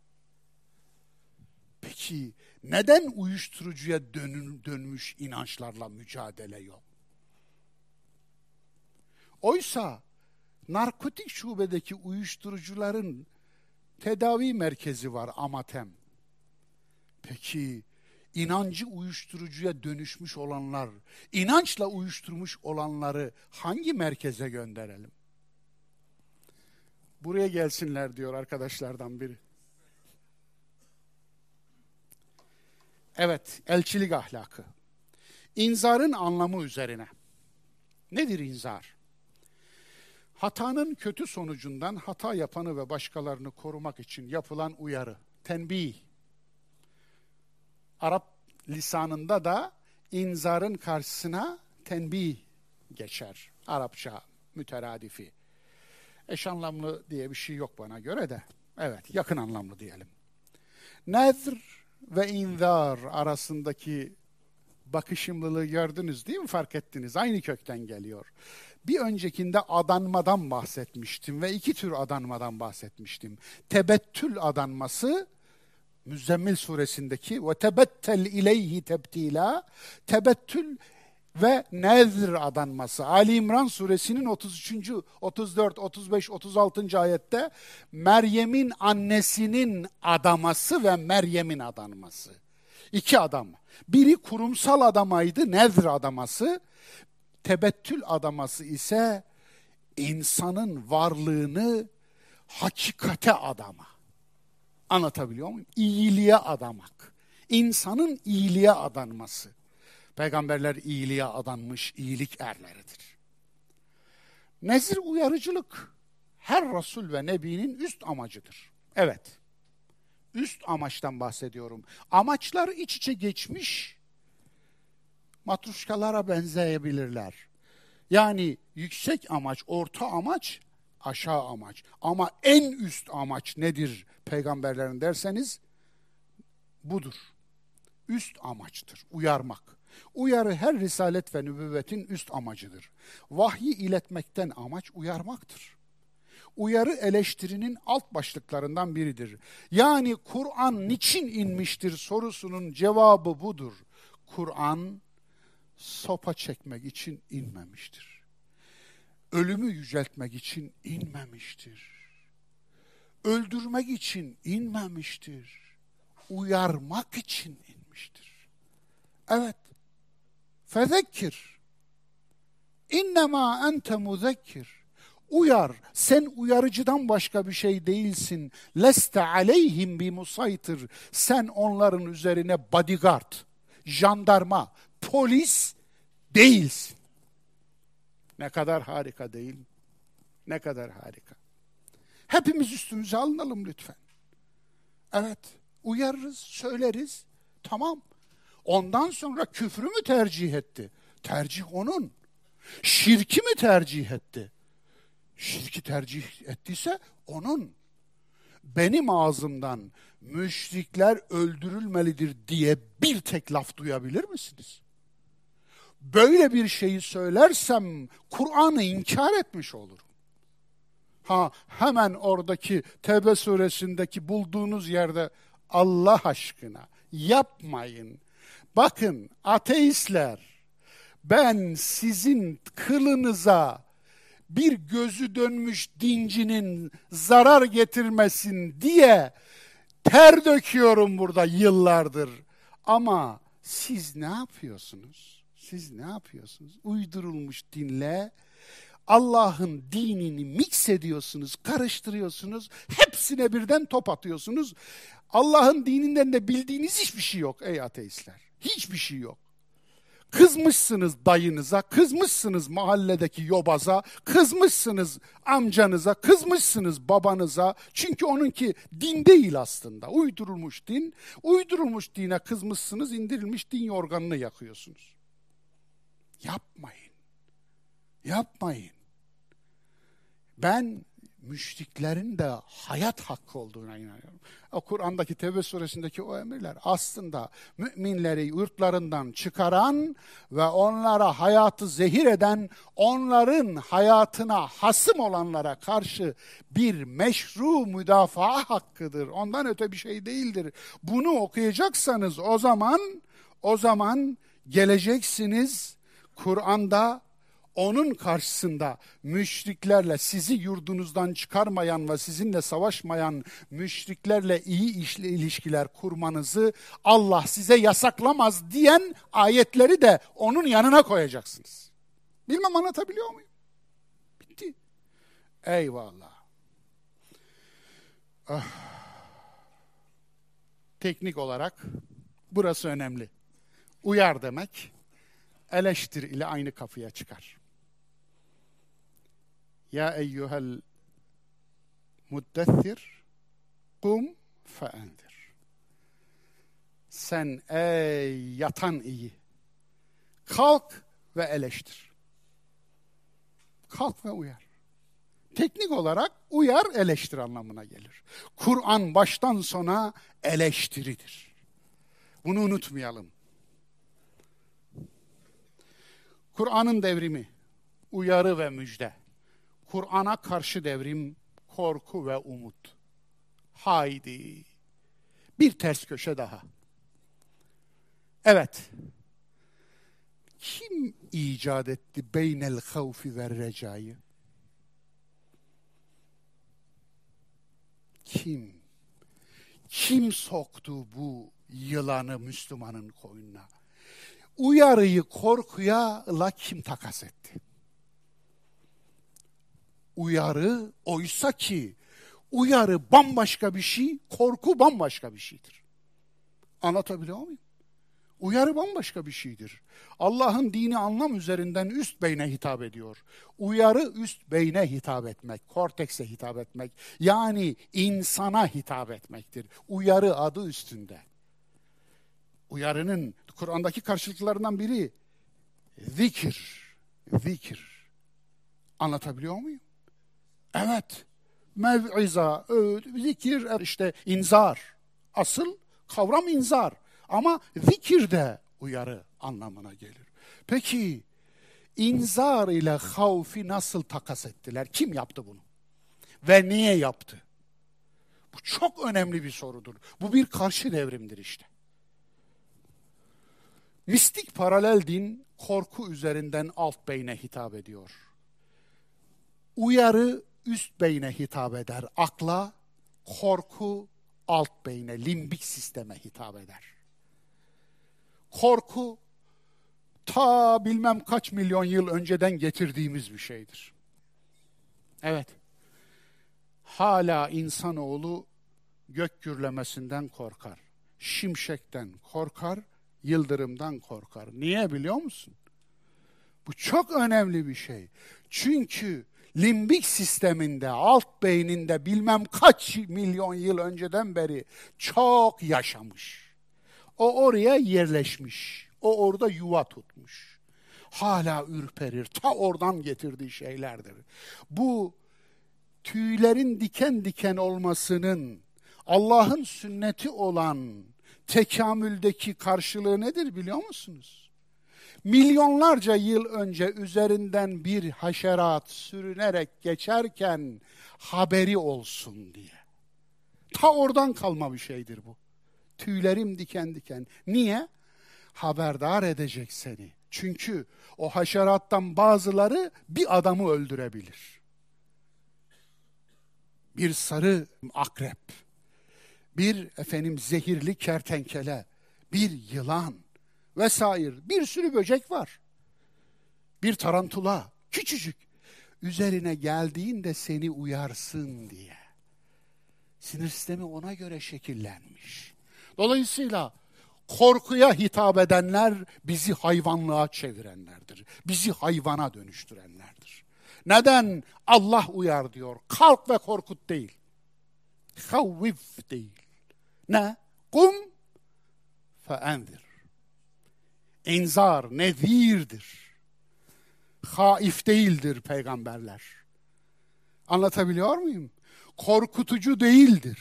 Peki 1.82 2.34
neden 2.64 3.12
uyuşturucuya 3.16 4.14
dönün, 4.14 4.64
dönmüş 4.64 5.16
inançlarla 5.20 5.90
mücadele 5.90 6.60
yok? 6.60 6.84
Oysa 9.42 10.04
narkotik 10.70 11.30
şubedeki 11.30 11.96
uyuşturucuların 11.96 13.28
tedavi 14.00 14.54
merkezi 14.54 15.14
var 15.14 15.32
Amatem. 15.36 15.90
Peki 17.22 17.84
inancı 18.34 18.88
uyuşturucuya 18.88 19.84
dönüşmüş 19.84 20.38
olanlar, 20.38 20.90
inançla 21.32 21.88
uyuşturmuş 21.88 22.58
olanları 22.64 23.32
hangi 23.50 23.94
merkeze 23.94 24.50
gönderelim? 24.50 25.12
Buraya 27.22 27.48
gelsinler 27.48 28.18
diyor 28.18 28.34
arkadaşlardan 28.34 29.20
biri. 29.20 29.38
Evet, 33.18 33.62
elçilik 33.68 34.12
ahlakı. 34.12 34.66
İnzarın 35.56 36.12
anlamı 36.12 36.64
üzerine. 36.64 37.08
Nedir 38.12 38.40
inzar? 38.40 38.96
Hatanın 40.44 40.96
kötü 40.96 41.28
sonucundan 41.28 41.96
hata 41.96 42.34
yapanı 42.34 42.78
ve 42.78 42.90
başkalarını 42.90 43.52
korumak 43.52 44.00
için 44.00 44.30
yapılan 44.30 44.76
uyarı, 44.78 45.18
tenbih. 45.44 45.96
Arap 48.00 48.28
lisanında 48.70 49.46
da 49.46 49.72
inzarın 50.12 50.74
karşısına 50.74 51.60
tenbih 51.86 52.38
geçer. 52.94 53.52
Arapça 53.68 54.22
müteradifi. 54.56 55.32
Eş 56.30 56.48
anlamlı 56.48 57.04
diye 57.10 57.30
bir 57.30 57.36
şey 57.36 57.56
yok 57.56 57.80
bana 57.80 58.00
göre 58.00 58.30
de. 58.30 58.44
Evet, 58.78 59.16
yakın 59.16 59.38
anlamlı 59.38 59.80
diyelim. 59.80 60.08
Nezr 61.08 61.86
ve 62.02 62.28
inzar 62.28 63.00
arasındaki 63.12 64.16
bakışımlılığı 64.86 65.66
gördünüz 65.66 66.28
değil 66.28 66.40
mi? 66.40 66.48
Fark 66.48 66.76
ettiniz. 66.76 67.18
Aynı 67.18 67.42
kökten 67.42 67.88
geliyor. 67.88 68.26
Bir 68.88 69.00
öncekinde 69.00 69.60
adanmadan 69.60 70.52
bahsetmiştim 70.52 71.42
ve 71.42 71.54
iki 71.54 71.74
tür 71.74 71.92
adanmadan 72.02 72.60
bahsetmiştim. 72.60 73.38
Tebettül 73.70 74.36
adanması 74.40 75.28
Müzzemmil 76.06 76.56
suresindeki 76.56 77.48
ve 77.48 77.54
tebettel 77.54 78.26
ileyhi 78.26 78.82
tebtila 78.82 79.64
tebettül 80.08 80.78
ve 81.36 81.64
nezr 81.72 82.34
adanması. 82.34 83.06
Ali 83.06 83.36
İmran 83.36 83.68
suresinin 83.68 84.26
33. 84.26 84.92
34, 85.22 85.80
35, 85.80 86.32
36. 86.32 87.00
ayette 87.00 87.50
Meryem'in 87.92 88.72
annesinin 88.80 89.88
adaması 90.02 90.84
ve 90.84 90.96
Meryem'in 90.96 91.60
adanması. 91.60 92.32
İki 92.92 93.20
adam. 93.20 93.48
Biri 93.88 94.16
kurumsal 94.16 94.82
adamaydı, 94.82 95.52
nezr 95.52 95.86
adaması. 95.86 96.60
Tebettül 97.44 98.02
adaması 98.06 98.64
ise 98.64 99.24
insanın 99.98 100.90
varlığını 100.90 101.88
hakikate 102.48 103.34
adama. 103.34 103.88
Anlatabiliyor 104.90 105.50
muyum? 105.50 105.66
İyiliğe 105.76 106.36
adamak. 106.36 107.14
İnsanın 107.50 108.20
iyiliğe 108.26 108.72
adanması. 108.72 109.50
Peygamberler 110.16 110.76
iyiliğe 110.76 111.26
adanmış 111.26 111.94
iyilik 111.98 112.42
erleridir. 112.42 113.18
Nezir 114.62 114.98
uyarıcılık 114.98 115.92
her 116.40 116.74
Resul 116.74 117.14
ve 117.14 117.26
Nebi'nin 117.26 117.80
üst 117.80 118.04
amacıdır. 118.04 118.72
Evet, 118.96 119.38
üst 120.34 120.62
amaçtan 120.68 121.20
bahsediyorum. 121.20 121.84
Amaçlar 122.12 122.68
iç 122.70 122.96
içe 122.96 123.14
geçmiş 123.14 123.98
matruşkalara 125.46 126.28
benzeyebilirler. 126.28 127.34
Yani 128.10 128.58
yüksek 128.76 129.32
amaç, 129.32 129.64
orta 129.68 130.08
amaç, 130.08 130.60
aşağı 131.02 131.48
amaç. 131.48 131.84
Ama 132.02 132.30
en 132.44 132.72
üst 132.72 133.10
amaç 133.14 133.58
nedir 133.58 134.06
peygamberlerin 134.26 135.02
derseniz 135.02 135.60
budur. 136.84 137.14
Üst 138.10 138.38
amaçtır, 138.42 139.04
uyarmak. 139.12 139.78
Uyarı 140.14 140.56
her 140.56 140.80
risalet 140.80 141.36
ve 141.36 141.46
nübüvvetin 141.46 142.06
üst 142.06 142.32
amacıdır. 142.34 142.92
Vahyi 143.32 143.76
iletmekten 143.76 144.52
amaç 144.56 144.92
uyarmaktır. 144.94 145.76
Uyarı 146.58 146.92
eleştirinin 146.92 147.78
alt 147.86 148.14
başlıklarından 148.14 148.96
biridir. 148.96 149.38
Yani 149.72 150.16
Kur'an 150.16 150.90
niçin 150.90 151.28
inmiştir 151.28 151.92
sorusunun 151.92 152.72
cevabı 152.72 153.42
budur. 153.42 153.74
Kur'an 154.36 155.02
sopa 155.84 156.34
çekmek 156.34 156.86
için 156.86 157.22
inmemiştir. 157.30 158.22
Ölümü 159.32 159.72
yüceltmek 159.72 160.34
için 160.34 160.74
inmemiştir. 160.84 161.90
Öldürmek 163.24 163.90
için 163.90 164.38
inmemiştir. 164.44 165.60
Uyarmak 166.30 167.18
için 167.18 167.60
inmiştir. 167.68 168.32
Evet, 169.30 169.56
Fezekkir. 170.66 171.60
İnnemâ 172.90 173.68
ente 173.68 173.96
muzekkir. 173.96 174.68
Uyar. 175.30 175.72
Sen 175.94 176.34
uyarıcıdan 176.36 177.10
başka 177.10 177.48
bir 177.48 177.52
şey 177.52 177.88
değilsin. 177.88 178.52
Leste 178.78 179.22
aleyhim 179.22 180.00
bi 180.00 180.12
musaytır. 180.12 180.90
Sen 181.12 181.48
onların 181.48 182.06
üzerine 182.06 182.72
bodyguard, 182.72 183.34
jandarma, 183.86 184.74
polis 185.12 185.76
değilsin. 186.36 186.98
Ne 188.40 188.50
kadar 188.50 188.84
harika 188.84 189.34
değil 189.34 189.54
mi? 189.54 189.66
Ne 190.48 190.60
kadar 190.60 190.92
harika. 190.92 191.36
Hepimiz 192.28 192.74
üstümüze 192.74 193.18
alınalım 193.18 193.66
lütfen. 193.66 193.96
Evet, 195.14 195.40
uyarırız, 195.84 196.38
söyleriz. 196.38 197.26
Tamam. 197.64 198.02
Ondan 198.66 199.10
sonra 199.10 199.46
küfrü 199.46 199.84
mü 199.84 200.04
tercih 200.06 200.54
etti? 200.54 200.92
Tercih 201.24 201.74
onun. 201.74 202.12
Şirki 202.82 203.42
mi 203.42 203.56
tercih 203.58 204.12
etti? 204.12 204.52
Şirki 205.38 205.82
tercih 205.82 206.24
ettiyse 206.48 207.00
onun. 207.28 207.72
Benim 208.64 209.10
ağzımdan 209.10 209.92
müşrikler 210.22 211.20
öldürülmelidir 211.30 212.36
diye 212.48 212.78
bir 213.02 213.22
tek 213.22 213.54
laf 213.54 213.78
duyabilir 213.78 214.30
misiniz? 214.30 214.82
Böyle 216.04 216.54
bir 216.54 216.68
şeyi 216.68 217.02
söylersem 217.02 218.10
Kur'an'ı 218.30 218.84
inkar 218.84 219.40
etmiş 219.40 219.76
olurum. 219.76 220.06
Ha 221.24 221.52
hemen 221.68 222.14
oradaki 222.14 222.84
Tevbe 223.02 223.36
suresindeki 223.36 224.28
bulduğunuz 224.28 224.90
yerde 224.90 225.30
Allah 225.70 226.20
aşkına 226.24 226.88
yapmayın 227.12 228.20
Bakın 228.76 229.30
ateistler 229.44 230.40
ben 231.24 231.74
sizin 231.74 232.60
kılınıza 232.76 233.84
bir 234.50 234.74
gözü 234.74 235.36
dönmüş 235.36 235.90
dincinin 236.00 236.92
zarar 237.12 237.62
getirmesin 237.62 238.82
diye 238.82 239.34
ter 240.04 240.46
döküyorum 240.46 241.18
burada 241.18 241.44
yıllardır. 241.44 242.30
Ama 242.86 243.40
siz 243.62 244.16
ne 244.16 244.26
yapıyorsunuz? 244.26 245.33
Siz 245.74 245.92
ne 245.92 246.02
yapıyorsunuz? 246.02 246.80
Uydurulmuş 246.84 247.64
dinle 247.74 248.32
Allah'ın 249.08 249.84
dinini 249.92 250.46
mix 250.46 250.90
ediyorsunuz, 250.90 251.56
karıştırıyorsunuz. 251.56 252.70
Hepsine 252.98 253.54
birden 253.54 253.86
top 253.86 254.10
atıyorsunuz. 254.10 254.74
Allah'ın 255.30 255.86
dininden 255.86 256.34
de 256.34 256.48
bildiğiniz 256.48 257.00
hiçbir 257.00 257.22
şey 257.22 257.42
yok 257.42 257.62
ey 257.62 257.82
ateistler. 257.82 258.42
Hiçbir 258.62 258.98
şey 258.98 259.20
yok. 259.20 259.38
Kızmışsınız 260.32 261.26
dayınıza, 261.26 261.82
kızmışsınız 261.82 262.68
mahalledeki 262.68 263.44
yobaza, 263.44 264.04
kızmışsınız 264.26 265.20
amcanıza, 265.46 266.14
kızmışsınız 266.14 267.10
babanıza. 267.10 267.76
Çünkü 267.94 268.26
onunki 268.26 268.74
din 269.00 269.26
değil 269.26 269.60
aslında. 269.60 270.08
Uydurulmuş 270.08 270.88
din. 270.88 271.14
Uydurulmuş 271.44 272.16
dine 272.16 272.40
kızmışsınız, 272.40 273.14
indirilmiş 273.14 273.72
din 273.72 273.84
yorganını 273.84 274.38
yakıyorsunuz. 274.38 275.13
Yapmayın. 276.44 277.12
Yapmayın. 278.24 278.92
Ben 280.58 281.06
müşriklerin 281.42 282.38
de 282.38 282.50
hayat 282.66 283.22
hakkı 283.22 283.60
olduğuna 283.60 283.98
inanıyorum. 283.98 284.40
O 284.72 284.82
Kur'an'daki 284.82 285.36
Tevbe 285.36 285.64
suresindeki 285.64 286.22
o 286.22 286.38
emirler 286.38 286.78
aslında 286.84 287.50
müminleri 287.78 288.46
yurtlarından 288.46 289.32
çıkaran 289.32 290.16
ve 290.52 290.64
onlara 290.64 291.40
hayatı 291.40 291.88
zehir 291.88 292.26
eden, 292.26 292.70
onların 292.96 293.76
hayatına 293.76 294.68
hasım 294.68 295.20
olanlara 295.20 295.76
karşı 295.76 296.36
bir 296.72 297.04
meşru 297.04 297.86
müdafaa 297.86 298.70
hakkıdır. 298.70 299.28
Ondan 299.28 299.66
öte 299.66 299.92
bir 299.92 299.98
şey 299.98 300.26
değildir. 300.26 300.74
Bunu 301.04 301.30
okuyacaksanız 301.30 302.40
o 302.40 302.58
zaman 302.58 303.22
o 303.62 303.78
zaman 303.78 304.38
geleceksiniz 304.70 305.98
Kur'an'da 306.36 307.22
onun 307.76 308.14
karşısında 308.14 308.98
müşriklerle 309.24 310.18
sizi 310.18 310.54
yurdunuzdan 310.54 311.34
çıkarmayan 311.34 312.10
ve 312.10 312.18
sizinle 312.18 312.62
savaşmayan 312.62 313.44
müşriklerle 313.72 314.62
iyi 314.62 314.98
işle 314.98 315.28
ilişkiler 315.28 315.88
kurmanızı 315.88 316.74
Allah 317.04 317.42
size 317.48 317.76
yasaklamaz 317.76 318.72
diyen 318.72 319.16
ayetleri 319.34 320.02
de 320.02 320.20
onun 320.36 320.66
yanına 320.66 321.04
koyacaksınız. 321.04 321.92
Bilmem 322.50 322.76
anlatabiliyor 322.76 323.30
muyum? 323.30 323.50
Bitti. 324.42 324.74
Eyvallah. 325.64 326.34
Ah. 328.48 328.66
Teknik 331.00 331.38
olarak 331.38 331.84
burası 332.52 332.88
önemli. 332.88 333.30
Uyar 334.04 334.42
demek 334.42 334.92
eleştir 335.74 336.24
ile 336.24 336.46
aynı 336.46 336.72
kapıya 336.72 337.10
çıkar. 337.10 337.58
Ya 339.92 340.16
eyyuhel 340.16 340.82
muddessir 342.30 343.24
kum 344.02 344.36
feendir. 344.64 345.54
Sen 347.10 347.62
ey 347.70 348.56
yatan 348.56 349.00
iyi. 349.00 349.32
Kalk 350.46 351.06
ve 351.36 351.44
eleştir. 351.44 352.12
Kalk 353.90 354.26
ve 354.26 354.32
uyar. 354.32 354.68
Teknik 355.56 355.92
olarak 355.92 356.32
uyar 356.50 356.86
eleştir 356.96 357.38
anlamına 357.38 357.84
gelir. 357.84 358.24
Kur'an 358.56 359.16
baştan 359.16 359.62
sona 359.62 360.14
eleştiridir. 360.44 361.54
Bunu 362.46 362.60
unutmayalım. 362.60 363.32
Kur'an'ın 366.54 367.04
devrimi, 367.04 367.50
uyarı 368.12 368.58
ve 368.58 368.70
müjde. 368.70 369.14
Kur'an'a 369.86 370.36
karşı 370.36 370.84
devrim, 370.84 371.36
korku 371.76 372.28
ve 372.28 372.38
umut. 372.38 372.96
Haydi. 373.74 374.66
Bir 375.60 375.72
ters 375.72 376.06
köşe 376.06 376.38
daha. 376.38 376.62
Evet. 378.46 378.92
Kim 380.60 381.14
icat 381.32 381.90
etti 381.90 382.34
beynel 382.34 382.80
havfi 382.82 383.36
ve 383.36 383.50
recayı? 383.50 384.18
Kim? 388.26 388.74
Kim 389.90 390.32
soktu 390.32 391.14
bu 391.16 391.52
yılanı 391.70 392.40
Müslümanın 392.40 393.10
koynuna? 393.10 393.70
Uyarıyı 394.58 395.24
korkuya 395.24 396.26
la 396.28 396.52
kim 396.52 396.82
takas 396.82 397.24
etti? 397.24 397.54
Uyarı 400.16 400.92
oysa 401.06 401.52
ki 401.52 401.96
uyarı 402.52 403.12
bambaşka 403.12 403.76
bir 403.76 403.82
şey, 403.82 404.18
korku 404.30 404.80
bambaşka 404.80 405.34
bir 405.34 405.40
şeydir. 405.40 405.84
Anlatabiliyor 406.82 407.38
muyum? 407.38 407.58
Uyarı 408.40 408.76
bambaşka 408.76 409.26
bir 409.26 409.32
şeydir. 409.32 409.82
Allah'ın 410.20 410.74
dini 410.74 410.98
anlam 410.98 411.36
üzerinden 411.36 411.90
üst 411.90 412.22
beyne 412.22 412.52
hitap 412.52 412.82
ediyor. 412.82 413.24
Uyarı 413.58 414.12
üst 414.16 414.52
beyne 414.52 414.92
hitap 414.92 415.28
etmek, 415.28 415.70
kortekse 415.70 416.30
hitap 416.30 416.58
etmek. 416.58 416.92
Yani 417.20 417.76
insana 417.94 418.68
hitap 418.68 419.12
etmektir. 419.12 419.66
Uyarı 419.88 420.36
adı 420.36 420.68
üstünde. 420.68 421.20
Uyarının 422.70 423.34
Kur'an'daki 423.56 424.02
karşılıklarından 424.02 424.80
biri 424.80 425.12
zikir. 425.98 426.84
Zikir. 427.44 428.10
Anlatabiliyor 429.00 429.56
muyum? 429.56 429.80
Evet. 430.74 431.26
Mev'iza, 431.76 432.66
zikir, 433.22 433.80
işte 433.82 434.14
inzar. 434.26 434.82
Asıl 435.34 435.78
kavram 436.08 436.48
inzar. 436.48 436.94
Ama 437.30 437.60
zikir 437.78 438.32
de 438.32 438.62
uyarı 438.80 439.24
anlamına 439.40 439.94
gelir. 439.94 440.28
Peki 440.68 441.24
inzar 441.98 442.68
ile 442.68 442.90
havfi 442.90 443.68
nasıl 443.68 444.02
takas 444.02 444.46
ettiler? 444.46 444.88
Kim 444.88 445.14
yaptı 445.14 445.48
bunu? 445.48 445.60
Ve 446.44 446.70
niye 446.70 446.96
yaptı? 446.96 447.42
Bu 448.54 448.58
çok 448.64 449.06
önemli 449.06 449.44
bir 449.44 449.52
sorudur. 449.52 449.96
Bu 450.22 450.34
bir 450.34 450.46
karşı 450.46 450.92
devrimdir 450.92 451.38
işte. 451.38 451.66
Mistik 454.08 454.56
paralel 454.56 455.08
din 455.08 455.46
korku 455.58 456.12
üzerinden 456.12 456.72
alt 456.76 457.08
beyne 457.08 457.36
hitap 457.36 457.74
ediyor. 457.74 458.12
Uyarı 459.76 460.44
üst 460.66 461.02
beyne 461.02 461.32
hitap 461.32 461.76
eder. 461.76 462.06
Akla, 462.18 462.74
korku 463.26 464.08
alt 464.48 464.86
beyne, 464.86 465.26
limbik 465.26 465.64
sisteme 465.64 466.16
hitap 466.16 466.56
eder. 466.56 466.84
Korku 468.52 469.18
ta 470.26 470.86
bilmem 470.86 471.20
kaç 471.20 471.52
milyon 471.52 471.84
yıl 471.84 472.08
önceden 472.08 472.60
getirdiğimiz 472.60 473.34
bir 473.34 473.38
şeydir. 473.38 473.94
Evet. 475.24 475.48
Hala 476.84 477.50
insanoğlu 477.50 478.46
gök 479.10 479.42
gürlemesinden 479.42 480.28
korkar. 480.28 480.80
Şimşekten 481.20 482.14
korkar 482.32 482.80
yıldırımdan 483.24 484.00
korkar. 484.00 484.50
Niye 484.54 484.92
biliyor 484.92 485.16
musun? 485.16 485.54
Bu 486.68 486.74
çok 486.74 487.12
önemli 487.12 487.68
bir 487.68 487.76
şey. 487.76 488.08
Çünkü 488.50 489.26
limbik 489.58 490.06
sisteminde, 490.06 490.90
alt 490.90 491.44
beyninde 491.44 492.06
bilmem 492.06 492.46
kaç 492.46 492.98
milyon 492.98 493.54
yıl 493.54 493.78
önceden 493.78 494.36
beri 494.36 494.66
çok 494.98 495.64
yaşamış. 495.64 496.54
O 497.18 497.44
oraya 497.44 497.76
yerleşmiş. 497.76 498.88
O 499.02 499.26
orada 499.26 499.48
yuva 499.48 499.84
tutmuş. 499.84 500.60
Hala 501.12 501.66
ürperir. 501.68 502.26
Ta 502.26 502.54
oradan 502.54 503.02
getirdiği 503.02 503.52
şeylerdir. 503.52 504.14
Bu 504.70 505.14
tüylerin 506.04 506.80
diken 506.80 507.26
diken 507.26 507.58
olmasının 507.58 508.60
Allah'ın 509.08 509.64
sünneti 509.64 510.30
olan 510.30 511.04
tekamüldeki 511.48 512.54
karşılığı 512.54 513.22
nedir 513.22 513.56
biliyor 513.56 513.84
musunuz? 513.88 514.50
Milyonlarca 515.24 516.16
yıl 516.16 516.46
önce 516.46 516.92
üzerinden 516.92 517.84
bir 517.86 518.12
haşerat 518.12 518.90
sürünerek 518.90 519.82
geçerken 519.82 520.82
haberi 521.18 521.78
olsun 521.78 522.54
diye. 522.54 522.84
Ta 523.74 523.94
oradan 523.94 524.34
kalma 524.34 524.74
bir 524.74 524.78
şeydir 524.78 525.26
bu. 525.26 525.38
Tüylerim 525.98 526.60
diken 526.60 526.96
diken. 526.96 527.28
Niye? 527.48 527.88
Haberdar 528.54 529.24
edecek 529.24 529.74
seni. 529.74 530.12
Çünkü 530.30 530.86
o 531.18 531.30
haşerattan 531.30 532.18
bazıları 532.18 532.92
bir 533.10 533.38
adamı 533.38 533.70
öldürebilir. 533.70 534.62
Bir 536.98 537.14
sarı 537.14 537.68
akrep, 537.94 538.38
bir 539.58 539.90
efendim 539.98 540.38
zehirli 540.40 540.96
kertenkele, 540.96 541.86
bir 542.34 542.52
yılan 542.72 543.16
vesaire 543.78 544.50
bir 544.50 544.66
sürü 544.66 544.94
böcek 544.94 545.32
var. 545.32 545.60
Bir 546.84 546.96
tarantula 546.96 547.72
küçücük 547.92 548.36
üzerine 549.02 549.56
geldiğinde 549.56 550.34
seni 550.34 550.72
uyarsın 550.72 551.70
diye. 551.70 551.98
Sinir 553.20 553.50
sistemi 553.50 553.84
ona 553.84 554.14
göre 554.14 554.40
şekillenmiş. 554.40 555.54
Dolayısıyla 555.98 556.74
korkuya 557.28 557.94
hitap 557.94 558.38
edenler 558.38 558.94
bizi 559.24 559.54
hayvanlığa 559.54 560.28
çevirenlerdir. 560.28 561.26
Bizi 561.46 561.72
hayvana 561.72 562.34
dönüştürenlerdir. 562.34 563.44
Neden 563.86 564.44
Allah 564.68 565.08
uyar 565.14 565.54
diyor? 565.54 565.76
Kalk 565.88 566.30
ve 566.30 566.38
korkut 566.38 566.90
değil. 566.90 567.18
Havvif 568.32 569.10
değil. 569.12 569.43
Ne? 570.10 570.36
Kum 570.72 570.96
feendir. 572.28 572.84
İnzar, 574.26 574.98
nezirdir. 574.98 576.14
Haif 577.26 577.88
değildir 577.88 578.42
peygamberler. 578.42 579.24
Anlatabiliyor 580.48 581.18
muyum? 581.18 581.52
Korkutucu 581.98 582.80
değildir. 582.80 583.40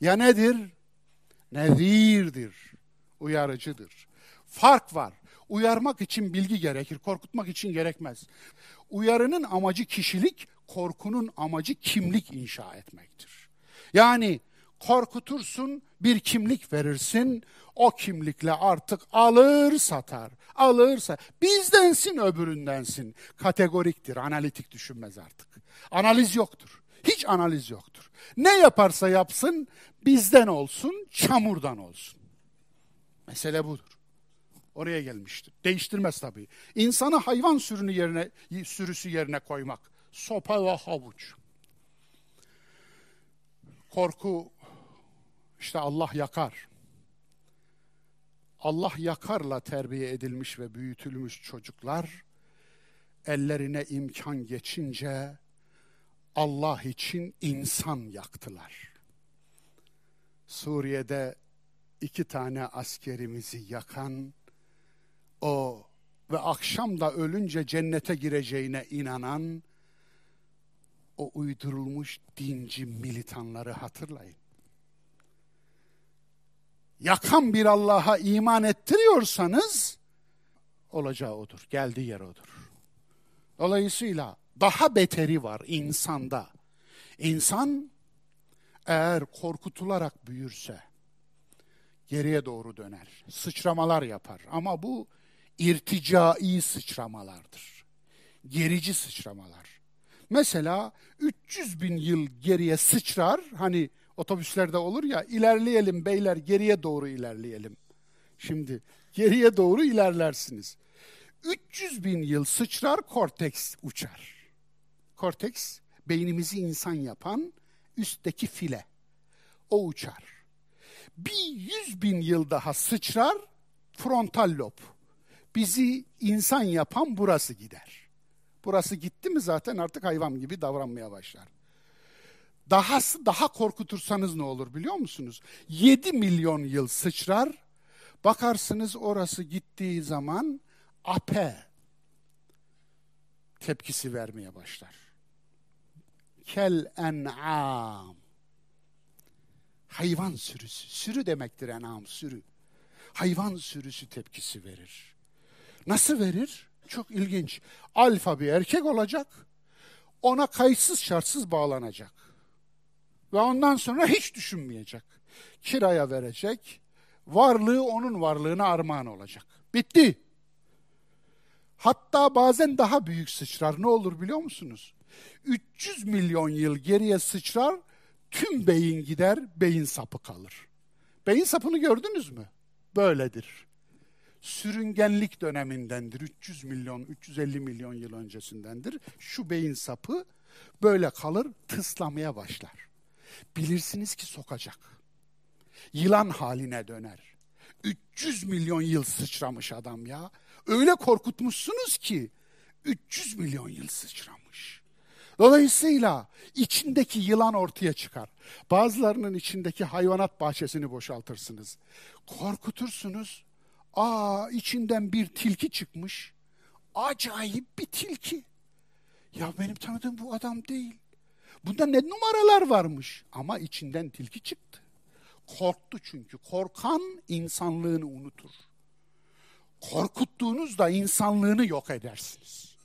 Ya 0.00 0.16
nedir? 0.16 0.56
Nezirdir. 1.52 2.54
Uyarıcıdır. 3.20 4.06
Fark 4.46 4.94
var. 4.94 5.12
Uyarmak 5.48 6.00
için 6.00 6.34
bilgi 6.34 6.60
gerekir, 6.60 6.98
korkutmak 6.98 7.48
için 7.48 7.72
gerekmez. 7.72 8.24
Uyarının 8.90 9.42
amacı 9.42 9.84
kişilik, 9.84 10.48
korkunun 10.66 11.30
amacı 11.36 11.74
kimlik 11.74 12.32
inşa 12.32 12.74
etmektir. 12.74 13.48
Yani 13.94 14.40
korkutursun, 14.80 15.82
bir 16.00 16.20
kimlik 16.20 16.72
verirsin, 16.72 17.42
o 17.74 17.90
kimlikle 17.90 18.52
artık 18.52 19.00
alır 19.12 19.78
satar, 19.78 20.32
alır 20.54 20.98
satar. 20.98 21.26
Bizdensin 21.42 22.18
öbüründensin. 22.18 23.14
Kategoriktir, 23.36 24.16
analitik 24.16 24.70
düşünmez 24.70 25.18
artık. 25.18 25.48
Analiz 25.90 26.36
yoktur. 26.36 26.82
Hiç 27.04 27.28
analiz 27.28 27.70
yoktur. 27.70 28.10
Ne 28.36 28.58
yaparsa 28.58 29.08
yapsın 29.08 29.68
bizden 30.06 30.46
olsun, 30.46 31.06
çamurdan 31.10 31.78
olsun. 31.78 32.20
Mesele 33.26 33.64
budur. 33.64 33.98
Oraya 34.74 35.02
gelmiştir. 35.02 35.54
Değiştirmez 35.64 36.18
tabii. 36.20 36.48
İnsanı 36.74 37.16
hayvan 37.16 37.58
sürünü 37.58 37.92
yerine, 37.92 38.30
sürüsü 38.64 39.08
yerine 39.08 39.38
koymak. 39.38 39.80
Sopa 40.12 40.64
ve 40.64 40.76
havuç. 40.76 41.34
Korku 43.90 44.52
işte 45.60 45.78
Allah 45.78 46.10
yakar. 46.14 46.68
Allah 48.60 48.92
yakarla 48.98 49.60
terbiye 49.60 50.12
edilmiş 50.12 50.58
ve 50.58 50.74
büyütülmüş 50.74 51.42
çocuklar 51.42 52.24
ellerine 53.26 53.84
imkan 53.84 54.46
geçince 54.46 55.38
Allah 56.34 56.82
için 56.82 57.34
insan 57.40 57.96
yaktılar. 57.96 58.92
Suriye'de 60.46 61.34
iki 62.00 62.24
tane 62.24 62.66
askerimizi 62.66 63.64
yakan 63.68 64.34
o 65.40 65.86
ve 66.30 66.38
akşam 66.38 67.00
da 67.00 67.12
ölünce 67.12 67.66
cennete 67.66 68.14
gireceğine 68.14 68.86
inanan 68.90 69.62
o 71.16 71.30
uydurulmuş 71.34 72.20
dinci 72.36 72.86
militanları 72.86 73.72
hatırlayın. 73.72 74.36
Yakan 77.00 77.52
bir 77.52 77.66
Allah'a 77.66 78.18
iman 78.18 78.62
ettiriyorsanız 78.62 79.98
olacağı 80.90 81.34
odur, 81.34 81.66
geldiği 81.70 82.06
yer 82.06 82.20
odur. 82.20 82.70
Dolayısıyla 83.58 84.36
daha 84.60 84.94
beteri 84.94 85.42
var 85.42 85.62
insanda. 85.66 86.50
İnsan 87.18 87.90
eğer 88.86 89.24
korkutularak 89.24 90.26
büyürse 90.26 90.80
geriye 92.08 92.44
doğru 92.44 92.76
döner. 92.76 93.08
Sıçramalar 93.30 94.02
yapar 94.02 94.40
ama 94.50 94.82
bu 94.82 95.06
irticai 95.58 96.62
sıçramalardır. 96.62 97.84
Gerici 98.48 98.94
sıçramalar. 98.94 99.80
Mesela 100.30 100.92
300 101.18 101.80
bin 101.80 101.96
yıl 101.96 102.26
geriye 102.26 102.76
sıçrar, 102.76 103.40
hani 103.56 103.90
otobüslerde 104.16 104.76
olur 104.76 105.04
ya, 105.04 105.22
ilerleyelim 105.22 106.04
beyler 106.04 106.36
geriye 106.36 106.82
doğru 106.82 107.08
ilerleyelim. 107.08 107.76
Şimdi 108.38 108.82
geriye 109.12 109.56
doğru 109.56 109.84
ilerlersiniz. 109.84 110.76
300 111.44 112.04
bin 112.04 112.22
yıl 112.22 112.44
sıçrar, 112.44 113.02
korteks 113.02 113.74
uçar. 113.82 114.34
Korteks, 115.16 115.80
beynimizi 116.08 116.58
insan 116.58 116.94
yapan 116.94 117.52
üstteki 117.96 118.46
file. 118.46 118.84
O 119.70 119.86
uçar. 119.86 120.24
Bir 121.16 121.46
yüz 121.46 122.02
bin 122.02 122.20
yıl 122.20 122.50
daha 122.50 122.74
sıçrar, 122.74 123.36
frontal 123.92 124.50
lob. 124.58 124.78
Bizi 125.54 126.04
insan 126.20 126.62
yapan 126.62 127.16
burası 127.16 127.54
gider. 127.54 128.08
Burası 128.64 128.96
gitti 128.96 129.30
mi 129.30 129.40
zaten 129.40 129.76
artık 129.76 130.04
hayvan 130.04 130.40
gibi 130.40 130.60
davranmaya 130.60 131.10
başlar. 131.10 131.48
Dahası 132.70 133.26
daha 133.26 133.48
korkutursanız 133.48 134.34
ne 134.34 134.42
olur 134.42 134.74
biliyor 134.74 134.94
musunuz? 134.94 135.40
7 135.68 136.12
milyon 136.12 136.64
yıl 136.64 136.88
sıçrar, 136.88 137.48
bakarsınız 138.24 138.96
orası 138.96 139.42
gittiği 139.42 140.02
zaman 140.02 140.60
ape 141.04 141.56
tepkisi 143.60 144.14
vermeye 144.14 144.54
başlar. 144.54 144.94
Kel 146.46 146.86
en'am. 146.96 148.16
Hayvan 149.88 150.34
sürüsü. 150.34 150.88
Sürü 150.88 151.26
demektir 151.26 151.68
en'am, 151.68 152.06
sürü. 152.06 152.42
Hayvan 153.12 153.56
sürüsü 153.56 154.08
tepkisi 154.08 154.64
verir. 154.64 155.14
Nasıl 155.86 156.20
verir? 156.20 156.66
Çok 156.88 157.10
ilginç. 157.10 157.60
Alfa 157.94 158.40
bir 158.40 158.46
erkek 158.46 158.84
olacak. 158.84 159.26
Ona 160.22 160.46
kayıtsız 160.46 161.00
şartsız 161.00 161.50
bağlanacak. 161.50 162.25
Ve 163.32 163.38
ondan 163.38 163.76
sonra 163.76 164.06
hiç 164.06 164.34
düşünmeyecek. 164.34 165.02
Kiraya 165.62 166.10
verecek. 166.10 166.80
Varlığı 167.26 167.82
onun 167.82 168.20
varlığına 168.20 168.64
armağan 168.64 169.06
olacak. 169.06 169.44
Bitti. 169.74 170.18
Hatta 171.76 172.34
bazen 172.34 172.78
daha 172.78 173.06
büyük 173.06 173.30
sıçrar. 173.30 173.82
Ne 173.82 173.86
olur 173.86 174.20
biliyor 174.20 174.38
musunuz? 174.38 174.94
300 175.44 176.04
milyon 176.04 176.48
yıl 176.48 176.76
geriye 176.76 177.18
sıçrar, 177.18 177.80
tüm 178.30 178.66
beyin 178.66 179.04
gider, 179.04 179.38
beyin 179.56 179.84
sapı 179.84 180.18
kalır. 180.18 180.66
Beyin 181.26 181.44
sapını 181.44 181.78
gördünüz 181.78 182.30
mü? 182.30 182.48
Böyledir. 182.96 183.66
Sürüngenlik 184.40 185.40
dönemindendir. 185.40 186.20
300 186.20 186.64
milyon, 186.64 187.00
350 187.00 187.60
milyon 187.60 187.94
yıl 187.94 188.12
öncesindendir. 188.12 189.00
Şu 189.18 189.50
beyin 189.50 189.74
sapı 189.74 190.24
böyle 190.82 191.10
kalır, 191.10 191.46
tıslamaya 191.68 192.36
başlar. 192.36 192.85
Bilirsiniz 193.56 194.14
ki 194.14 194.26
sokacak. 194.26 194.78
Yılan 195.92 196.30
haline 196.30 196.88
döner. 196.88 197.18
300 197.84 198.44
milyon 198.44 198.80
yıl 198.80 199.02
sıçramış 199.02 199.72
adam 199.72 200.06
ya. 200.06 200.30
Öyle 200.66 200.94
korkutmuşsunuz 200.94 201.98
ki 201.98 202.30
300 202.84 203.34
milyon 203.38 203.68
yıl 203.68 203.88
sıçramış. 203.88 204.82
Dolayısıyla 205.38 206.28
içindeki 206.54 207.18
yılan 207.18 207.54
ortaya 207.54 207.92
çıkar. 207.92 208.28
Bazılarının 208.70 209.34
içindeki 209.34 209.84
hayvanat 209.84 210.40
bahçesini 210.40 210.90
boşaltırsınız. 210.90 211.78
Korkutursunuz. 212.26 213.44
Aa 213.94 214.50
içinden 214.50 215.12
bir 215.12 215.26
tilki 215.26 215.70
çıkmış. 215.70 216.32
Acayip 216.94 217.78
bir 217.78 217.86
tilki. 217.86 218.44
Ya 219.34 219.52
benim 219.58 219.74
tanıdığım 219.74 220.18
bu 220.18 220.34
adam 220.34 220.68
değil. 220.68 220.96
Bunda 221.64 221.86
ne 221.86 221.98
numaralar 221.98 222.68
varmış. 222.68 223.24
Ama 223.32 223.58
içinden 223.58 224.08
tilki 224.08 224.40
çıktı. 224.40 224.80
Korktu 225.58 225.98
çünkü. 226.02 226.38
Korkan 226.38 227.22
insanlığını 227.28 228.06
unutur. 228.06 228.50
Korkuttuğunuzda 229.80 230.88
insanlığını 230.88 231.66
yok 231.66 231.90
edersiniz. 231.90 232.76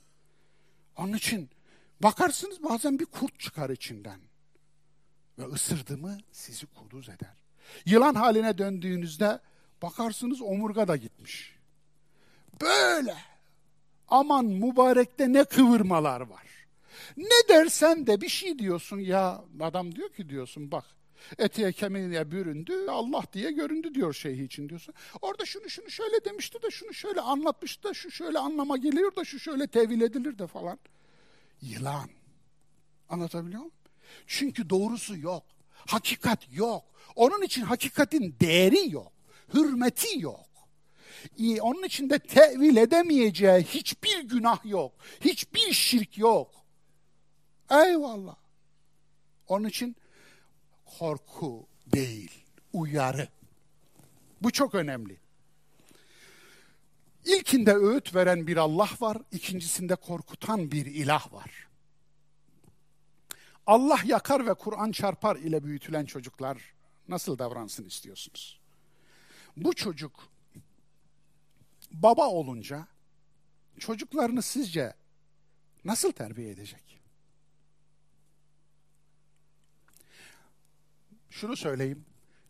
Onun 0.96 1.12
için 1.12 1.50
bakarsınız 2.02 2.62
bazen 2.62 2.98
bir 2.98 3.04
kurt 3.04 3.40
çıkar 3.40 3.70
içinden. 3.70 4.20
Ve 5.38 5.44
ısırdı 5.44 5.98
mı 5.98 6.18
sizi 6.32 6.66
kuduz 6.66 7.08
eder. 7.08 7.34
Yılan 7.86 8.14
haline 8.14 8.58
döndüğünüzde 8.58 9.40
bakarsınız 9.82 10.42
omurga 10.42 10.88
da 10.88 10.96
gitmiş. 10.96 11.56
Böyle. 12.60 13.16
Aman 14.08 14.44
mübarekte 14.44 15.32
ne 15.32 15.44
kıvırmalar 15.44 16.20
var. 16.20 16.51
Ne 17.16 17.48
dersen 17.48 18.06
de 18.06 18.20
bir 18.20 18.28
şey 18.28 18.58
diyorsun 18.58 18.98
ya 18.98 19.44
adam 19.60 19.94
diyor 19.94 20.12
ki 20.12 20.28
diyorsun 20.28 20.72
bak 20.72 20.84
Etiye 21.38 21.72
kemiğe 21.72 22.30
büründü, 22.30 22.86
Allah 22.88 23.22
diye 23.32 23.50
göründü 23.50 23.94
diyor 23.94 24.12
şeyhi 24.12 24.44
için 24.44 24.68
diyorsun. 24.68 24.94
Orada 25.22 25.44
şunu 25.44 25.70
şunu 25.70 25.90
şöyle 25.90 26.24
demişti 26.24 26.62
de 26.62 26.70
şunu 26.70 26.94
şöyle 26.94 27.20
anlatmıştı 27.20 27.88
da 27.88 27.94
şu 27.94 28.10
şöyle 28.10 28.38
anlama 28.38 28.76
geliyor 28.76 29.16
da 29.16 29.24
şu 29.24 29.38
şöyle 29.38 29.66
tevil 29.66 30.00
edilir 30.00 30.38
de 30.38 30.46
falan. 30.46 30.78
Yılan. 31.62 32.10
Anlatabiliyor 33.08 33.60
muyum? 33.60 33.74
Çünkü 34.26 34.70
doğrusu 34.70 35.16
yok. 35.18 35.42
Hakikat 35.86 36.52
yok. 36.52 36.84
Onun 37.16 37.42
için 37.42 37.62
hakikatin 37.62 38.36
değeri 38.40 38.90
yok. 38.90 39.12
Hürmeti 39.54 40.20
yok. 40.20 40.48
Onun 41.60 41.82
için 41.82 42.10
de 42.10 42.18
tevil 42.18 42.76
edemeyeceği 42.76 43.62
hiçbir 43.62 44.20
günah 44.22 44.64
yok. 44.64 44.92
Hiçbir 45.20 45.72
şirk 45.72 46.18
yok. 46.18 46.61
Eyvallah. 47.72 48.36
Onun 49.48 49.68
için 49.68 49.96
korku 50.98 51.66
değil, 51.86 52.44
uyarı. 52.72 53.28
Bu 54.42 54.50
çok 54.50 54.74
önemli. 54.74 55.20
İlkinde 57.24 57.74
öğüt 57.74 58.14
veren 58.14 58.46
bir 58.46 58.56
Allah 58.56 58.90
var, 59.00 59.18
ikincisinde 59.32 59.96
korkutan 59.96 60.70
bir 60.70 60.86
ilah 60.86 61.32
var. 61.32 61.68
Allah 63.66 63.98
yakar 64.04 64.46
ve 64.46 64.54
Kur'an 64.54 64.92
çarpar 64.92 65.36
ile 65.36 65.64
büyütülen 65.64 66.04
çocuklar 66.04 66.74
nasıl 67.08 67.38
davransın 67.38 67.84
istiyorsunuz? 67.84 68.60
Bu 69.56 69.74
çocuk 69.74 70.28
baba 71.90 72.28
olunca 72.28 72.86
çocuklarını 73.78 74.42
sizce 74.42 74.94
nasıl 75.84 76.12
terbiye 76.12 76.50
edecek? 76.50 76.91
Şunu 81.32 81.56
söyleyeyim. 81.56 82.04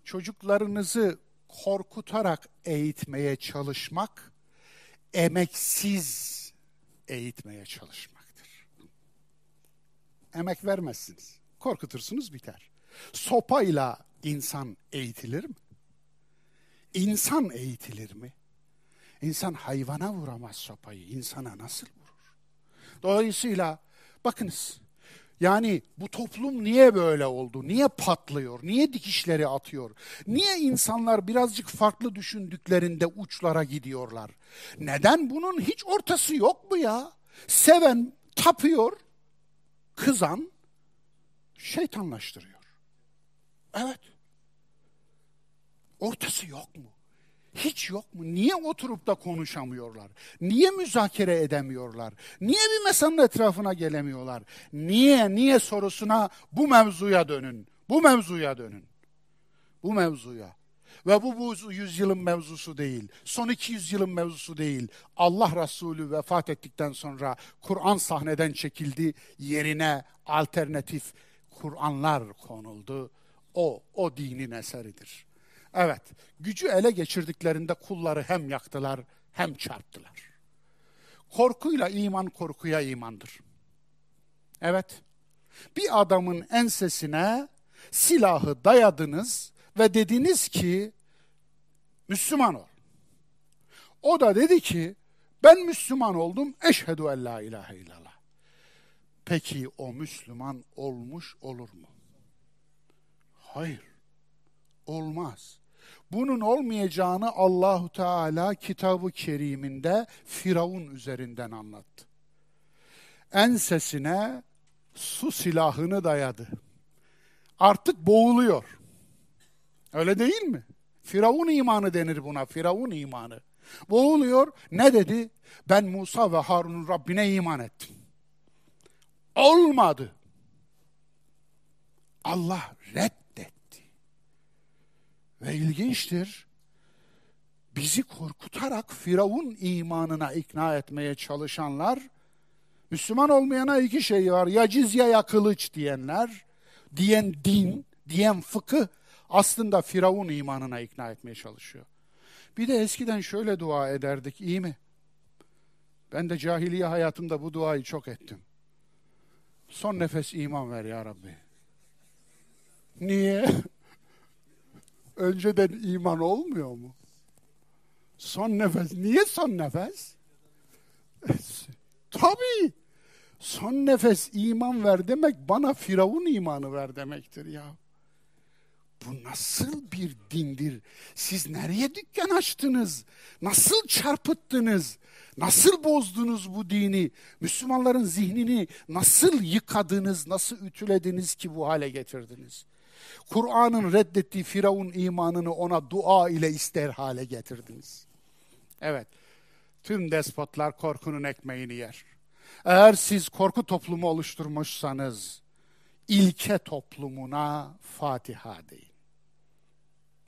Çocuklarınızı 0.04 1.18
korkutarak 1.48 2.48
eğitmeye 2.64 3.36
çalışmak 3.36 4.32
emeksiz 5.14 6.52
eğitmeye 7.08 7.66
çalışmaktır. 7.66 8.66
Emek 10.34 10.64
vermezsiniz. 10.64 11.38
Korkutursunuz 11.58 12.32
biter. 12.32 12.70
Sopayla 13.12 13.98
insan 14.22 14.76
eğitilir 14.92 15.44
mi? 15.44 15.54
İnsan 16.94 17.50
eğitilir 17.50 18.14
mi? 18.14 18.32
İnsan 19.22 19.54
hayvana 19.54 20.12
vuramaz 20.12 20.56
sopayı. 20.56 21.08
İnsana 21.08 21.58
nasıl 21.58 21.86
vurur? 21.86 22.34
Dolayısıyla 23.02 23.78
bakınız 24.24 24.81
yani 25.42 25.82
bu 25.98 26.08
toplum 26.08 26.64
niye 26.64 26.94
böyle 26.94 27.26
oldu? 27.26 27.68
Niye 27.68 27.88
patlıyor? 27.88 28.60
Niye 28.62 28.92
dikişleri 28.92 29.48
atıyor? 29.48 29.90
Niye 30.26 30.58
insanlar 30.58 31.28
birazcık 31.28 31.68
farklı 31.68 32.14
düşündüklerinde 32.14 33.06
uçlara 33.06 33.64
gidiyorlar? 33.64 34.30
Neden 34.78 35.30
bunun 35.30 35.60
hiç 35.60 35.86
ortası 35.86 36.36
yok 36.36 36.70
mu 36.70 36.76
ya? 36.76 37.12
Seven 37.46 38.12
tapıyor, 38.36 38.92
kızan 39.96 40.52
şeytanlaştırıyor. 41.58 42.60
Evet. 43.74 44.00
Ortası 46.00 46.46
yok 46.46 46.76
mu? 46.76 46.91
Hiç 47.54 47.90
yok 47.90 48.14
mu? 48.14 48.24
Niye 48.24 48.54
oturup 48.54 49.06
da 49.06 49.14
konuşamıyorlar? 49.14 50.10
Niye 50.40 50.70
müzakere 50.70 51.42
edemiyorlar? 51.42 52.14
Niye 52.40 52.58
bir 52.58 52.84
masanın 52.84 53.18
etrafına 53.18 53.72
gelemiyorlar? 53.72 54.42
Niye, 54.72 55.34
niye 55.34 55.58
sorusuna 55.58 56.28
bu 56.52 56.68
mevzuya 56.68 57.28
dönün. 57.28 57.66
Bu 57.88 58.02
mevzuya 58.02 58.58
dönün. 58.58 58.84
Bu 59.82 59.92
mevzuya. 59.92 60.56
Ve 61.06 61.22
bu, 61.22 61.38
bu 61.38 61.72
yüzyılın 61.72 62.18
mevzusu 62.18 62.78
değil. 62.78 63.08
Son 63.24 63.48
200 63.48 63.92
yılın 63.92 64.10
mevzusu 64.10 64.56
değil. 64.56 64.88
Allah 65.16 65.62
Resulü 65.62 66.10
vefat 66.10 66.50
ettikten 66.50 66.92
sonra 66.92 67.36
Kur'an 67.60 67.96
sahneden 67.96 68.52
çekildi. 68.52 69.14
Yerine 69.38 70.04
alternatif 70.26 71.12
Kur'anlar 71.50 72.32
konuldu. 72.32 73.10
O, 73.54 73.82
o 73.94 74.16
dinin 74.16 74.50
eseridir. 74.50 75.26
Evet, 75.74 76.02
gücü 76.40 76.68
ele 76.68 76.90
geçirdiklerinde 76.90 77.74
kulları 77.74 78.22
hem 78.22 78.48
yaktılar 78.48 79.00
hem 79.32 79.54
çarptılar. 79.54 80.32
Korkuyla 81.30 81.88
iman 81.88 82.26
korkuya 82.26 82.80
imandır. 82.80 83.38
Evet, 84.60 85.02
bir 85.76 86.00
adamın 86.00 86.46
ensesine 86.50 87.48
silahı 87.90 88.64
dayadınız 88.64 89.52
ve 89.78 89.94
dediniz 89.94 90.48
ki 90.48 90.92
Müslüman 92.08 92.54
ol. 92.54 92.66
O 94.02 94.20
da 94.20 94.34
dedi 94.34 94.60
ki 94.60 94.96
ben 95.42 95.66
Müslüman 95.66 96.14
oldum 96.14 96.54
eşhedü 96.62 97.02
en 97.02 97.24
la 97.24 97.42
ilahe 97.42 97.76
illallah. 97.76 98.12
Peki 99.24 99.68
o 99.78 99.92
Müslüman 99.92 100.64
olmuş 100.76 101.36
olur 101.40 101.68
mu? 101.72 101.86
Hayır. 103.34 103.82
Olmaz. 104.86 105.58
Bunun 106.12 106.40
olmayacağını 106.40 107.32
Allahu 107.32 107.88
Teala 107.88 108.54
kitabı 108.54 109.10
keriminde 109.10 110.06
Firavun 110.24 110.86
üzerinden 110.86 111.50
anlattı. 111.50 112.04
Ensesine 113.32 114.42
su 114.94 115.32
silahını 115.32 116.04
dayadı. 116.04 116.48
Artık 117.58 117.98
boğuluyor. 117.98 118.64
Öyle 119.92 120.18
değil 120.18 120.42
mi? 120.42 120.66
Firavun 121.02 121.48
imanı 121.48 121.94
denir 121.94 122.24
buna. 122.24 122.44
Firavun 122.44 122.90
imanı. 122.90 123.40
Boğuluyor. 123.90 124.52
Ne 124.70 124.92
dedi? 124.92 125.30
Ben 125.68 125.84
Musa 125.84 126.32
ve 126.32 126.36
Harun'un 126.36 126.88
Rabbine 126.88 127.34
iman 127.34 127.60
ettim. 127.60 127.96
Olmadı. 129.34 130.12
Allah 132.24 132.76
red 132.94 133.21
ve 135.42 135.54
ilginçtir, 135.54 136.46
bizi 137.76 138.02
korkutarak 138.02 138.92
Firavun 138.92 139.56
imanına 139.60 140.32
ikna 140.32 140.76
etmeye 140.76 141.14
çalışanlar, 141.14 141.98
Müslüman 142.90 143.28
olmayana 143.28 143.78
iki 143.78 144.02
şey 144.02 144.32
var. 144.32 144.46
Ya 144.46 144.68
cizye 144.68 145.04
ya 145.04 145.22
kılıç 145.22 145.74
diyenler, 145.74 146.44
diyen 146.96 147.34
din, 147.44 147.86
diyen 148.08 148.40
fıkıh 148.40 148.86
aslında 149.28 149.82
Firavun 149.82 150.28
imanına 150.28 150.80
ikna 150.80 151.10
etmeye 151.10 151.34
çalışıyor. 151.34 151.84
Bir 152.56 152.68
de 152.68 152.76
eskiden 152.76 153.20
şöyle 153.20 153.58
dua 153.58 153.90
ederdik, 153.90 154.40
iyi 154.40 154.60
mi? 154.60 154.76
Ben 156.12 156.30
de 156.30 156.38
cahiliye 156.38 156.84
hayatımda 156.84 157.42
bu 157.42 157.52
duayı 157.52 157.82
çok 157.82 158.08
ettim. 158.08 158.38
Son 159.68 159.98
nefes 159.98 160.34
iman 160.34 160.72
ver 160.72 160.84
ya 160.84 161.04
Rabbi. 161.04 161.36
Niye? 163.00 163.46
Önceden 165.16 165.80
iman 165.82 166.18
olmuyor 166.18 166.70
mu? 166.70 166.94
Son 168.18 168.50
nefes. 168.50 168.92
Niye 168.92 169.24
son 169.24 169.58
nefes? 169.58 170.14
Tabii. 172.10 172.72
Son 173.38 173.72
nefes 173.72 174.30
iman 174.32 174.84
ver 174.84 175.08
demek 175.08 175.34
bana 175.48 175.74
Firavun 175.74 176.34
imanı 176.34 176.72
ver 176.72 176.96
demektir 176.96 177.46
ya. 177.46 177.76
Bu 179.06 179.24
nasıl 179.24 179.90
bir 179.92 180.16
dindir? 180.30 180.80
Siz 181.14 181.48
nereye 181.48 181.94
dükkan 181.94 182.36
açtınız? 182.36 183.04
Nasıl 183.42 183.86
çarpıttınız? 183.86 184.98
Nasıl 185.36 185.84
bozdunuz 185.84 186.54
bu 186.54 186.70
dini? 186.70 187.10
Müslümanların 187.40 188.04
zihnini 188.04 188.68
nasıl 188.88 189.42
yıkadınız, 189.42 190.26
nasıl 190.26 190.66
ütülediniz 190.66 191.34
ki 191.34 191.54
bu 191.54 191.68
hale 191.68 191.88
getirdiniz? 191.88 192.66
Kur'an'ın 193.30 193.92
reddettiği 193.92 194.44
Firavun 194.44 194.92
imanını 194.94 195.52
ona 195.52 195.90
dua 195.90 196.30
ile 196.30 196.50
ister 196.50 196.88
hale 196.88 197.24
getirdiniz. 197.24 198.06
Evet, 198.80 199.08
tüm 199.82 200.10
despotlar 200.10 200.76
korkunun 200.76 201.22
ekmeğini 201.22 201.74
yer. 201.74 202.04
Eğer 202.64 202.92
siz 202.92 203.28
korku 203.28 203.66
toplumu 203.66 204.08
oluşturmuşsanız, 204.08 205.42
ilke 206.08 206.58
toplumuna 206.58 207.74
Fatiha 207.80 208.68
deyin. 208.70 208.92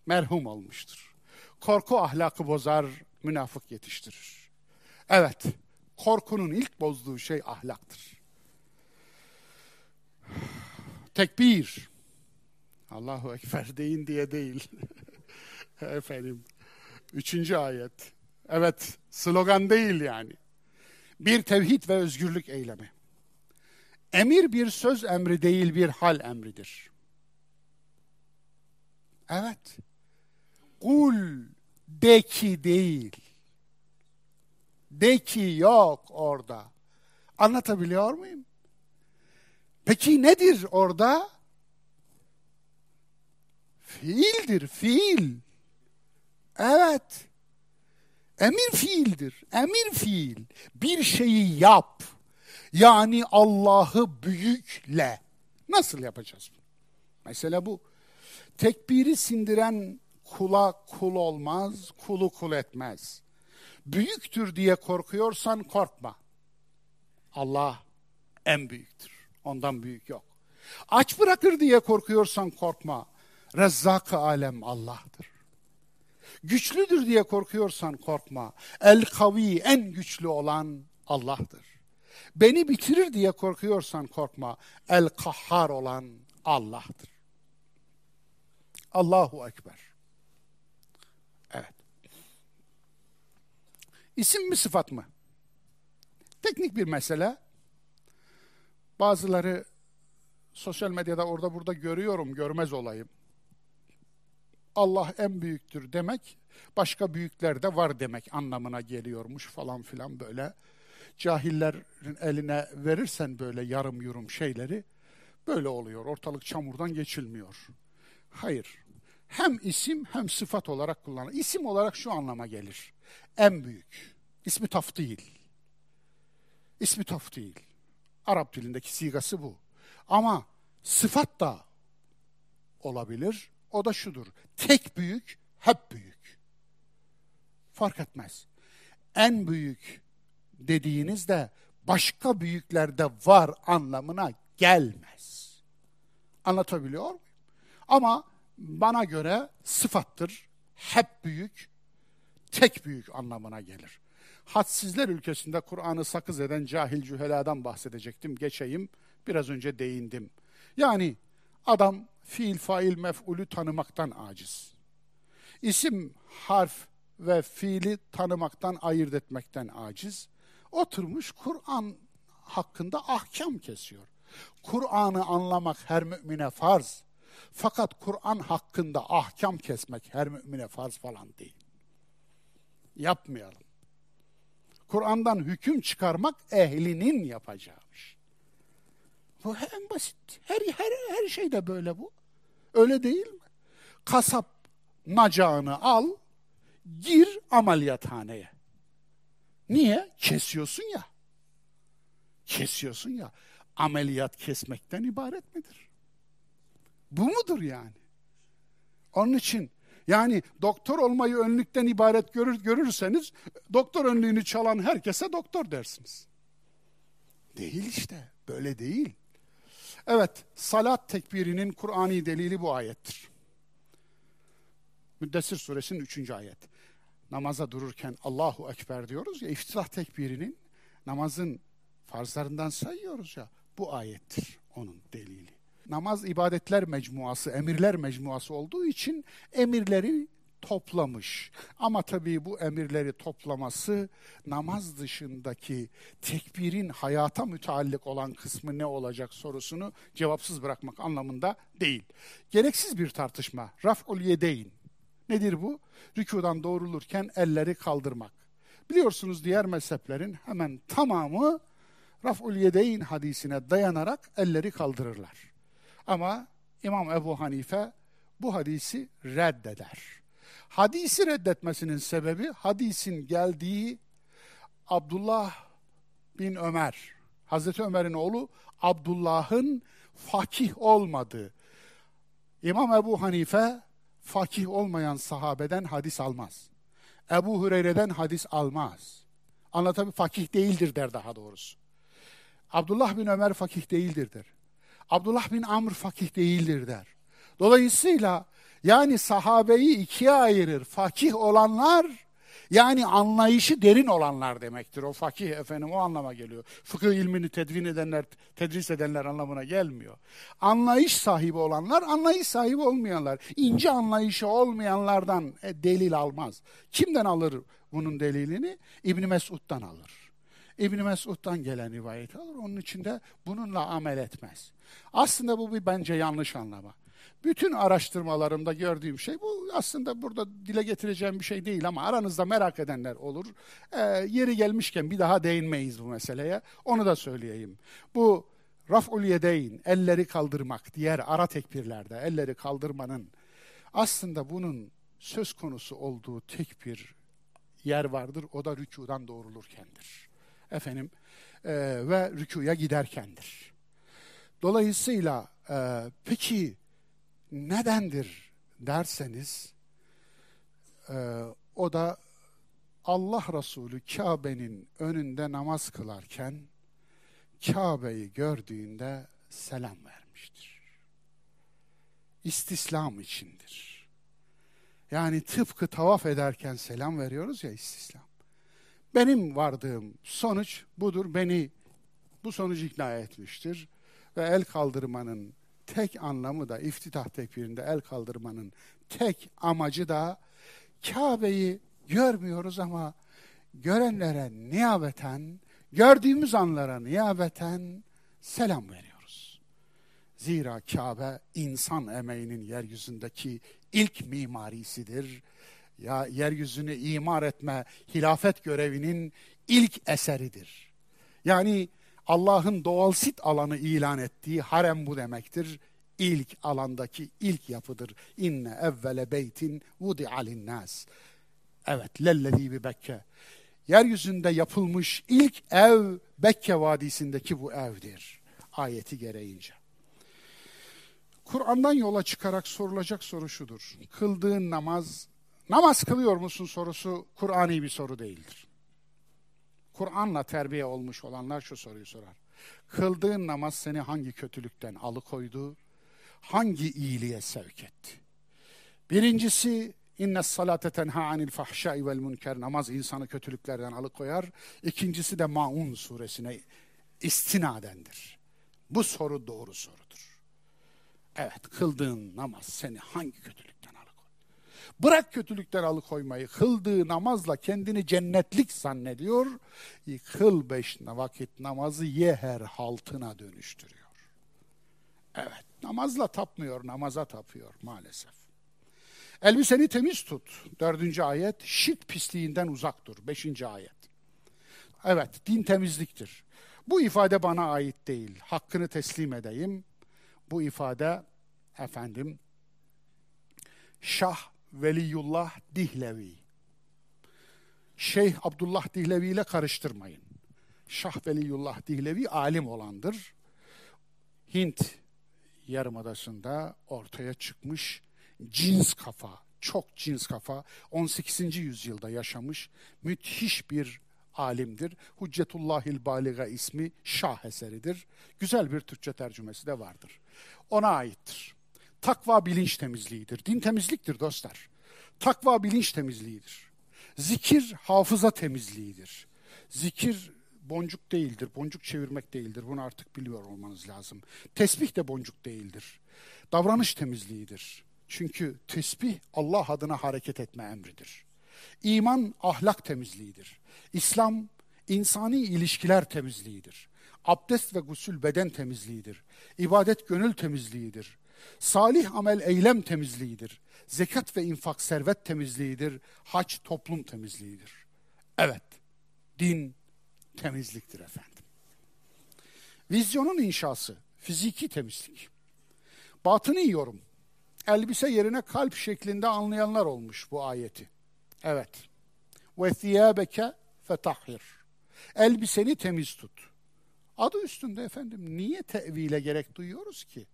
Merhum 0.06 0.46
olmuştur. 0.46 1.14
Korku 1.60 1.98
ahlakı 1.98 2.46
bozar, 2.46 2.86
münafık 3.22 3.70
yetiştirir. 3.70 4.50
Evet, 5.08 5.44
korkunun 5.96 6.50
ilk 6.50 6.80
bozduğu 6.80 7.18
şey 7.18 7.40
ahlaktır. 7.44 8.18
Tekbir. 11.14 11.93
Allahu 12.94 13.34
Ekber 13.34 13.76
deyin 13.76 14.06
diye 14.06 14.30
değil. 14.30 14.68
Efendim. 15.80 16.44
Üçüncü 17.12 17.56
ayet. 17.56 18.12
Evet, 18.48 18.98
slogan 19.10 19.70
değil 19.70 20.00
yani. 20.00 20.32
Bir 21.20 21.42
tevhid 21.42 21.88
ve 21.88 21.94
özgürlük 21.94 22.48
eylemi. 22.48 22.92
Emir 24.12 24.52
bir 24.52 24.70
söz 24.70 25.04
emri 25.04 25.42
değil, 25.42 25.74
bir 25.74 25.88
hal 25.88 26.20
emridir. 26.20 26.90
Evet. 29.28 29.76
Kul 30.80 31.44
de 31.88 32.22
ki 32.22 32.64
değil. 32.64 33.16
De 34.90 35.18
ki 35.18 35.54
yok 35.58 36.04
orada. 36.10 36.64
Anlatabiliyor 37.38 38.12
muyum? 38.14 38.44
Peki 39.84 40.22
nedir 40.22 40.66
orada? 40.70 41.34
Fiildir, 44.00 44.66
fiil. 44.66 45.36
Evet. 46.58 47.26
Emir 48.38 48.70
fiildir. 48.74 49.44
Emir 49.52 49.90
fiil. 49.94 50.44
Bir 50.74 51.02
şeyi 51.02 51.58
yap. 51.58 52.02
Yani 52.72 53.24
Allah'ı 53.32 54.22
büyükle. 54.22 55.20
Nasıl 55.68 55.98
yapacağız 55.98 56.50
bunu? 56.54 56.62
Mesela 57.24 57.66
bu. 57.66 57.80
Tekbiri 58.58 59.16
sindiren 59.16 60.00
kula 60.24 60.72
kul 60.72 61.14
olmaz, 61.14 61.90
kulu 62.06 62.30
kul 62.30 62.52
etmez. 62.52 63.22
Büyüktür 63.86 64.56
diye 64.56 64.74
korkuyorsan 64.74 65.62
korkma. 65.62 66.16
Allah 67.34 67.82
en 68.46 68.70
büyüktür. 68.70 69.10
Ondan 69.44 69.82
büyük 69.82 70.08
yok. 70.08 70.24
Aç 70.88 71.18
bırakır 71.18 71.60
diye 71.60 71.80
korkuyorsan 71.80 72.50
korkma. 72.50 73.06
Rezzak-ı 73.56 74.16
alem 74.16 74.64
Allah'tır. 74.64 75.26
Güçlüdür 76.44 77.06
diye 77.06 77.22
korkuyorsan 77.22 77.96
korkma. 77.96 78.52
El 78.80 79.04
kavi 79.04 79.58
en 79.58 79.92
güçlü 79.92 80.28
olan 80.28 80.84
Allah'tır. 81.06 81.74
Beni 82.36 82.68
bitirir 82.68 83.12
diye 83.12 83.32
korkuyorsan 83.32 84.06
korkma. 84.06 84.56
El 84.88 85.08
kahhar 85.08 85.70
olan 85.70 86.18
Allah'tır. 86.44 87.08
Allahu 88.92 89.48
Ekber. 89.48 89.78
Evet. 91.52 91.74
İsim 94.16 94.48
mi 94.48 94.56
sıfat 94.56 94.92
mı? 94.92 95.04
Teknik 96.42 96.76
bir 96.76 96.84
mesele. 96.84 97.36
Bazıları 99.00 99.64
sosyal 100.52 100.90
medyada 100.90 101.26
orada 101.26 101.54
burada 101.54 101.72
görüyorum, 101.72 102.34
görmez 102.34 102.72
olayım. 102.72 103.08
Allah 104.74 105.14
en 105.18 105.42
büyüktür 105.42 105.92
demek, 105.92 106.38
başka 106.76 107.14
büyükler 107.14 107.62
de 107.62 107.76
var 107.76 108.00
demek 108.00 108.28
anlamına 108.32 108.80
geliyormuş 108.80 109.46
falan 109.46 109.82
filan 109.82 110.20
böyle. 110.20 110.54
Cahillerin 111.18 112.16
eline 112.20 112.68
verirsen 112.74 113.38
böyle 113.38 113.62
yarım 113.62 114.02
yurum 114.02 114.30
şeyleri, 114.30 114.84
böyle 115.46 115.68
oluyor. 115.68 116.06
Ortalık 116.06 116.44
çamurdan 116.44 116.94
geçilmiyor. 116.94 117.66
Hayır. 118.30 118.78
Hem 119.28 119.58
isim 119.62 120.04
hem 120.04 120.28
sıfat 120.28 120.68
olarak 120.68 121.04
kullanılır. 121.04 121.32
İsim 121.32 121.66
olarak 121.66 121.96
şu 121.96 122.12
anlama 122.12 122.46
gelir. 122.46 122.92
En 123.36 123.64
büyük. 123.64 124.16
İsmi 124.44 124.68
taf 124.68 124.96
değil. 124.96 125.38
İsmi 126.80 127.04
taf 127.04 127.36
değil. 127.36 127.60
Arap 128.26 128.54
dilindeki 128.54 128.94
sigası 128.94 129.42
bu. 129.42 129.56
Ama 130.08 130.46
sıfat 130.82 131.40
da 131.40 131.64
olabilir. 132.82 133.50
O 133.74 133.84
da 133.84 133.92
şudur. 133.92 134.26
Tek 134.56 134.96
büyük, 134.96 135.38
hep 135.58 135.90
büyük. 135.90 136.38
Fark 137.72 138.00
etmez. 138.00 138.46
En 139.14 139.46
büyük 139.46 140.02
dediğinizde 140.52 141.50
başka 141.82 142.40
büyüklerde 142.40 143.04
var 143.04 143.50
anlamına 143.66 144.30
gelmez. 144.56 145.54
Anlatabiliyor 146.44 147.02
muyum? 147.02 147.18
Ama 147.88 148.24
bana 148.58 149.04
göre 149.04 149.48
sıfattır. 149.64 150.48
Hep 150.74 151.24
büyük, 151.24 151.68
tek 152.50 152.84
büyük 152.84 153.14
anlamına 153.14 153.60
gelir. 153.60 154.00
Hadsizler 154.44 155.08
ülkesinde 155.08 155.60
Kur'an'ı 155.60 156.04
sakız 156.04 156.40
eden 156.40 156.64
cahil 156.64 157.02
cüheladan 157.02 157.64
bahsedecektim. 157.64 158.36
Geçeyim. 158.36 158.88
Biraz 159.26 159.50
önce 159.50 159.78
değindim. 159.78 160.30
Yani 160.76 161.16
adam 161.66 162.08
fiil, 162.24 162.58
fail, 162.58 162.98
mef'ulü 162.98 163.46
tanımaktan 163.46 164.12
aciz. 164.16 164.74
İsim, 165.62 166.14
harf 166.26 166.86
ve 167.20 167.42
fiili 167.42 167.98
tanımaktan, 168.12 168.78
ayırt 168.82 169.14
etmekten 169.14 169.70
aciz. 169.74 170.28
Oturmuş 170.72 171.32
Kur'an 171.32 171.96
hakkında 172.40 172.98
ahkam 172.98 173.58
kesiyor. 173.58 174.06
Kur'an'ı 174.62 175.24
anlamak 175.24 175.90
her 175.90 176.04
mümine 176.04 176.50
farz. 176.50 177.04
Fakat 177.52 178.00
Kur'an 178.00 178.38
hakkında 178.38 179.10
ahkam 179.10 179.58
kesmek 179.58 180.14
her 180.14 180.28
mümine 180.28 180.68
farz 180.68 180.98
falan 180.98 181.34
değil. 181.38 181.56
Yapmayalım. 182.96 183.62
Kur'an'dan 184.88 185.38
hüküm 185.38 185.80
çıkarmak 185.80 186.34
ehlinin 186.50 187.24
yapacağı. 187.24 187.83
Bu 189.44 189.56
en 189.56 189.90
basit. 189.90 190.40
Her, 190.42 190.58
her, 190.76 190.92
her 191.16 191.28
şeyde 191.28 191.66
böyle 191.66 191.98
bu. 191.98 192.10
Öyle 192.74 193.02
değil 193.02 193.26
mi? 193.26 193.38
Kasap 194.04 194.46
nacağını 195.06 195.80
al, 195.82 196.08
gir 197.00 197.38
ameliyathaneye. 197.50 198.50
Niye? 199.68 200.10
Kesiyorsun 200.18 200.84
ya. 200.92 201.04
Kesiyorsun 202.46 203.10
ya. 203.10 203.32
Ameliyat 203.76 204.36
kesmekten 204.36 205.02
ibaret 205.02 205.54
midir? 205.54 205.88
Bu 207.10 207.24
mudur 207.24 207.62
yani? 207.62 207.92
Onun 209.12 209.32
için 209.32 209.70
yani 210.06 210.42
doktor 210.62 210.98
olmayı 210.98 211.36
önlükten 211.36 211.86
ibaret 211.86 212.32
görür, 212.32 212.62
görürseniz 212.62 213.32
doktor 213.72 214.04
önlüğünü 214.04 214.44
çalan 214.44 214.82
herkese 214.82 215.32
doktor 215.32 215.70
dersiniz. 215.70 216.26
Değil 217.56 217.86
işte. 217.86 218.32
Böyle 218.48 218.78
değil. 218.78 219.14
Evet, 220.06 220.44
salat 220.54 221.08
tekbirinin 221.08 221.72
Kur'ani 221.72 222.26
delili 222.26 222.60
bu 222.60 222.74
ayettir. 222.74 223.28
Müddessir 225.20 225.56
suresinin 225.56 226.00
üçüncü 226.00 226.32
ayet. 226.32 226.58
Namaza 227.30 227.70
dururken 227.70 228.16
Allahu 228.22 228.70
Ekber 228.70 229.08
diyoruz 229.08 229.42
ya, 229.42 229.48
iftitah 229.48 229.86
tekbirinin 229.86 230.56
namazın 231.06 231.60
farzlarından 232.06 232.68
sayıyoruz 232.68 233.36
ya, 233.36 233.50
bu 233.78 233.94
ayettir 233.94 234.58
onun 234.76 234.96
delili. 235.12 235.50
Namaz 235.88 236.24
ibadetler 236.24 236.84
mecmuası, 236.84 237.50
emirler 237.50 237.96
mecmuası 237.96 238.54
olduğu 238.54 238.86
için 238.86 239.24
emirleri 239.52 240.28
toplamış. 240.66 241.50
Ama 241.78 242.02
tabii 242.02 242.44
bu 242.44 242.60
emirleri 242.60 243.12
toplaması 243.12 244.08
namaz 244.46 244.98
dışındaki 244.98 245.88
tekbirin 246.20 246.88
hayata 246.88 247.44
müteallik 247.46 248.06
olan 248.06 248.32
kısmı 248.32 248.78
ne 248.78 248.86
olacak 248.86 249.34
sorusunu 249.34 249.92
cevapsız 250.14 250.62
bırakmak 250.62 251.00
anlamında 251.00 251.56
değil. 251.80 252.02
Gereksiz 252.50 252.98
bir 252.98 253.10
tartışma. 253.10 253.70
Raf'ul 253.84 254.20
yedeyn. 254.20 254.72
Nedir 255.28 255.62
bu? 255.62 255.80
Rükudan 256.18 256.64
doğrulurken 256.64 257.30
elleri 257.36 257.74
kaldırmak. 257.74 258.32
Biliyorsunuz 258.90 259.44
diğer 259.44 259.66
mezheplerin 259.66 260.34
hemen 260.34 260.80
tamamı 260.88 261.60
Raf'ul 262.24 262.56
yedeyn 262.56 263.00
hadisine 263.00 263.70
dayanarak 263.70 264.30
elleri 264.36 264.70
kaldırırlar. 264.70 265.52
Ama 266.06 266.46
İmam 266.82 267.10
Ebu 267.10 267.40
Hanife 267.40 267.92
bu 268.40 268.54
hadisi 268.54 269.08
reddeder. 269.24 270.23
Hadisi 270.74 271.26
reddetmesinin 271.26 271.96
sebebi 271.96 272.52
hadisin 272.52 273.26
geldiği 273.26 273.98
Abdullah 274.88 275.54
bin 276.38 276.54
Ömer, 276.54 277.12
Hazreti 277.46 277.82
Ömer'in 277.82 278.12
oğlu 278.12 278.48
Abdullah'ın 278.82 279.82
fakih 280.14 280.78
olmadığı. 280.78 281.54
İmam 282.62 282.92
Ebu 282.94 283.22
Hanife 283.22 283.80
fakih 284.20 284.68
olmayan 284.68 285.16
sahabeden 285.16 285.84
hadis 285.84 286.20
almaz. 286.20 286.70
Ebu 287.30 287.60
Hureyre'den 287.60 288.08
hadis 288.08 288.46
almaz. 288.50 289.24
Anlatabiliyor 289.72 290.12
Fakih 290.12 290.54
değildir 290.54 290.94
der 290.94 291.12
daha 291.12 291.36
doğrusu. 291.36 291.78
Abdullah 292.72 293.16
bin 293.16 293.26
Ömer 293.26 293.52
fakih 293.52 293.90
değildir 293.90 294.32
der. 294.32 294.46
Abdullah 295.10 295.52
bin 295.52 295.62
Amr 295.62 295.90
fakih 295.90 296.36
değildir 296.36 296.86
der. 296.86 297.06
Dolayısıyla 297.58 298.46
yani 298.84 299.18
sahabeyi 299.18 299.98
ikiye 299.98 300.30
ayırır. 300.30 300.84
Fakih 300.84 301.34
olanlar 301.34 302.06
yani 302.70 303.06
anlayışı 303.06 303.82
derin 303.82 304.06
olanlar 304.06 304.60
demektir. 304.60 305.02
O 305.02 305.12
fakih 305.12 305.50
efendim 305.50 305.92
o 305.92 305.96
anlama 305.96 306.34
geliyor. 306.34 306.64
Fıkıh 306.84 307.12
ilmini 307.14 307.48
tedvin 307.48 307.84
edenler, 307.84 308.24
tedris 308.56 308.90
edenler 308.90 309.24
anlamına 309.24 309.64
gelmiyor. 309.64 310.16
Anlayış 310.60 311.16
sahibi 311.16 311.58
olanlar, 311.58 312.02
anlayış 312.02 312.48
sahibi 312.48 312.82
olmayanlar. 312.82 313.38
ince 313.56 313.90
anlayışı 313.90 314.46
olmayanlardan 314.46 315.54
e, 315.62 315.82
delil 315.82 316.14
almaz. 316.14 316.62
Kimden 316.92 317.24
alır 317.24 317.54
bunun 317.92 318.20
delilini? 318.20 318.78
İbni 319.04 319.26
Mesud'dan 319.26 319.82
alır. 319.82 320.30
İbni 320.78 321.02
Mesud'dan 321.02 321.62
gelen 321.62 321.92
rivayet 321.92 322.36
alır. 322.36 322.54
Onun 322.54 322.76
içinde 322.76 323.20
bununla 323.46 323.86
amel 323.86 324.18
etmez. 324.18 324.72
Aslında 325.12 325.58
bu 325.58 325.74
bir 325.74 325.86
bence 325.86 326.14
yanlış 326.14 326.56
anlama. 326.56 326.94
Bütün 327.44 327.72
araştırmalarımda 327.72 328.72
gördüğüm 328.72 329.18
şey 329.18 329.40
bu 329.40 329.68
aslında 329.72 330.22
burada 330.22 330.46
dile 330.66 330.82
getireceğim 330.82 331.40
bir 331.40 331.44
şey 331.44 331.64
değil 331.64 331.88
ama 331.88 332.02
aranızda 332.02 332.44
merak 332.44 332.78
edenler 332.78 333.14
olur. 333.14 333.46
Ee, 333.92 334.00
yeri 334.28 334.56
gelmişken 334.56 335.10
bir 335.10 335.18
daha 335.18 335.42
değinmeyiz 335.42 336.02
bu 336.02 336.06
meseleye. 336.06 336.60
Onu 336.84 337.06
da 337.06 337.16
söyleyeyim. 337.16 337.78
Bu 338.14 338.46
raf'ul 338.90 339.22
yedeyn, 339.22 339.80
elleri 339.84 340.26
kaldırmak, 340.26 340.94
diğer 340.94 341.20
ara 341.26 341.46
tekbirlerde 341.46 342.18
elleri 342.24 342.54
kaldırmanın 342.54 343.28
aslında 343.94 344.50
bunun 344.50 344.90
söz 345.18 345.52
konusu 345.52 345.96
olduğu 345.96 346.40
tek 346.40 346.86
bir 346.86 347.14
yer 347.84 348.04
vardır. 348.04 348.44
O 348.52 348.64
da 348.64 348.76
rükudan 348.76 349.28
doğrulurkendir. 349.28 350.28
Efendim 350.70 351.10
e, 351.64 351.72
ve 352.08 352.30
rükuya 352.30 352.74
giderkendir. 352.74 353.74
Dolayısıyla 354.62 355.48
e, 355.70 355.76
peki 356.24 356.76
nedendir 357.54 358.52
derseniz 358.80 359.72
e, 361.08 361.14
o 361.76 361.92
da 361.92 362.16
Allah 363.04 363.44
Resulü 363.52 364.00
Kabe'nin 364.00 364.88
önünde 364.98 365.52
namaz 365.52 365.90
kılarken 365.90 366.60
Kabe'yi 367.66 368.32
gördüğünde 368.32 369.26
selam 369.50 370.04
vermiş. 370.04 370.24
edilmiştir. 370.34 370.80
İstislam 372.44 373.20
içindir. 373.20 374.06
Yani 375.10 375.40
tıpkı 375.40 375.86
tavaf 375.86 376.26
ederken 376.26 376.74
selam 376.74 377.18
veriyoruz 377.18 377.64
ya 377.64 377.70
istislam. 377.70 378.24
Benim 379.14 379.56
vardığım 379.56 380.14
sonuç 380.22 380.84
budur. 380.98 381.34
Beni 381.34 381.70
bu 382.44 382.52
sonucu 382.52 382.86
ikna 382.86 383.18
etmiştir. 383.18 383.88
Ve 384.36 384.42
el 384.42 384.64
kaldırmanın 384.64 385.52
tek 385.86 386.22
anlamı 386.22 386.68
da 386.68 386.78
iftitah 386.78 387.28
tekbirinde 387.28 387.82
el 387.88 388.00
kaldırmanın 388.00 388.72
tek 389.08 389.50
amacı 389.56 390.08
da 390.08 390.40
Kabe'yi 391.12 391.80
görmüyoruz 392.08 392.78
ama 392.78 393.14
görenlere 393.74 394.52
niyabeten, 394.52 395.60
gördüğümüz 395.92 396.54
anlara 396.54 397.00
niyabeten 397.00 398.04
selam 398.40 398.90
veriyoruz. 398.90 399.60
Zira 400.36 400.80
Kabe 400.80 401.38
insan 401.54 402.06
emeğinin 402.06 402.64
yeryüzündeki 402.64 403.60
ilk 403.92 404.26
mimarisidir. 404.26 405.42
Ya 405.98 406.26
yeryüzünü 406.26 406.94
imar 406.94 407.42
etme 407.42 407.84
hilafet 408.14 408.64
görevinin 408.64 409.32
ilk 409.68 410.08
eseridir. 410.08 410.92
Yani 411.44 411.88
Allah'ın 412.26 412.84
doğal 412.84 413.12
sit 413.12 413.40
alanı 413.42 413.76
ilan 413.76 414.18
ettiği 414.18 414.60
harem 414.60 415.06
bu 415.06 415.16
demektir. 415.16 415.80
İlk 416.18 416.56
alandaki 416.62 417.28
ilk 417.40 417.68
yapıdır. 417.68 418.14
İnne 418.36 418.78
evvele 418.82 419.30
beytin 419.30 419.82
vudi'a 420.00 420.40
linnas. 420.40 421.06
Evet, 421.86 422.24
lellezî 422.24 422.72
bi 422.72 422.84
Bekke. 422.84 423.24
Yeryüzünde 423.88 424.50
yapılmış 424.50 425.24
ilk 425.28 425.72
ev 425.72 426.18
Bekke 426.38 426.80
Vadisi'ndeki 426.80 427.60
bu 427.60 427.72
evdir. 427.72 428.40
Ayeti 428.72 429.18
gereğince. 429.18 429.74
Kur'an'dan 431.44 431.92
yola 431.92 432.22
çıkarak 432.22 432.68
sorulacak 432.68 433.24
soru 433.24 433.48
şudur. 433.48 433.98
Kıldığın 434.10 434.70
namaz, 434.70 435.28
namaz 435.68 436.04
kılıyor 436.04 436.36
musun 436.36 436.64
sorusu 436.64 437.26
Kur'ani 437.36 437.82
bir 437.82 437.88
soru 437.88 438.18
değildir. 438.18 438.63
Kur'an'la 439.94 440.42
terbiye 440.42 440.84
olmuş 440.84 441.24
olanlar 441.24 441.60
şu 441.60 441.76
soruyu 441.76 442.06
sorar. 442.06 442.36
Kıldığın 442.88 443.46
namaz 443.46 443.74
seni 443.74 444.00
hangi 444.00 444.32
kötülükten 444.32 444.94
alıkoydu? 444.94 445.76
Hangi 446.40 446.90
iyiliğe 446.90 447.40
sevk 447.40 447.84
etti? 447.84 448.20
Birincisi 449.10 449.94
inne 450.18 450.42
salate 450.42 450.90
tenha 450.90 451.22
anil 451.22 451.50
fahşai 451.50 452.06
vel 452.06 452.16
münker 452.16 452.60
namaz 452.60 452.90
insanı 452.90 453.28
kötülüklerden 453.28 453.92
alıkoyar. 453.92 454.50
İkincisi 454.82 455.38
de 455.38 455.46
Maun 455.46 455.94
suresine 455.94 456.60
istinadendir. 457.20 458.38
Bu 458.90 459.04
soru 459.04 459.46
doğru 459.46 459.74
sorudur. 459.74 460.38
Evet 461.36 461.62
kıldığın 461.62 462.36
namaz 462.36 462.64
seni 462.64 462.98
hangi 462.98 463.40
kötülük 463.40 463.73
Bırak 465.00 465.32
kötülükten 465.32 465.82
alıkoymayı. 465.82 466.46
Kıldığı 466.48 467.08
namazla 467.08 467.56
kendini 467.56 468.06
cennetlik 468.06 468.72
zannediyor. 468.72 469.46
Kıl 470.24 470.70
beş 470.70 470.98
vakit 471.00 471.60
namazı 471.60 472.04
yeher 472.04 472.60
haltına 472.60 473.38
dönüştürüyor. 473.38 474.04
Evet, 475.34 475.64
namazla 475.82 476.26
tapmıyor, 476.26 476.86
namaza 476.86 477.24
tapıyor 477.24 477.74
maalesef. 477.82 478.32
Elbiseni 479.42 479.88
temiz 479.88 480.22
tut. 480.22 480.64
Dördüncü 480.80 481.22
ayet. 481.22 481.62
Şirk 481.62 482.08
pisliğinden 482.08 482.68
uzak 482.68 483.06
dur. 483.06 483.16
Beşinci 483.26 483.66
ayet. 483.66 484.10
Evet, 485.04 485.46
din 485.46 485.62
temizliktir. 485.62 486.44
Bu 486.88 487.00
ifade 487.00 487.42
bana 487.42 487.72
ait 487.72 488.06
değil. 488.06 488.38
Hakkını 488.40 488.88
teslim 488.88 489.32
edeyim. 489.32 489.84
Bu 490.50 490.62
ifade 490.62 491.22
efendim 491.78 492.38
Şah 494.00 494.38
Veliyullah 494.74 495.56
Dihlevi. 495.74 496.32
Şeyh 497.96 498.34
Abdullah 498.42 498.94
Dihlevi 498.94 499.28
ile 499.28 499.44
karıştırmayın. 499.44 500.22
Şah 500.88 501.26
Veliyullah 501.26 501.86
Dihlevi 501.86 502.28
alim 502.28 502.68
olandır. 502.68 503.34
Hint 504.54 504.94
yarımadasında 505.68 506.76
ortaya 506.88 507.34
çıkmış 507.34 508.02
cins 508.48 508.94
kafa, 508.94 509.42
çok 509.60 509.96
cins 509.96 510.26
kafa, 510.26 510.64
18. 510.90 511.56
yüzyılda 511.56 512.10
yaşamış 512.10 512.70
müthiş 513.02 513.70
bir 513.70 514.00
alimdir. 514.34 514.96
Hüccetullahil 515.20 516.04
Baliga 516.04 516.46
ismi 516.46 516.92
şah 517.04 517.44
eseridir. 517.44 518.06
Güzel 518.38 518.72
bir 518.72 518.80
Türkçe 518.80 519.12
tercümesi 519.12 519.66
de 519.66 519.78
vardır. 519.78 520.20
Ona 520.70 520.88
aittir. 520.88 521.53
Takva 522.04 522.46
bilinç 522.46 522.76
temizliğidir. 522.76 523.44
Din 523.44 523.60
temizliktir 523.60 524.20
dostlar. 524.20 524.68
Takva 525.20 525.62
bilinç 525.62 525.92
temizliğidir. 525.92 526.70
Zikir 527.18 527.72
hafıza 527.72 528.30
temizliğidir. 528.30 529.26
Zikir 529.68 530.32
boncuk 530.62 531.12
değildir, 531.12 531.48
boncuk 531.56 531.84
çevirmek 531.84 532.34
değildir. 532.34 532.64
Bunu 532.68 532.82
artık 532.82 533.16
biliyor 533.16 533.44
olmanız 533.44 533.88
lazım. 533.88 534.20
Tesbih 534.54 534.96
de 534.96 535.08
boncuk 535.08 535.44
değildir. 535.44 536.00
Davranış 536.52 536.94
temizliğidir. 536.94 537.84
Çünkü 538.08 538.54
tesbih 538.68 539.14
Allah 539.34 539.64
adına 539.68 539.96
hareket 539.96 540.40
etme 540.40 540.64
emridir. 540.64 541.24
İman 541.82 542.34
ahlak 542.42 542.84
temizliğidir. 542.84 543.58
İslam 543.92 544.48
insani 544.88 545.42
ilişkiler 545.42 546.08
temizliğidir. 546.08 546.88
Abdest 547.24 547.74
ve 547.74 547.80
gusül 547.80 548.22
beden 548.22 548.50
temizliğidir. 548.50 549.22
İbadet 549.58 550.08
gönül 550.08 550.32
temizliğidir. 550.32 551.18
Salih 551.58 552.14
amel 552.14 552.40
eylem 552.40 552.82
temizliğidir. 552.82 553.60
Zekat 553.86 554.36
ve 554.36 554.42
infak 554.42 554.82
servet 554.82 555.24
temizliğidir. 555.24 556.00
Hac 556.24 556.54
toplum 556.64 557.02
temizliğidir. 557.02 557.72
Evet, 558.38 558.62
din 559.38 559.74
temizliktir 560.36 561.00
efendim. 561.00 561.44
Vizyonun 562.90 563.38
inşası, 563.38 563.96
fiziki 564.16 564.68
temizlik. 564.68 565.28
Batını 566.24 566.60
yiyorum. 566.60 567.00
Elbise 567.66 568.10
yerine 568.10 568.42
kalp 568.42 568.74
şeklinde 568.74 569.26
anlayanlar 569.26 569.86
olmuş 569.86 570.30
bu 570.30 570.44
ayeti. 570.44 570.90
Evet. 571.42 571.70
Ve 572.58 572.70
thiyâbeke 572.70 573.52
fetahhir. 573.82 574.42
Elbiseni 575.16 575.76
temiz 575.76 576.14
tut. 576.14 576.50
Adı 577.18 577.42
üstünde 577.42 577.82
efendim. 577.82 578.36
Niye 578.36 578.62
tevile 578.62 579.20
gerek 579.20 579.54
duyuyoruz 579.54 580.04
ki? 580.04 580.26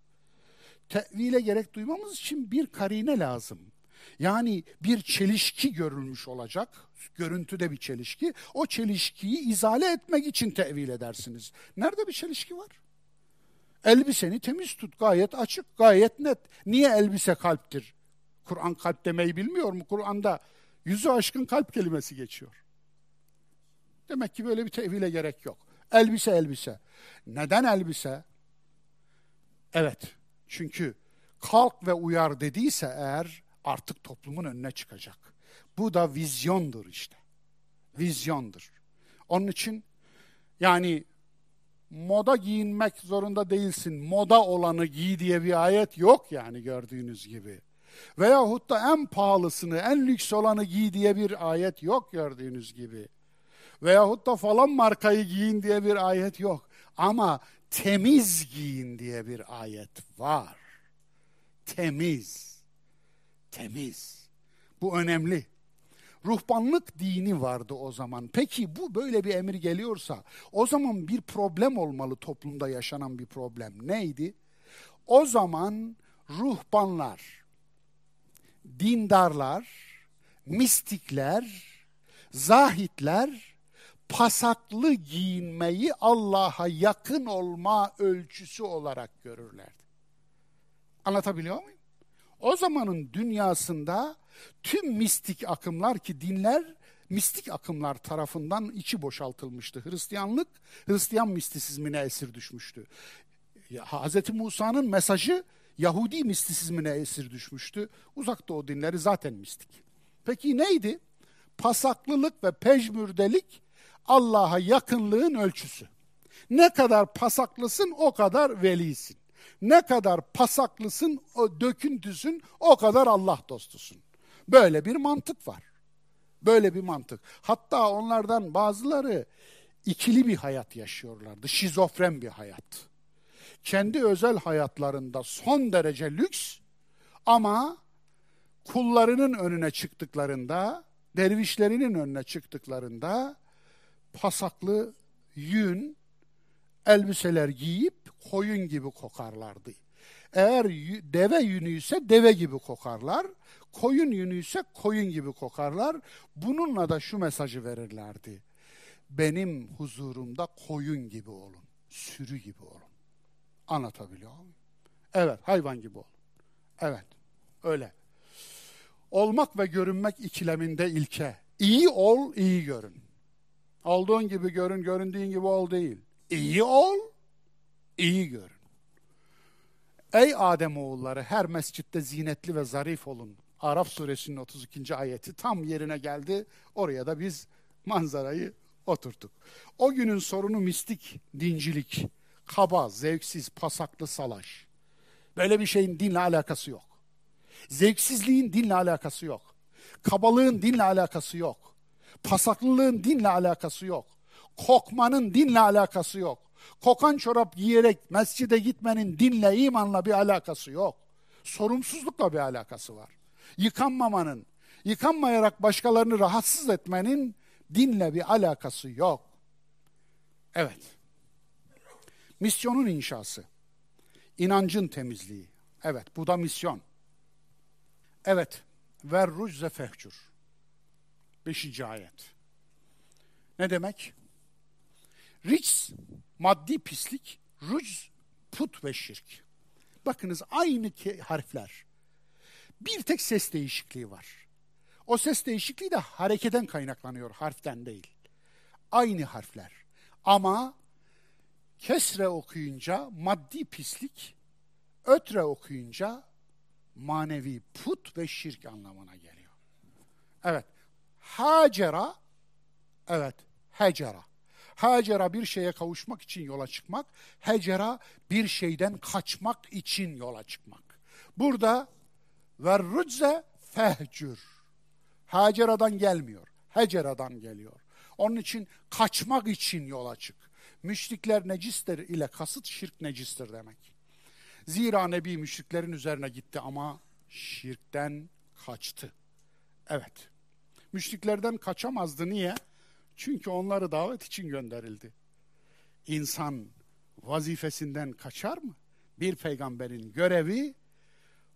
Tevile 0.91 1.41
gerek 1.41 1.75
duymamız 1.75 2.13
için 2.13 2.51
bir 2.51 2.67
karine 2.67 3.19
lazım. 3.19 3.59
Yani 4.19 4.65
bir 4.83 5.03
çelişki 5.03 5.73
görülmüş 5.73 6.29
olacak, 6.29 6.69
görüntüde 7.15 7.71
bir 7.71 7.77
çelişki. 7.77 8.35
O 8.55 8.67
çelişkiyi 8.67 9.39
izale 9.39 9.93
etmek 9.93 10.27
için 10.27 10.51
tevil 10.51 10.89
edersiniz. 10.89 11.53
Nerede 11.77 12.07
bir 12.07 12.13
çelişki 12.13 12.57
var? 12.57 12.69
Elbiseni 13.85 14.41
temiz 14.41 14.75
tut, 14.75 14.99
gayet 14.99 15.35
açık, 15.35 15.77
gayet 15.77 16.21
net. 16.21 16.39
Niye 16.67 16.89
elbise 16.89 17.35
kalptir? 17.35 17.95
Kur'an 18.45 18.75
kalp 18.75 19.05
demeyi 19.05 19.37
bilmiyor 19.37 19.73
mu? 19.73 19.85
Kur'an'da 19.85 20.41
yüzü 20.85 21.09
aşkın 21.09 21.45
kalp 21.45 21.73
kelimesi 21.73 22.17
geçiyor. 22.17 22.65
Demek 24.09 24.35
ki 24.35 24.45
böyle 24.45 24.65
bir 24.65 24.71
tevile 24.71 25.11
gerek 25.11 25.45
yok. 25.45 25.59
Elbise 25.93 26.31
elbise. 26.31 26.81
Neden 27.27 27.65
elbise? 27.65 28.25
Evet, 29.75 30.17
çünkü 30.51 30.95
kalk 31.41 31.87
ve 31.87 31.93
uyar 31.93 32.41
dediyse 32.41 32.95
eğer 32.97 33.43
artık 33.65 34.05
toplumun 34.05 34.45
önüne 34.45 34.71
çıkacak. 34.71 35.19
Bu 35.79 35.95
da 35.95 36.15
vizyondur 36.15 36.87
işte. 36.87 37.17
Vizyondur. 37.99 38.73
Onun 39.29 39.47
için 39.47 39.85
yani 40.61 41.05
moda 41.91 42.37
giyinmek 42.37 42.99
zorunda 42.99 43.51
değilsin. 43.51 44.05
Moda 44.05 44.43
olanı 44.43 44.87
giy 44.87 45.19
diye 45.19 45.45
bir 45.45 45.65
ayet 45.65 45.99
yok 45.99 46.33
yani 46.33 46.63
gördüğünüz 46.63 47.29
gibi. 47.29 47.61
Veyahut 48.19 48.71
da 48.71 48.93
en 48.93 49.07
pahalısını, 49.07 49.79
en 49.79 50.07
lüks 50.07 50.33
olanı 50.33 50.65
giy 50.65 50.93
diye 50.93 51.17
bir 51.17 51.51
ayet 51.51 51.83
yok 51.83 52.13
gördüğünüz 52.13 52.75
gibi. 52.75 53.09
Veyahut 53.83 54.27
da 54.27 54.37
falan 54.37 54.71
markayı 54.71 55.25
giyin 55.25 55.63
diye 55.63 55.85
bir 55.85 56.09
ayet 56.09 56.41
yok. 56.41 56.69
Ama 56.97 57.41
temiz 57.71 58.49
giyin 58.55 58.99
diye 58.99 59.27
bir 59.27 59.61
ayet 59.63 60.19
var. 60.19 60.57
Temiz. 61.67 62.61
Temiz. 63.51 64.29
Bu 64.81 64.99
önemli. 64.99 65.47
Ruhbanlık 66.25 66.99
dini 66.99 67.41
vardı 67.41 67.75
o 67.75 67.93
zaman. 67.93 68.31
Peki 68.33 68.77
bu 68.77 68.95
böyle 68.95 69.25
bir 69.25 69.35
emir 69.35 69.55
geliyorsa 69.55 70.25
o 70.53 70.67
zaman 70.67 71.09
bir 71.09 71.21
problem 71.21 71.79
olmalı 71.79 72.17
toplumda 72.17 72.69
yaşanan 72.69 73.19
bir 73.19 73.27
problem. 73.27 73.89
Neydi? 73.89 74.35
O 75.07 75.27
zaman 75.27 75.97
ruhbanlar, 76.31 77.45
dindarlar, 78.79 79.69
mistikler, 80.47 81.65
zahitler 82.31 83.50
pasaklı 84.11 84.93
giyinmeyi 84.95 85.93
Allah'a 86.01 86.69
yakın 86.69 87.27
olma 87.27 87.93
ölçüsü 87.99 88.63
olarak 88.63 89.23
görürlerdi. 89.23 89.85
Anlatabiliyor 91.05 91.63
muyum? 91.63 91.79
O 92.41 92.57
zamanın 92.57 93.13
dünyasında 93.13 94.17
tüm 94.63 94.93
mistik 94.93 95.45
akımlar 95.47 95.99
ki 95.99 96.21
dinler 96.21 96.75
mistik 97.11 97.49
akımlar 97.49 97.95
tarafından 97.95 98.71
içi 98.71 99.03
boşaltılmıştı. 99.03 99.85
Hristiyanlık, 99.85 100.49
Hristiyan 100.87 101.29
mistisizmine 101.29 102.01
esir 102.01 102.35
düşmüştü. 102.35 102.87
Hz. 103.71 104.31
Musa'nın 104.31 104.91
mesajı 104.91 105.45
Yahudi 105.79 106.25
mistisizmine 106.25 106.91
esir 106.91 107.31
düşmüştü. 107.31 107.89
Uzak 108.17 108.49
Doğu 108.49 108.69
dinleri 108.69 108.99
zaten 108.99 109.33
mistik. 109.33 109.69
Peki 110.25 110.59
neydi? 110.59 110.99
Pasaklılık 111.59 112.45
ve 112.45 112.53
pejmürdelik 112.53 113.63
Allah'a 114.07 114.59
yakınlığın 114.59 115.35
ölçüsü. 115.35 115.89
Ne 116.51 116.71
kadar 116.71 117.13
pasaklısın 117.13 117.95
o 117.99 118.15
kadar 118.15 118.63
velisin. 118.63 119.17
Ne 119.63 119.83
kadar 119.83 120.21
pasaklısın, 120.33 121.21
o 121.35 121.61
döküntüsün 121.61 122.43
o 122.61 122.77
kadar 122.77 123.07
Allah 123.07 123.39
dostusun. 123.49 123.99
Böyle 124.49 124.85
bir 124.85 124.97
mantık 124.97 125.49
var. 125.49 125.63
Böyle 126.43 126.75
bir 126.75 126.83
mantık. 126.83 127.21
Hatta 127.43 127.91
onlardan 127.91 128.55
bazıları 128.55 129.27
ikili 129.87 130.27
bir 130.27 130.37
hayat 130.37 130.77
yaşıyorlardı. 130.77 131.49
Şizofren 131.49 132.23
bir 132.23 132.29
hayat. 132.29 132.87
Kendi 133.65 134.05
özel 134.05 134.39
hayatlarında 134.39 135.23
son 135.23 135.73
derece 135.73 136.11
lüks 136.11 136.59
ama 137.27 137.77
kullarının 138.65 139.35
önüne 139.35 139.71
çıktıklarında, 139.71 140.85
dervişlerinin 141.17 141.95
önüne 141.95 142.23
çıktıklarında 142.23 143.37
pasaklı 144.13 144.95
yün 145.35 145.97
elbiseler 146.87 147.49
giyip 147.49 147.95
koyun 148.31 148.69
gibi 148.69 148.91
kokarlardı. 148.91 149.71
Eğer 150.33 150.69
deve 151.13 151.39
yünü 151.39 151.71
ise 151.71 152.01
deve 152.09 152.33
gibi 152.33 152.59
kokarlar, 152.59 153.27
koyun 153.73 154.11
yünü 154.11 154.39
ise 154.39 154.63
koyun 154.75 155.11
gibi 155.11 155.33
kokarlar. 155.33 155.97
Bununla 156.37 156.89
da 156.89 157.01
şu 157.01 157.19
mesajı 157.19 157.65
verirlerdi. 157.65 158.43
Benim 159.11 159.69
huzurumda 159.69 160.49
koyun 160.69 161.09
gibi 161.09 161.31
olun, 161.31 161.65
sürü 161.89 162.37
gibi 162.37 162.63
olun. 162.63 162.83
Anlatabiliyor 163.67 164.33
muyum? 164.33 164.55
Evet, 165.15 165.39
hayvan 165.43 165.81
gibi 165.81 165.99
olun. 165.99 166.07
Evet, 166.81 167.07
öyle. 167.65 167.93
Olmak 169.11 169.59
ve 169.59 169.67
görünmek 169.67 170.21
ikileminde 170.21 170.91
ilke. 170.91 171.37
İyi 171.59 171.89
ol, 171.89 172.33
iyi 172.37 172.65
görün. 172.65 173.10
Olduğun 173.85 174.29
gibi 174.29 174.51
görün, 174.53 174.83
göründüğün 174.83 175.31
gibi 175.31 175.47
ol 175.47 175.71
değil. 175.71 175.99
İyi 176.31 176.63
ol, 176.63 176.97
iyi 177.99 178.29
görün. 178.29 178.61
Ey 180.13 180.35
Adem 180.37 180.77
oğulları 180.77 181.23
her 181.23 181.47
mescitte 181.47 182.01
zinetli 182.01 182.55
ve 182.55 182.65
zarif 182.65 183.09
olun. 183.09 183.37
Araf 183.61 183.89
suresinin 183.89 184.37
32. 184.37 184.95
ayeti 184.95 185.35
tam 185.35 185.65
yerine 185.65 185.99
geldi. 185.99 186.47
Oraya 186.75 187.07
da 187.07 187.21
biz 187.21 187.47
manzarayı 187.87 188.53
oturttuk. 188.87 189.31
O 189.79 189.93
günün 189.93 190.19
sorunu 190.19 190.61
mistik, 190.61 191.21
dincilik, 191.41 192.07
kaba, 192.47 192.89
zevksiz, 192.89 193.49
pasaklı 193.49 194.07
salaş. 194.07 194.67
Böyle 195.37 195.61
bir 195.61 195.67
şeyin 195.67 195.99
dinle 195.99 196.19
alakası 196.19 196.71
yok. 196.71 196.83
Zevksizliğin 197.69 198.53
dinle 198.53 198.75
alakası 198.75 199.27
yok. 199.27 199.55
Kabalığın 200.03 200.63
dinle 200.63 200.83
alakası 200.83 201.39
yok. 201.39 201.70
Pasaklılığın 202.23 203.05
dinle 203.05 203.29
alakası 203.29 203.87
yok. 203.87 204.07
Kokmanın 204.57 205.35
dinle 205.35 205.61
alakası 205.61 206.19
yok. 206.19 206.39
Kokan 206.81 207.17
çorap 207.17 207.57
giyerek 207.57 208.11
mescide 208.11 208.59
gitmenin 208.59 209.19
dinle, 209.19 209.57
imanla 209.57 210.05
bir 210.05 210.13
alakası 210.13 210.71
yok. 210.71 210.97
Sorumsuzlukla 211.45 212.33
bir 212.33 212.39
alakası 212.39 212.97
var. 212.97 213.11
Yıkanmamanın, 213.57 214.47
yıkanmayarak 214.85 215.63
başkalarını 215.63 216.19
rahatsız 216.19 216.71
etmenin 216.71 217.35
dinle 217.75 218.15
bir 218.15 218.33
alakası 218.33 218.91
yok. 218.91 219.21
Evet. 220.55 220.97
Misyonun 222.41 222.87
inşası. 222.87 223.45
İnancın 224.39 224.89
temizliği. 224.89 225.49
Evet, 225.85 226.17
bu 226.17 226.27
da 226.27 226.37
misyon. 226.37 226.81
Evet, 228.25 228.63
ver 229.05 229.31
rucze 229.31 229.69
fehcur. 229.69 230.30
Beşinci 231.51 231.85
ayet. 231.85 232.31
Ne 233.59 233.71
demek? 233.71 234.13
Rics, 235.47 235.91
maddi 236.39 236.79
pislik, 236.79 237.41
rucz, 237.63 238.11
put 238.53 238.85
ve 238.85 238.93
şirk. 238.93 239.45
Bakınız 240.07 240.43
aynı 240.51 240.93
harfler. 241.23 241.85
Bir 242.81 243.03
tek 243.03 243.21
ses 243.21 243.53
değişikliği 243.53 244.11
var. 244.11 244.27
O 245.07 245.17
ses 245.17 245.47
değişikliği 245.47 245.91
de 245.91 245.97
hareketen 245.97 246.67
kaynaklanıyor, 246.67 247.31
harften 247.31 247.87
değil. 247.87 248.07
Aynı 248.93 249.25
harfler. 249.25 249.73
Ama 250.25 250.75
kesre 251.79 252.29
okuyunca 252.29 253.11
maddi 253.11 253.65
pislik, 253.65 254.35
ötre 255.05 255.43
okuyunca 255.43 256.25
manevi 256.95 257.61
put 257.75 258.19
ve 258.19 258.27
şirk 258.27 258.67
anlamına 258.67 259.17
geliyor. 259.17 259.51
Evet, 260.45 260.65
hacera, 261.39 262.15
evet, 263.09 263.35
hecera. 263.71 264.25
Hacera 264.75 265.33
bir 265.33 265.47
şeye 265.47 265.73
kavuşmak 265.73 266.23
için 266.23 266.43
yola 266.43 266.67
çıkmak, 266.67 267.07
hecera 267.41 267.99
bir 268.31 268.49
şeyden 268.49 268.99
kaçmak 268.99 269.73
için 269.73 270.17
yola 270.17 270.43
çıkmak. 270.43 271.01
Burada 271.39 271.89
ve 272.61 272.79
rücze 272.79 273.45
fehcür. 273.61 274.41
Hacera'dan 275.27 275.99
gelmiyor, 275.99 276.49
hecera'dan 276.69 277.41
geliyor. 277.41 277.81
Onun 278.19 278.37
için 278.37 278.69
kaçmak 278.91 279.49
için 279.49 279.87
yola 279.87 280.17
çık. 280.17 280.37
Müşrikler 280.83 281.49
necistir 281.49 281.99
ile 281.99 282.27
kasıt 282.27 282.67
şirk 282.67 283.01
necistir 283.01 283.53
demek. 283.53 283.93
Zira 284.67 285.09
Nebi 285.09 285.39
müşriklerin 285.39 285.93
üzerine 285.93 286.29
gitti 286.29 286.61
ama 286.61 287.01
şirkten 287.29 288.31
kaçtı. 288.67 289.13
Evet. 289.89 290.30
Müşriklerden 290.93 291.57
kaçamazdı. 291.57 292.31
Niye? 292.31 292.55
Çünkü 293.17 293.51
onları 293.51 293.93
davet 293.93 294.23
için 294.23 294.49
gönderildi. 294.49 295.13
İnsan 296.07 296.67
vazifesinden 297.23 298.13
kaçar 298.13 298.59
mı? 298.59 298.77
Bir 299.19 299.37
peygamberin 299.37 300.13
görevi 300.13 300.75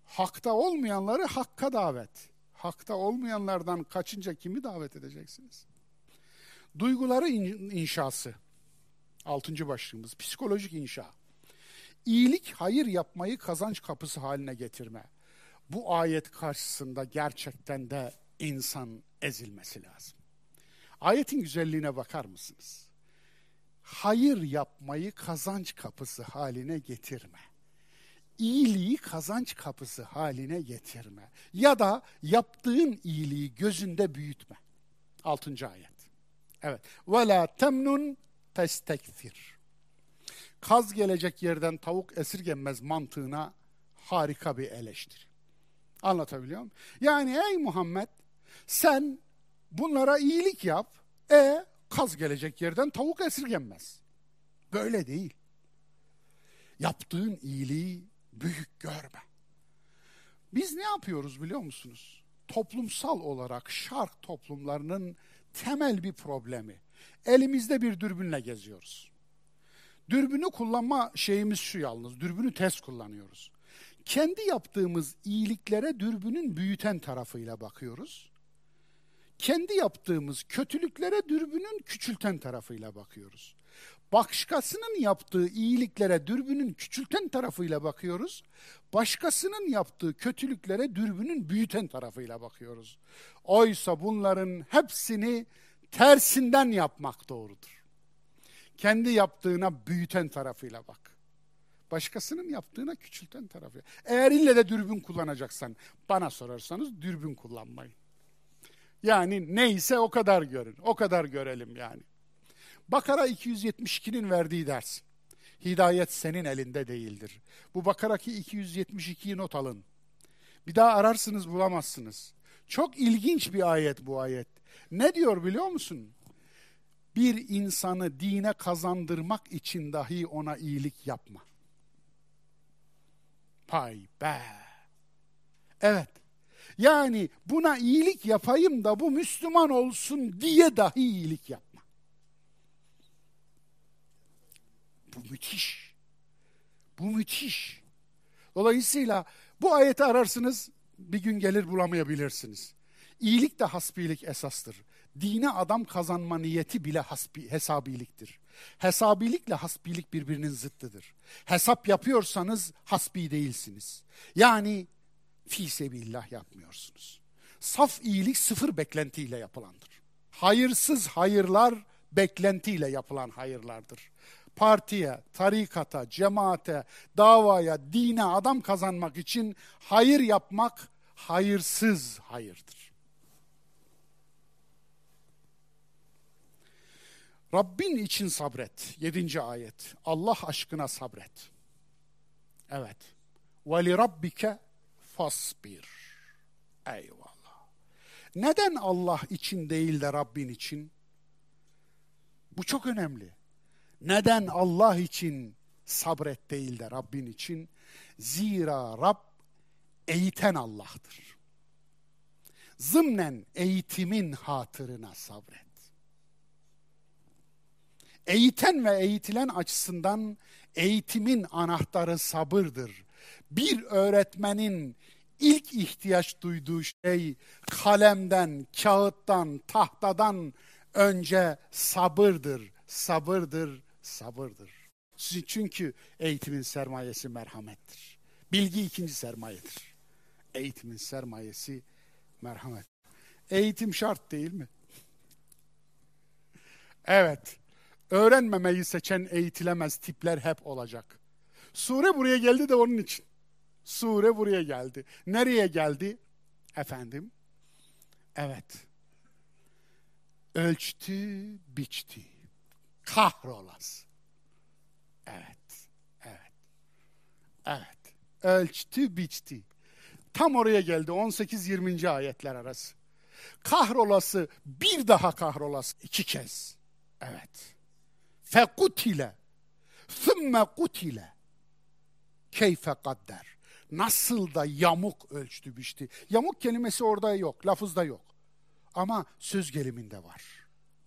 hakta 0.05 0.53
olmayanları 0.53 1.25
hakka 1.25 1.73
davet. 1.73 2.31
Hakta 2.53 2.95
olmayanlardan 2.95 3.85
kaçınca 3.85 4.35
kimi 4.35 4.63
davet 4.63 4.97
edeceksiniz? 4.97 5.67
Duyguları 6.79 7.29
inşası. 7.29 8.35
Altıncı 9.25 9.69
başlığımız 9.69 10.15
psikolojik 10.15 10.73
inşa. 10.73 11.07
İyilik, 12.07 12.53
hayır 12.57 12.87
yapmayı 12.87 13.39
kazanç 13.39 13.83
kapısı 13.83 14.21
haline 14.21 14.55
getirme. 14.55 15.05
Bu 15.71 15.95
ayet 15.95 16.31
karşısında 16.31 17.05
gerçekten 17.05 17.91
de 17.91 18.13
insan 18.39 19.03
ezilmesi 19.25 19.83
lazım. 19.83 20.19
Ayetin 21.01 21.41
güzelliğine 21.41 21.97
bakar 21.97 22.25
mısınız? 22.25 22.89
Hayır 23.83 24.43
yapmayı 24.43 25.13
kazanç 25.13 25.75
kapısı 25.75 26.23
haline 26.23 26.79
getirme. 26.79 27.39
İyiliği 28.39 28.97
kazanç 28.97 29.55
kapısı 29.55 30.03
haline 30.03 30.61
getirme. 30.61 31.31
Ya 31.53 31.79
da 31.79 32.03
yaptığın 32.23 33.01
iyiliği 33.05 33.55
gözünde 33.55 34.15
büyütme. 34.15 34.57
Altıncı 35.25 35.69
ayet. 35.69 35.91
Evet. 36.63 36.81
Ve 37.09 37.29
la 37.29 37.47
temnun 37.47 38.17
testekfir. 38.55 39.55
Kaz 40.61 40.95
gelecek 40.95 41.43
yerden 41.43 41.77
tavuk 41.77 42.19
esirgenmez 42.19 42.81
mantığına 42.81 43.55
harika 43.97 44.59
bir 44.59 44.71
eleştiri. 44.71 45.25
Anlatabiliyor 46.03 46.61
muyum? 46.61 46.73
Yani 47.01 47.41
ey 47.51 47.57
Muhammed 47.57 48.09
sen 48.67 49.19
bunlara 49.71 50.19
iyilik 50.19 50.65
yap. 50.65 50.99
E 51.31 51.67
kaz 51.91 52.17
gelecek 52.17 52.61
yerden 52.63 52.91
tavuk 52.91 53.21
esirgenmez. 53.21 54.01
Böyle 54.73 55.07
değil. 55.07 55.35
Yaptığın 56.79 57.39
iyiliği 57.43 58.05
büyük 58.33 58.81
görme. 58.81 59.23
Biz 60.53 60.75
ne 60.75 60.83
yapıyoruz 60.83 61.43
biliyor 61.43 61.61
musunuz? 61.61 62.23
Toplumsal 62.49 63.21
olarak 63.21 63.71
şark 63.71 64.23
toplumlarının 64.23 65.17
temel 65.53 66.03
bir 66.03 66.13
problemi. 66.13 66.81
Elimizde 67.27 67.83
bir 67.83 68.01
dürbünle 68.01 68.41
geziyoruz. 68.41 69.11
Dürbünü 70.11 70.45
kullanma 70.45 71.13
şeyimiz 71.15 71.59
şu 71.59 71.79
yalnız, 71.79 72.21
dürbünü 72.21 72.55
test 72.55 72.81
kullanıyoruz. 72.81 73.51
Kendi 74.05 74.41
yaptığımız 74.49 75.17
iyiliklere 75.25 76.01
dürbünün 76.01 76.57
büyüten 76.57 76.99
tarafıyla 76.99 77.61
bakıyoruz. 77.61 78.31
Kendi 79.39 79.75
yaptığımız 79.75 80.43
kötülüklere 80.43 81.29
dürbünün 81.29 81.83
küçülten 81.85 82.39
tarafıyla 82.39 82.95
bakıyoruz. 82.95 83.57
Başkasının 84.13 85.01
yaptığı 85.01 85.49
iyiliklere 85.49 86.27
dürbünün 86.27 86.73
küçülten 86.73 87.29
tarafıyla 87.29 87.83
bakıyoruz. 87.85 88.43
Başkasının 88.93 89.69
yaptığı 89.71 90.15
kötülüklere 90.15 90.95
dürbünün 90.95 91.49
büyüten 91.49 91.87
tarafıyla 91.87 92.41
bakıyoruz. 92.41 92.99
Oysa 93.45 94.01
bunların 94.01 94.61
hepsini 94.69 95.47
tersinden 95.91 96.73
yapmak 96.73 97.29
doğrudur. 97.29 97.85
Kendi 98.77 99.11
yaptığına 99.11 99.87
büyüten 99.87 100.29
tarafıyla 100.29 100.89
bak. 100.89 101.17
Başkasının 101.91 102.49
yaptığına 102.49 102.95
küçülten 102.95 103.47
tarafı. 103.47 103.83
Eğer 104.05 104.33
ille 104.33 104.57
de 104.57 104.69
dürbün 104.69 105.01
kullanacaksan, 105.01 105.77
bana 106.09 106.31
sorarsanız 106.31 107.03
dürbün 107.03 107.35
kullanmayın. 107.35 107.95
Yani 109.05 109.55
neyse 109.57 109.99
o 109.99 110.11
kadar 110.11 110.43
görün, 110.43 110.77
o 110.83 110.95
kadar 110.95 111.25
görelim 111.25 111.77
yani. 111.77 112.03
Bakara 112.89 113.27
272'nin 113.27 114.31
verdiği 114.31 114.67
ders. 114.67 115.01
Hidayet 115.65 116.13
senin 116.13 116.45
elinde 116.45 116.89
değildir. 116.89 117.41
Bu 117.75 117.85
Bakara'ki 117.85 118.43
272'yi 118.43 119.37
not 119.37 119.55
alın. 119.55 119.85
Bir 120.67 120.75
daha 120.75 120.95
ararsınız 120.95 121.49
bulamazsınız. 121.49 122.35
Çok 122.67 122.99
ilginç 122.99 123.53
bir 123.53 123.73
ayet 123.73 124.07
bu 124.07 124.21
ayet. 124.21 124.49
Ne 124.91 125.15
diyor 125.15 125.45
biliyor 125.45 125.67
musun? 125.67 126.13
Bir 127.17 127.49
insanı 127.49 128.21
dine 128.21 128.53
kazandırmak 128.53 129.53
için 129.53 129.93
dahi 129.93 130.27
ona 130.27 130.57
iyilik 130.57 131.07
yapma. 131.07 131.41
Pay 133.67 134.07
be. 134.21 134.43
Evet. 135.81 136.24
Yani 136.79 137.29
buna 137.47 137.79
iyilik 137.79 138.27
yapayım 138.27 138.85
da 138.85 139.01
bu 139.01 139.11
Müslüman 139.11 139.71
olsun 139.71 140.41
diye 140.41 140.77
dahi 140.77 141.01
iyilik 141.01 141.51
yapma. 141.51 141.83
Bu 145.17 145.21
müthiş. 145.31 145.95
Bu 146.99 147.05
müthiş. 147.05 147.83
Dolayısıyla 148.55 149.25
bu 149.61 149.75
ayeti 149.75 150.05
ararsınız 150.05 150.71
bir 150.99 151.23
gün 151.23 151.41
gelir 151.41 151.69
bulamayabilirsiniz. 151.69 152.75
İyilik 153.21 153.59
de 153.59 153.65
hasbilik 153.65 154.25
esastır. 154.25 154.77
Dine 155.21 155.51
adam 155.51 155.85
kazanma 155.85 156.39
niyeti 156.39 156.85
bile 156.85 157.01
hasbi, 157.01 157.51
hesabiliktir. 157.51 158.39
Hesabilikle 158.79 159.55
hasbilik 159.55 160.13
birbirinin 160.13 160.49
zıttıdır. 160.49 161.15
Hesap 161.45 161.89
yapıyorsanız 161.89 162.73
hasbi 162.85 163.31
değilsiniz. 163.31 164.03
Yani 164.37 164.87
fi 165.49 165.71
sebillah 165.71 166.33
yapmıyorsunuz. 166.33 167.21
Saf 167.61 168.01
iyilik 168.03 168.39
sıfır 168.39 168.77
beklentiyle 168.77 169.37
yapılandır. 169.39 169.91
Hayırsız 170.31 171.07
hayırlar 171.07 171.75
beklentiyle 172.13 172.89
yapılan 172.89 173.31
hayırlardır. 173.31 174.11
Partiye, 174.57 175.21
tarikata, 175.33 176.11
cemaate, 176.11 176.85
davaya, 177.17 177.93
dine 177.93 178.25
adam 178.25 178.61
kazanmak 178.61 179.17
için 179.17 179.57
hayır 179.79 180.21
yapmak 180.21 180.89
hayırsız 181.15 182.19
hayırdır. 182.19 182.93
Rabbin 187.55 187.97
için 187.97 188.29
sabret. 188.29 188.97
Yedinci 189.01 189.41
ayet. 189.41 189.95
Allah 190.05 190.37
aşkına 190.43 190.89
sabret. 190.89 191.51
Evet. 192.71 192.97
Ve 193.67 193.85
li 193.85 193.99
rabbike 193.99 194.59
fasbir. 195.17 195.85
Eyvallah. 196.87 197.69
Neden 198.35 198.75
Allah 198.75 199.21
için 199.31 199.71
değil 199.71 200.01
de 200.01 200.13
Rabbin 200.13 200.49
için? 200.49 200.91
Bu 202.57 202.65
çok 202.65 202.87
önemli. 202.87 203.33
Neden 204.01 204.47
Allah 204.47 204.97
için 204.97 205.57
sabret 205.85 206.51
değil 206.51 206.79
de 206.79 206.91
Rabbin 206.91 207.27
için? 207.27 207.69
Zira 208.19 208.99
Rab 208.99 209.17
eğiten 210.09 210.55
Allah'tır. 210.55 211.37
Zımnen 212.79 213.47
eğitimin 213.55 214.33
hatırına 214.33 215.15
sabret. 215.15 215.65
Eğiten 218.27 218.85
ve 218.85 218.99
eğitilen 219.01 219.49
açısından 219.49 220.39
eğitimin 220.75 221.47
anahtarı 221.51 222.19
sabırdır. 222.19 223.04
Bir 223.51 223.83
öğretmenin 223.83 224.97
ilk 225.41 225.75
ihtiyaç 225.75 226.41
duyduğu 226.41 226.83
şey 226.83 227.35
kalemden, 227.71 228.67
kağıttan, 228.83 229.61
tahtadan 229.67 230.55
önce 230.95 231.57
sabırdır, 231.71 232.73
sabırdır, 232.87 233.83
sabırdır. 234.03 234.71
Çünkü 235.47 235.93
eğitimin 236.21 236.63
sermayesi 236.63 237.29
merhamettir. 237.29 238.19
Bilgi 238.53 238.83
ikinci 238.83 239.15
sermayedir. 239.15 239.95
Eğitimin 240.55 240.97
sermayesi 240.97 241.83
merhamet. 242.43 242.87
Eğitim 243.51 243.95
şart 243.95 244.33
değil 244.33 244.53
mi? 244.53 244.69
Evet 247.05 247.59
öğrenmemeyi 248.11 248.85
seçen 248.85 249.29
eğitilemez 249.31 249.97
tipler 249.97 250.39
hep 250.39 250.67
olacak. 250.67 251.19
Sure 251.75 252.17
buraya 252.17 252.37
geldi 252.37 252.69
de 252.69 252.75
onun 252.75 252.99
için. 252.99 253.25
Sure 253.85 254.37
buraya 254.37 254.63
geldi. 254.63 255.05
Nereye 255.27 255.67
geldi? 255.67 256.19
Efendim? 256.77 257.31
Evet. 258.37 258.87
Ölçtü, 260.55 261.49
biçti. 261.69 262.23
Kahrolas. 263.03 264.05
Evet. 265.27 265.89
Evet. 266.25 266.53
Evet. 267.67 268.15
Ölçtü, 268.43 269.17
biçti. 269.17 269.63
Tam 270.33 270.57
oraya 270.57 270.81
geldi 270.81 271.11
18-20. 271.11 272.09
ayetler 272.09 272.55
arası. 272.55 272.95
Kahrolası 273.61 274.49
bir 274.67 275.09
daha 275.09 275.33
kahrolası 275.33 275.97
iki 276.03 276.25
kez. 276.25 276.77
Evet 277.21 277.75
fekutile 278.43 279.35
thumme 280.09 280.65
kutile 280.77 281.34
keyfe 282.55 282.95
kadder 283.05 283.55
nasıl 283.93 284.55
da 284.55 284.65
yamuk 284.65 285.33
ölçtü 285.33 285.77
biçti. 285.77 286.09
Yamuk 286.31 286.61
kelimesi 286.61 287.05
orada 287.05 287.35
yok, 287.35 287.67
lafızda 287.67 288.05
yok. 288.05 288.25
Ama 288.95 289.25
söz 289.39 289.71
geliminde 289.71 290.25
var. 290.25 290.43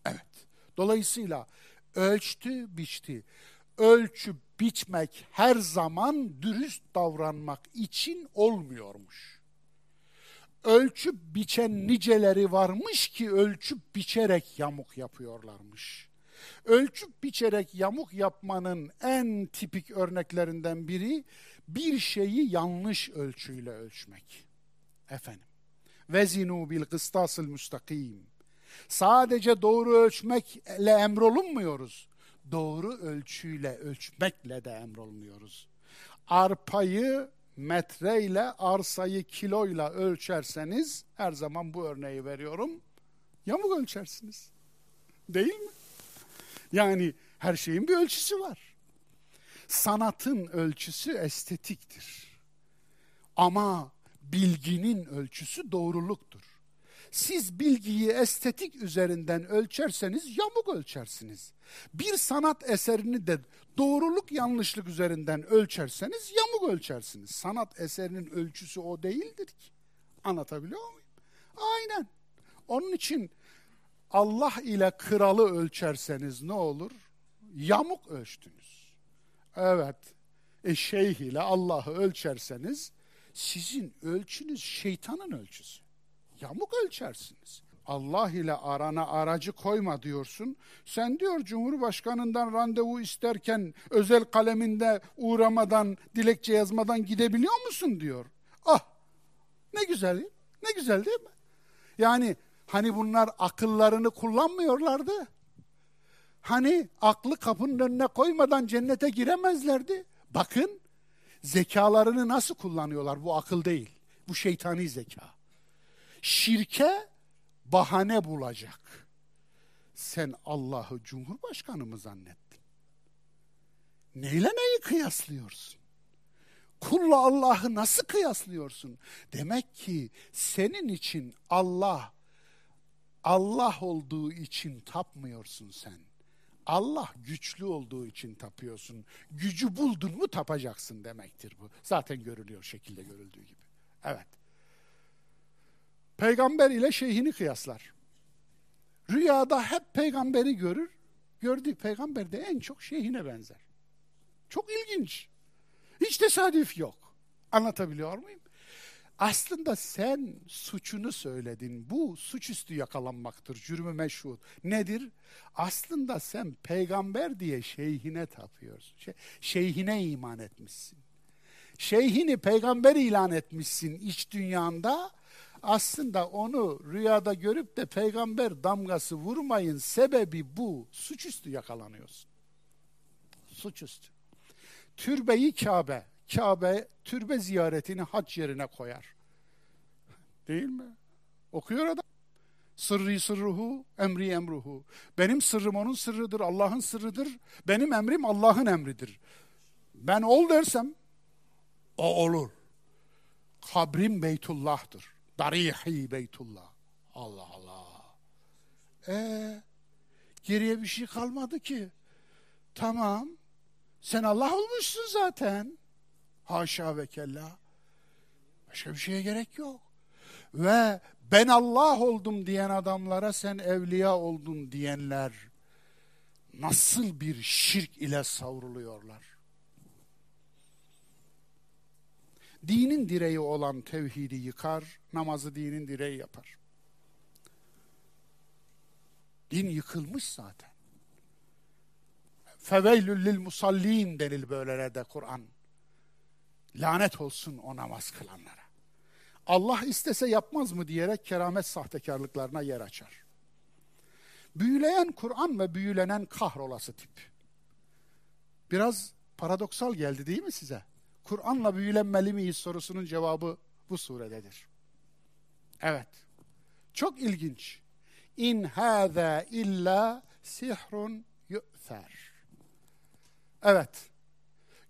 Evet. 0.05 0.47
Dolayısıyla 0.77 1.47
ölçtü, 1.95 2.77
biçti. 2.77 3.23
Ölçü 3.77 4.35
biçmek 4.59 5.25
her 5.31 5.55
zaman 5.55 6.41
dürüst 6.41 6.83
davranmak 6.95 7.59
için 7.73 8.29
olmuyormuş. 8.33 9.41
Ölçüp 10.63 11.15
biçen 11.15 11.87
niceleri 11.87 12.51
varmış 12.51 13.07
ki 13.07 13.31
ölçüp 13.31 13.95
biçerek 13.95 14.59
yamuk 14.59 14.97
yapıyorlarmış. 14.97 16.06
Ölçüp 16.65 17.23
biçerek 17.23 17.75
yamuk 17.75 18.13
yapmanın 18.13 18.91
en 19.01 19.45
tipik 19.45 19.91
örneklerinden 19.91 20.87
biri 20.87 21.23
bir 21.67 21.99
şeyi 21.99 22.51
yanlış 22.51 23.09
ölçüyle 23.09 23.69
ölçmek. 23.69 24.47
Efendim. 25.09 25.47
Vezinu 26.09 26.69
bil 26.69 26.83
kıstasıl 26.83 27.47
müstakim. 27.47 28.27
Sadece 28.87 29.61
doğru 29.61 29.97
ölçmekle 29.97 30.91
emrolunmuyoruz. 30.91 32.07
Doğru 32.51 32.93
ölçüyle 32.93 33.77
ölçmekle 33.77 34.63
de 34.63 34.71
emrolmuyoruz. 34.71 35.67
Arpayı 36.27 37.29
metreyle, 37.57 38.41
arsayı 38.41 39.23
kiloyla 39.23 39.89
ölçerseniz, 39.91 41.05
her 41.15 41.31
zaman 41.31 41.73
bu 41.73 41.85
örneği 41.85 42.25
veriyorum, 42.25 42.71
yamuk 43.45 43.79
ölçersiniz. 43.79 44.49
Değil 45.29 45.59
mi? 45.59 45.71
Yani 46.71 47.13
her 47.39 47.55
şeyin 47.55 47.87
bir 47.87 47.97
ölçüsü 47.97 48.39
var. 48.39 48.59
Sanatın 49.67 50.47
ölçüsü 50.47 51.11
estetiktir. 51.11 52.27
Ama 53.35 53.91
bilginin 54.21 55.05
ölçüsü 55.05 55.71
doğruluktur. 55.71 56.41
Siz 57.11 57.59
bilgiyi 57.59 58.09
estetik 58.09 58.83
üzerinden 58.83 59.45
ölçerseniz 59.45 60.37
yamuk 60.37 60.67
ölçersiniz. 60.75 61.53
Bir 61.93 62.17
sanat 62.17 62.69
eserini 62.69 63.27
de 63.27 63.39
doğruluk 63.77 64.31
yanlışlık 64.31 64.87
üzerinden 64.87 65.43
ölçerseniz 65.43 66.33
yamuk 66.37 66.69
ölçersiniz. 66.69 67.29
Sanat 67.29 67.79
eserinin 67.79 68.29
ölçüsü 68.29 68.79
o 68.79 69.03
değildir 69.03 69.45
ki. 69.45 69.71
Anlatabiliyor 70.23 70.91
muyum? 70.91 71.07
Aynen. 71.57 72.07
Onun 72.67 72.93
için 72.93 73.31
Allah 74.11 74.53
ile 74.63 74.91
kralı 74.97 75.55
ölçerseniz 75.55 76.41
ne 76.41 76.53
olur? 76.53 76.91
Yamuk 77.55 78.07
ölçtünüz. 78.07 78.91
Evet. 79.55 79.95
E 80.63 80.75
şeyh 80.75 81.19
ile 81.19 81.41
Allah'ı 81.41 81.91
ölçerseniz 81.91 82.91
sizin 83.33 83.93
ölçünüz 84.01 84.63
şeytanın 84.63 85.31
ölçüsü. 85.31 85.83
Yamuk 86.41 86.73
ölçersiniz. 86.85 87.63
Allah 87.85 88.29
ile 88.29 88.53
arana 88.53 89.07
aracı 89.07 89.51
koyma 89.51 90.01
diyorsun. 90.01 90.57
Sen 90.85 91.19
diyor 91.19 91.39
Cumhurbaşkanından 91.39 92.53
randevu 92.53 93.01
isterken 93.01 93.73
özel 93.89 94.23
kaleminde 94.23 95.01
uğramadan, 95.17 95.97
dilekçe 96.15 96.53
yazmadan 96.53 97.05
gidebiliyor 97.05 97.65
musun 97.65 97.99
diyor. 97.99 98.25
Ah 98.65 98.79
ne 99.73 99.83
güzel, 99.83 100.17
ne 100.63 100.71
güzel 100.75 101.05
değil 101.05 101.21
mi? 101.21 101.29
Yani 101.97 102.35
hani 102.67 102.95
bunlar 102.95 103.29
akıllarını 103.39 104.09
kullanmıyorlardı. 104.09 105.27
Hani 106.41 106.89
aklı 107.01 107.37
kapının 107.37 107.79
önüne 107.79 108.07
koymadan 108.07 108.67
cennete 108.67 109.09
giremezlerdi. 109.09 110.05
Bakın 110.29 110.79
zekalarını 111.43 112.27
nasıl 112.27 112.55
kullanıyorlar 112.55 113.23
bu 113.23 113.35
akıl 113.35 113.65
değil. 113.65 113.89
Bu 114.27 114.35
şeytani 114.35 114.89
zeka. 114.89 115.29
Şirke 116.21 117.09
bahane 117.65 118.23
bulacak. 118.23 119.07
Sen 119.93 120.33
Allah'ı 120.45 121.03
Cumhurbaşkanı 121.03 121.85
mı 121.85 121.97
zannettin? 121.97 122.59
Neyle 124.15 124.47
neyi 124.47 124.79
kıyaslıyorsun? 124.81 125.79
Kulla 126.81 127.17
Allah'ı 127.17 127.75
nasıl 127.75 128.03
kıyaslıyorsun? 128.03 128.99
Demek 129.33 129.75
ki 129.75 130.09
senin 130.31 130.87
için 130.87 131.35
Allah, 131.49 132.13
Allah 133.27 133.77
olduğu 133.81 134.31
için 134.31 134.79
tapmıyorsun 134.79 135.69
sen. 135.71 135.97
Allah 136.65 137.13
güçlü 137.27 137.65
olduğu 137.65 138.05
için 138.05 138.35
tapıyorsun. 138.35 139.05
Gücü 139.31 139.77
buldun 139.77 140.17
mu 140.17 140.27
tapacaksın 140.27 141.03
demektir 141.03 141.53
bu. 141.59 141.69
Zaten 141.83 142.23
görülüyor 142.23 142.63
şekilde 142.63 143.03
görüldüğü 143.03 143.41
gibi. 143.41 143.59
Evet. 144.03 144.27
Peygamber 146.17 146.71
ile 146.71 146.91
şeyhini 146.91 147.31
kıyaslar. 147.31 147.93
Rüyada 149.11 149.63
hep 149.63 149.93
peygamberi 149.93 150.55
görür. 150.55 150.89
Gördüğü 151.41 151.75
peygamber 151.75 152.31
de 152.31 152.37
en 152.37 152.59
çok 152.59 152.83
şeyhine 152.83 153.25
benzer. 153.25 153.61
Çok 154.49 154.65
ilginç. 154.71 155.27
Hiç 156.01 156.17
tesadüf 156.17 156.77
yok. 156.77 157.15
Anlatabiliyor 157.51 158.17
muyum? 158.17 158.39
Aslında 159.19 159.75
sen 159.75 160.35
suçunu 160.47 161.11
söyledin. 161.11 161.89
Bu 161.89 162.17
suçüstü 162.17 162.75
yakalanmaktır. 162.75 163.55
Cürmü 163.55 163.93
meşhur. 163.93 164.37
Nedir? 164.63 165.09
Aslında 165.55 166.19
sen 166.19 166.57
peygamber 166.63 167.39
diye 167.39 167.61
şeyhine 167.61 168.25
tapıyorsun. 168.25 168.97
Şey, 168.97 169.13
şeyhine 169.41 170.03
iman 170.03 170.39
etmişsin. 170.39 170.99
Şeyhini 171.77 172.37
peygamber 172.37 172.95
ilan 172.95 173.31
etmişsin 173.31 173.95
iç 173.99 174.31
dünyanda. 174.31 175.11
Aslında 175.63 176.27
onu 176.27 176.79
rüyada 176.91 177.33
görüp 177.33 177.77
de 177.77 177.85
peygamber 177.85 178.63
damgası 178.63 179.15
vurmayın 179.15 179.77
sebebi 179.77 180.57
bu. 180.57 180.87
Suçüstü 180.91 181.49
yakalanıyorsun. 181.49 182.29
Suçüstü. 183.47 184.07
Türbeyi 184.97 185.51
Kabe, 185.51 186.05
Kabe 186.35 186.87
türbe 187.05 187.39
ziyaretini 187.39 188.01
hac 188.01 188.37
yerine 188.37 188.65
koyar. 188.67 189.05
Değil 190.47 190.63
mi? 190.63 190.95
Okuyor 191.51 191.85
adam. 191.85 192.03
Sırrı 192.75 193.19
sırruhu, 193.19 193.85
emri 193.97 194.29
emruhu. 194.29 194.83
Benim 195.17 195.41
sırrım 195.41 195.75
onun 195.75 195.93
sırrıdır, 195.93 196.39
Allah'ın 196.39 196.79
sırrıdır. 196.79 197.27
Benim 197.67 197.93
emrim 197.93 198.25
Allah'ın 198.25 198.65
emridir. 198.65 199.19
Ben 199.95 200.21
ol 200.21 200.49
dersem, 200.49 200.95
o 201.97 202.23
olur. 202.23 202.49
Kabrim 203.73 204.21
Beytullah'tır. 204.21 205.15
Darihi 205.37 206.11
Beytullah. 206.11 206.71
Allah 207.15 207.47
Allah. 207.53 207.87
Ee, 209.07 209.63
geriye 210.43 210.81
bir 210.81 210.87
şey 210.87 211.05
kalmadı 211.05 211.59
ki. 211.59 211.89
Tamam. 212.75 213.29
Sen 214.01 214.23
Allah 214.23 214.55
olmuşsun 214.55 215.05
zaten. 215.09 215.77
Haşa 216.47 216.97
ve 216.97 217.07
kella. 217.07 217.57
Başka 218.69 218.91
bir 218.91 218.97
şeye 218.97 219.21
gerek 219.21 219.57
yok. 219.57 219.81
Ve 220.53 220.99
ben 221.31 221.47
Allah 221.47 221.99
oldum 221.99 222.45
diyen 222.45 222.69
adamlara 222.69 223.33
sen 223.33 223.57
evliya 223.57 224.17
oldun 224.17 224.71
diyenler 224.71 225.33
nasıl 226.53 227.19
bir 227.19 227.41
şirk 227.41 227.97
ile 227.97 228.23
savruluyorlar. 228.23 229.23
Dinin 232.67 233.09
direği 233.09 233.39
olan 233.39 233.81
tevhidi 233.81 234.35
yıkar, 234.35 234.99
namazı 235.13 235.55
dinin 235.55 235.87
direği 235.87 236.17
yapar. 236.17 236.57
Din 239.51 239.69
yıkılmış 239.69 240.29
zaten. 240.29 240.69
Feveylül 242.57 243.25
lil 243.25 243.39
musallin 243.39 244.19
denil 244.19 244.49
böylelerde 244.49 245.03
Kur'an. 245.03 245.41
Lanet 246.77 247.21
olsun 247.21 247.57
o 247.57 247.75
namaz 247.75 248.11
kılanlara. 248.11 248.67
Allah 249.45 249.81
istese 249.85 250.27
yapmaz 250.27 250.71
mı 250.71 250.87
diyerek 250.87 251.25
keramet 251.25 251.65
sahtekarlıklarına 251.65 252.61
yer 252.61 252.81
açar. 252.81 253.23
Büyüleyen 254.55 255.11
Kur'an 255.11 255.59
ve 255.59 255.75
büyülenen 255.75 256.25
kahrolası 256.25 256.93
tip. 256.93 257.31
Biraz 258.71 259.13
paradoksal 259.37 259.93
geldi 259.93 260.25
değil 260.25 260.43
mi 260.43 260.51
size? 260.51 260.83
Kur'an'la 261.23 261.75
büyülenmeli 261.75 262.33
miyiz 262.33 262.57
sorusunun 262.57 263.05
cevabı 263.05 263.57
bu 263.89 263.97
surededir. 263.97 264.67
Evet. 265.81 266.07
Çok 266.93 267.21
ilginç. 267.21 267.79
İn 268.37 268.63
hâzâ 268.63 269.41
illa 269.41 270.23
sihrun 270.43 271.25
yu'fer. 271.49 272.31
Evet. 273.63 274.09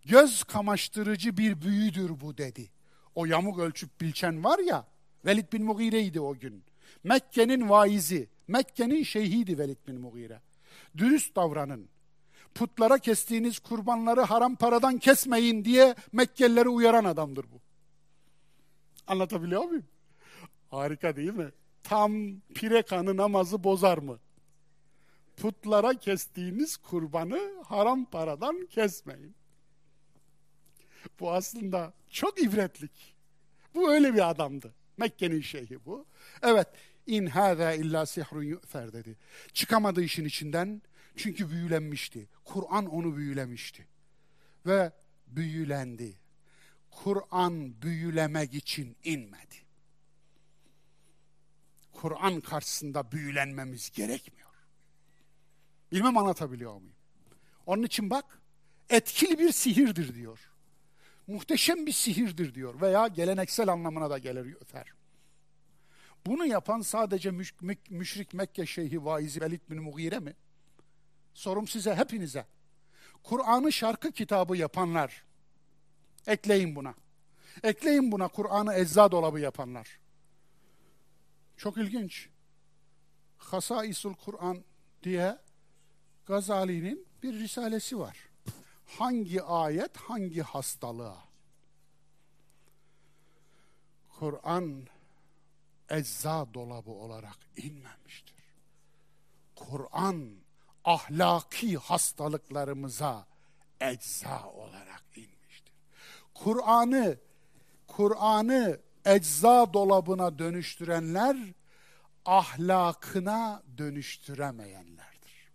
Göz 0.07 0.43
kamaştırıcı 0.43 1.37
bir 1.37 1.61
büyüdür 1.61 2.19
bu 2.21 2.37
dedi. 2.37 2.69
O 3.15 3.25
yamuk 3.25 3.59
ölçüp 3.59 4.01
bilçen 4.01 4.43
var 4.43 4.59
ya, 4.59 4.87
Velid 5.25 5.53
bin 5.53 5.63
Mughire'ydi 5.63 6.19
o 6.19 6.35
gün. 6.35 6.63
Mekke'nin 7.03 7.69
vaizi, 7.69 8.29
Mekke'nin 8.47 9.03
şeyhiydi 9.03 9.59
Velid 9.59 9.77
bin 9.87 10.01
Mughire. 10.01 10.41
Dürüst 10.97 11.35
davranın. 11.35 11.89
Putlara 12.55 12.97
kestiğiniz 12.97 13.59
kurbanları 13.59 14.21
haram 14.21 14.55
paradan 14.55 14.97
kesmeyin 14.97 15.65
diye 15.65 15.95
Mekkelileri 16.11 16.69
uyaran 16.69 17.05
adamdır 17.05 17.45
bu. 17.51 17.61
Anlatabiliyor 19.07 19.63
muyum? 19.63 19.85
Harika 20.69 21.15
değil 21.15 21.33
mi? 21.33 21.51
Tam 21.83 22.39
pire 22.55 22.81
kanı 22.81 23.17
namazı 23.17 23.63
bozar 23.63 23.97
mı? 23.97 24.19
Putlara 25.37 25.93
kestiğiniz 25.93 26.77
kurbanı 26.77 27.39
haram 27.65 28.05
paradan 28.05 28.65
kesmeyin. 28.65 29.35
Bu 31.19 31.31
aslında 31.31 31.93
çok 32.09 32.41
ibretlik. 32.41 33.15
Bu 33.75 33.91
öyle 33.91 34.13
bir 34.13 34.29
adamdı. 34.29 34.73
Mekke'nin 34.97 35.41
şeyhi 35.41 35.85
bu. 35.85 36.05
Evet, 36.41 36.67
in 37.07 37.25
hâzâ 37.25 37.73
illa 37.73 38.05
sihrun 38.05 38.43
yu'fer 38.43 38.93
dedi. 38.93 39.15
Çıkamadı 39.53 40.01
işin 40.03 40.25
içinden 40.25 40.81
çünkü 41.15 41.49
büyülenmişti. 41.49 42.27
Kur'an 42.45 42.85
onu 42.85 43.17
büyülemişti. 43.17 43.87
Ve 44.65 44.91
büyülendi. 45.27 46.13
Kur'an 46.91 47.81
büyülemek 47.81 48.53
için 48.53 48.97
inmedi. 49.03 49.55
Kur'an 51.93 52.41
karşısında 52.41 53.11
büyülenmemiz 53.11 53.91
gerekmiyor. 53.91 54.49
Bilmem 55.91 56.17
anlatabiliyor 56.17 56.73
muyum? 56.73 56.95
Onun 57.65 57.83
için 57.83 58.09
bak, 58.09 58.41
etkili 58.89 59.39
bir 59.39 59.51
sihirdir 59.51 60.15
diyor 60.15 60.51
muhteşem 61.27 61.85
bir 61.85 61.91
sihirdir 61.91 62.53
diyor 62.53 62.81
veya 62.81 63.07
geleneksel 63.07 63.69
anlamına 63.69 64.09
da 64.09 64.17
gelir 64.17 64.55
öter. 64.61 64.93
Bunu 66.25 66.45
yapan 66.45 66.81
sadece 66.81 67.31
müş, 67.31 67.55
müşrik 67.89 68.33
Mekke 68.33 68.65
şeyhi 68.65 69.05
vaizi 69.05 69.41
Velid 69.41 69.61
bin 69.69 69.81
Mughire 69.81 70.19
mi? 70.19 70.33
Sorum 71.33 71.67
size 71.67 71.95
hepinize. 71.95 72.45
Kur'an'ı 73.23 73.71
şarkı 73.71 74.11
kitabı 74.11 74.57
yapanlar. 74.57 75.23
Ekleyin 76.27 76.75
buna. 76.75 76.93
Ekleyin 77.63 78.11
buna 78.11 78.27
Kur'an'ı 78.27 78.73
ecza 78.73 79.11
dolabı 79.11 79.39
yapanlar. 79.39 79.99
Çok 81.57 81.77
ilginç. 81.77 82.29
Hasaisul 83.37 84.13
Kur'an 84.13 84.63
diye 85.03 85.37
Gazali'nin 86.25 87.07
bir 87.23 87.33
risalesi 87.33 87.99
var 87.99 88.26
hangi 88.87 89.43
ayet 89.43 89.97
hangi 89.97 90.41
hastalığa? 90.41 91.27
Kur'an 94.19 94.87
ecza 95.89 96.53
dolabı 96.53 96.91
olarak 96.91 97.37
inmemiştir. 97.57 98.35
Kur'an 99.55 100.31
ahlaki 100.85 101.77
hastalıklarımıza 101.77 103.25
ecza 103.81 104.45
olarak 104.49 105.03
inmiştir. 105.15 105.73
Kur'an'ı 106.33 107.17
Kur'an'ı 107.87 108.79
ecza 109.05 109.73
dolabına 109.73 110.39
dönüştürenler 110.39 111.37
ahlakına 112.25 113.63
dönüştüremeyenlerdir. 113.77 115.51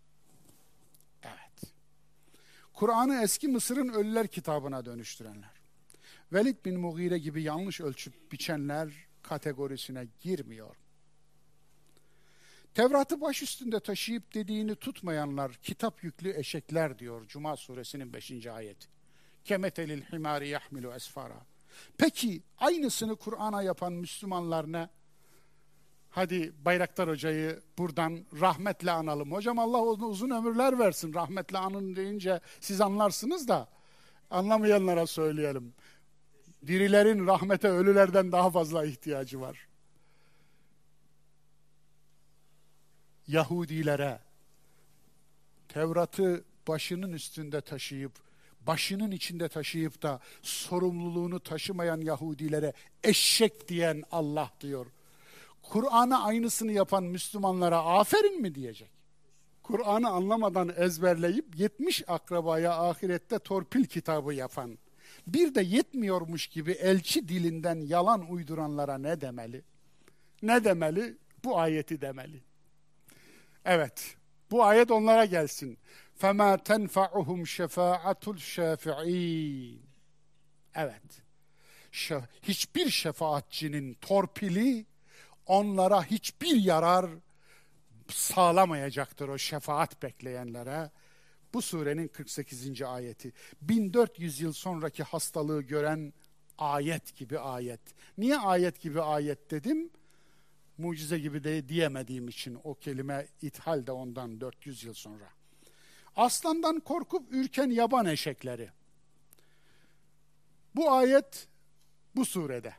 Evet. 1.22 1.72
Kur'an'ı 2.82 3.22
eski 3.22 3.48
Mısır'ın 3.48 3.88
ölüler 3.88 4.26
kitabına 4.26 4.84
dönüştürenler. 4.84 5.50
Velid 6.32 6.64
bin 6.64 6.80
Mughire 6.80 7.18
gibi 7.18 7.42
yanlış 7.42 7.80
ölçüp 7.80 8.32
biçenler 8.32 8.88
kategorisine 9.22 10.09
girmiyor. 10.20 10.76
Tevrat'ı 12.74 13.20
baş 13.20 13.42
üstünde 13.42 13.80
taşıyıp 13.80 14.34
dediğini 14.34 14.76
tutmayanlar 14.76 15.52
kitap 15.52 16.04
yüklü 16.04 16.38
eşekler 16.38 16.98
diyor 16.98 17.28
Cuma 17.28 17.56
suresinin 17.56 18.12
5. 18.12 18.46
ayeti. 18.46 18.88
Kemetelil 19.44 20.02
himari 20.02 20.48
yahmilu 20.48 20.92
esfara. 20.92 21.46
Peki 21.98 22.42
aynısını 22.59 23.16
Kur'an'a 23.16 23.62
yapan 23.62 23.92
Müslümanlar 23.92 24.72
ne? 24.72 24.88
Hadi 26.14 26.52
Bayraktar 26.64 27.09
Hoca'yı 27.09 27.60
buradan 27.78 28.26
rahmetle 28.40 28.90
analım. 28.90 29.32
Hocam 29.32 29.59
Allah 29.59 29.78
ona 29.78 30.06
uzun 30.06 30.30
ömürler 30.30 30.78
versin. 30.78 31.14
Rahmetle 31.14 31.59
anın 31.59 31.97
deyince 31.97 32.40
siz 32.60 32.80
anlarsınız 32.80 33.48
da 33.48 33.68
anlamayanlara 34.30 35.06
söyleyelim. 35.06 35.74
Dirilerin 36.66 37.26
rahmete 37.26 37.68
ölülerden 37.68 38.32
daha 38.32 38.51
fazla 38.51 38.84
ihtiyacı 38.84 39.40
var. 39.40 39.68
Yahudilere 43.26 44.20
Tevrat'ı 45.68 46.44
başının 46.68 47.12
üstünde 47.12 47.60
taşıyıp 47.60 48.12
başının 48.60 49.10
içinde 49.10 49.48
taşıyıp 49.48 50.02
da 50.02 50.20
sorumluluğunu 50.43 51.40
taşımayan 51.40 52.01
Yahudilere 52.01 52.72
eşek 53.05 53.68
diyen 53.68 54.02
Allah 54.10 54.51
diyor. 54.60 54.86
Kur'an'a 55.61 56.23
aynısını 56.23 56.71
yapan 56.71 57.03
Müslümanlara 57.03 57.77
aferin 57.77 58.41
mi 58.41 58.55
diyecek? 58.55 58.91
Kur'an'ı 59.63 60.09
anlamadan 60.09 60.73
ezberleyip 60.77 61.59
70 61.59 62.03
akrabaya 62.07 62.73
ahirette 62.73 63.39
torpil 63.39 63.85
kitabı 63.85 64.34
yapan, 64.34 64.77
bir 65.27 65.55
de 65.55 65.61
yetmiyormuş 65.61 66.47
gibi 66.47 66.71
elçi 66.71 67.27
dilinden 67.27 67.81
yalan 67.81 68.31
uyduranlara 68.31 68.97
ne 68.97 69.21
demeli? 69.21 69.63
Ne 70.41 70.63
demeli? 70.63 71.17
Bu 71.43 71.59
ayeti 71.59 72.01
demeli. 72.01 72.43
Evet, 73.65 74.15
bu 74.51 74.63
ayet 74.63 74.91
onlara 74.91 75.25
gelsin. 75.25 75.77
فَمَا 76.21 76.57
تَنْفَعُهُمْ 76.57 77.41
شَفَاعَةُ 77.45 78.23
الشَّافِعِينَ 78.35 79.77
Evet, 80.75 81.21
hiçbir 82.43 82.89
şefaatçinin 82.89 83.93
torpili 83.93 84.85
onlara 85.47 86.05
hiçbir 86.05 86.56
yarar 86.56 87.10
sağlamayacaktır 88.09 89.28
o 89.28 89.39
şefaat 89.39 90.02
bekleyenlere. 90.02 90.90
Bu 91.55 91.62
surenin 91.62 92.09
48. 92.09 92.82
ayeti. 92.82 93.32
1400 93.62 94.40
yıl 94.40 94.52
sonraki 94.52 95.02
hastalığı 95.02 95.62
gören 95.62 96.12
ayet 96.59 97.16
gibi 97.16 97.39
ayet. 97.39 97.81
Niye 98.19 98.39
ayet 98.39 98.81
gibi 98.81 99.02
ayet 99.02 99.51
dedim? 99.51 99.90
Mucize 100.78 101.19
gibi 101.19 101.44
de 101.44 101.69
diyemediğim 101.69 102.28
için 102.28 102.59
o 102.64 102.74
kelime 102.74 103.27
ithal 103.43 103.86
de 103.86 103.93
ondan 103.93 104.40
400 104.40 104.85
yıl 104.85 104.94
sonra. 104.94 105.28
Aslandan 106.16 106.81
korkup 106.81 107.32
ürken 107.32 107.70
yaban 107.70 108.06
eşekleri. 108.06 108.70
Bu 110.74 110.93
ayet 110.93 111.48
bu 112.16 112.24
surede. 112.24 112.74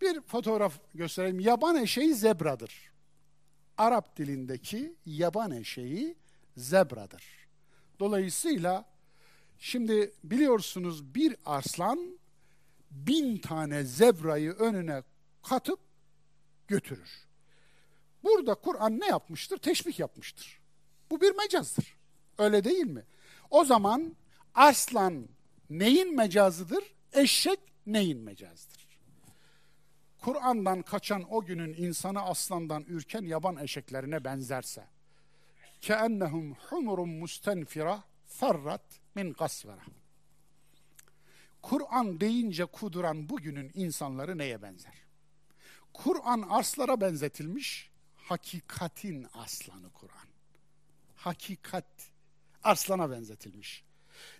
Bir 0.00 0.20
fotoğraf 0.20 0.74
göstereyim. 0.94 1.40
Yaban 1.40 1.76
eşeği 1.76 2.14
zebradır. 2.14 2.92
Arap 3.78 4.16
dilindeki 4.16 4.94
yaban 5.06 5.50
eşeği 5.50 6.16
zebradır. 6.56 7.24
Dolayısıyla 8.00 8.84
şimdi 9.58 10.12
biliyorsunuz 10.24 11.14
bir 11.14 11.36
aslan 11.44 12.18
bin 12.90 13.38
tane 13.38 13.84
zebrayı 13.84 14.52
önüne 14.52 15.02
katıp 15.42 15.80
götürür. 16.68 17.28
Burada 18.24 18.54
Kur'an 18.54 19.00
ne 19.00 19.06
yapmıştır? 19.06 19.58
Teşbih 19.58 19.98
yapmıştır. 19.98 20.60
Bu 21.10 21.20
bir 21.20 21.34
mecazdır. 21.36 21.96
Öyle 22.38 22.64
değil 22.64 22.86
mi? 22.86 23.04
O 23.50 23.64
zaman 23.64 24.16
aslan 24.54 25.28
neyin 25.70 26.16
mecazıdır? 26.16 26.84
Eşek 27.12 27.60
neyin 27.86 28.18
mecazıdır? 28.18 28.77
Kur'an'dan 30.20 30.82
kaçan 30.82 31.34
o 31.34 31.44
günün 31.44 31.74
insanı 31.74 32.22
aslandan 32.22 32.82
ürken 32.82 33.22
yaban 33.22 33.56
eşeklerine 33.56 34.24
benzerse 34.24 34.86
keennehum 35.80 36.54
humurun 36.54 37.08
mustenfira 37.08 38.04
ferrat 38.26 39.00
min 39.14 39.32
gasvera. 39.32 39.82
Kur'an 41.62 42.20
deyince 42.20 42.64
kuduran 42.64 43.28
bugünün 43.28 43.70
insanları 43.74 44.38
neye 44.38 44.62
benzer? 44.62 44.94
Kur'an 45.92 46.46
aslara 46.50 47.00
benzetilmiş, 47.00 47.90
hakikatin 48.16 49.26
aslanı 49.34 49.90
Kur'an. 49.92 50.28
Hakikat 51.16 52.10
aslana 52.64 53.10
benzetilmiş. 53.10 53.84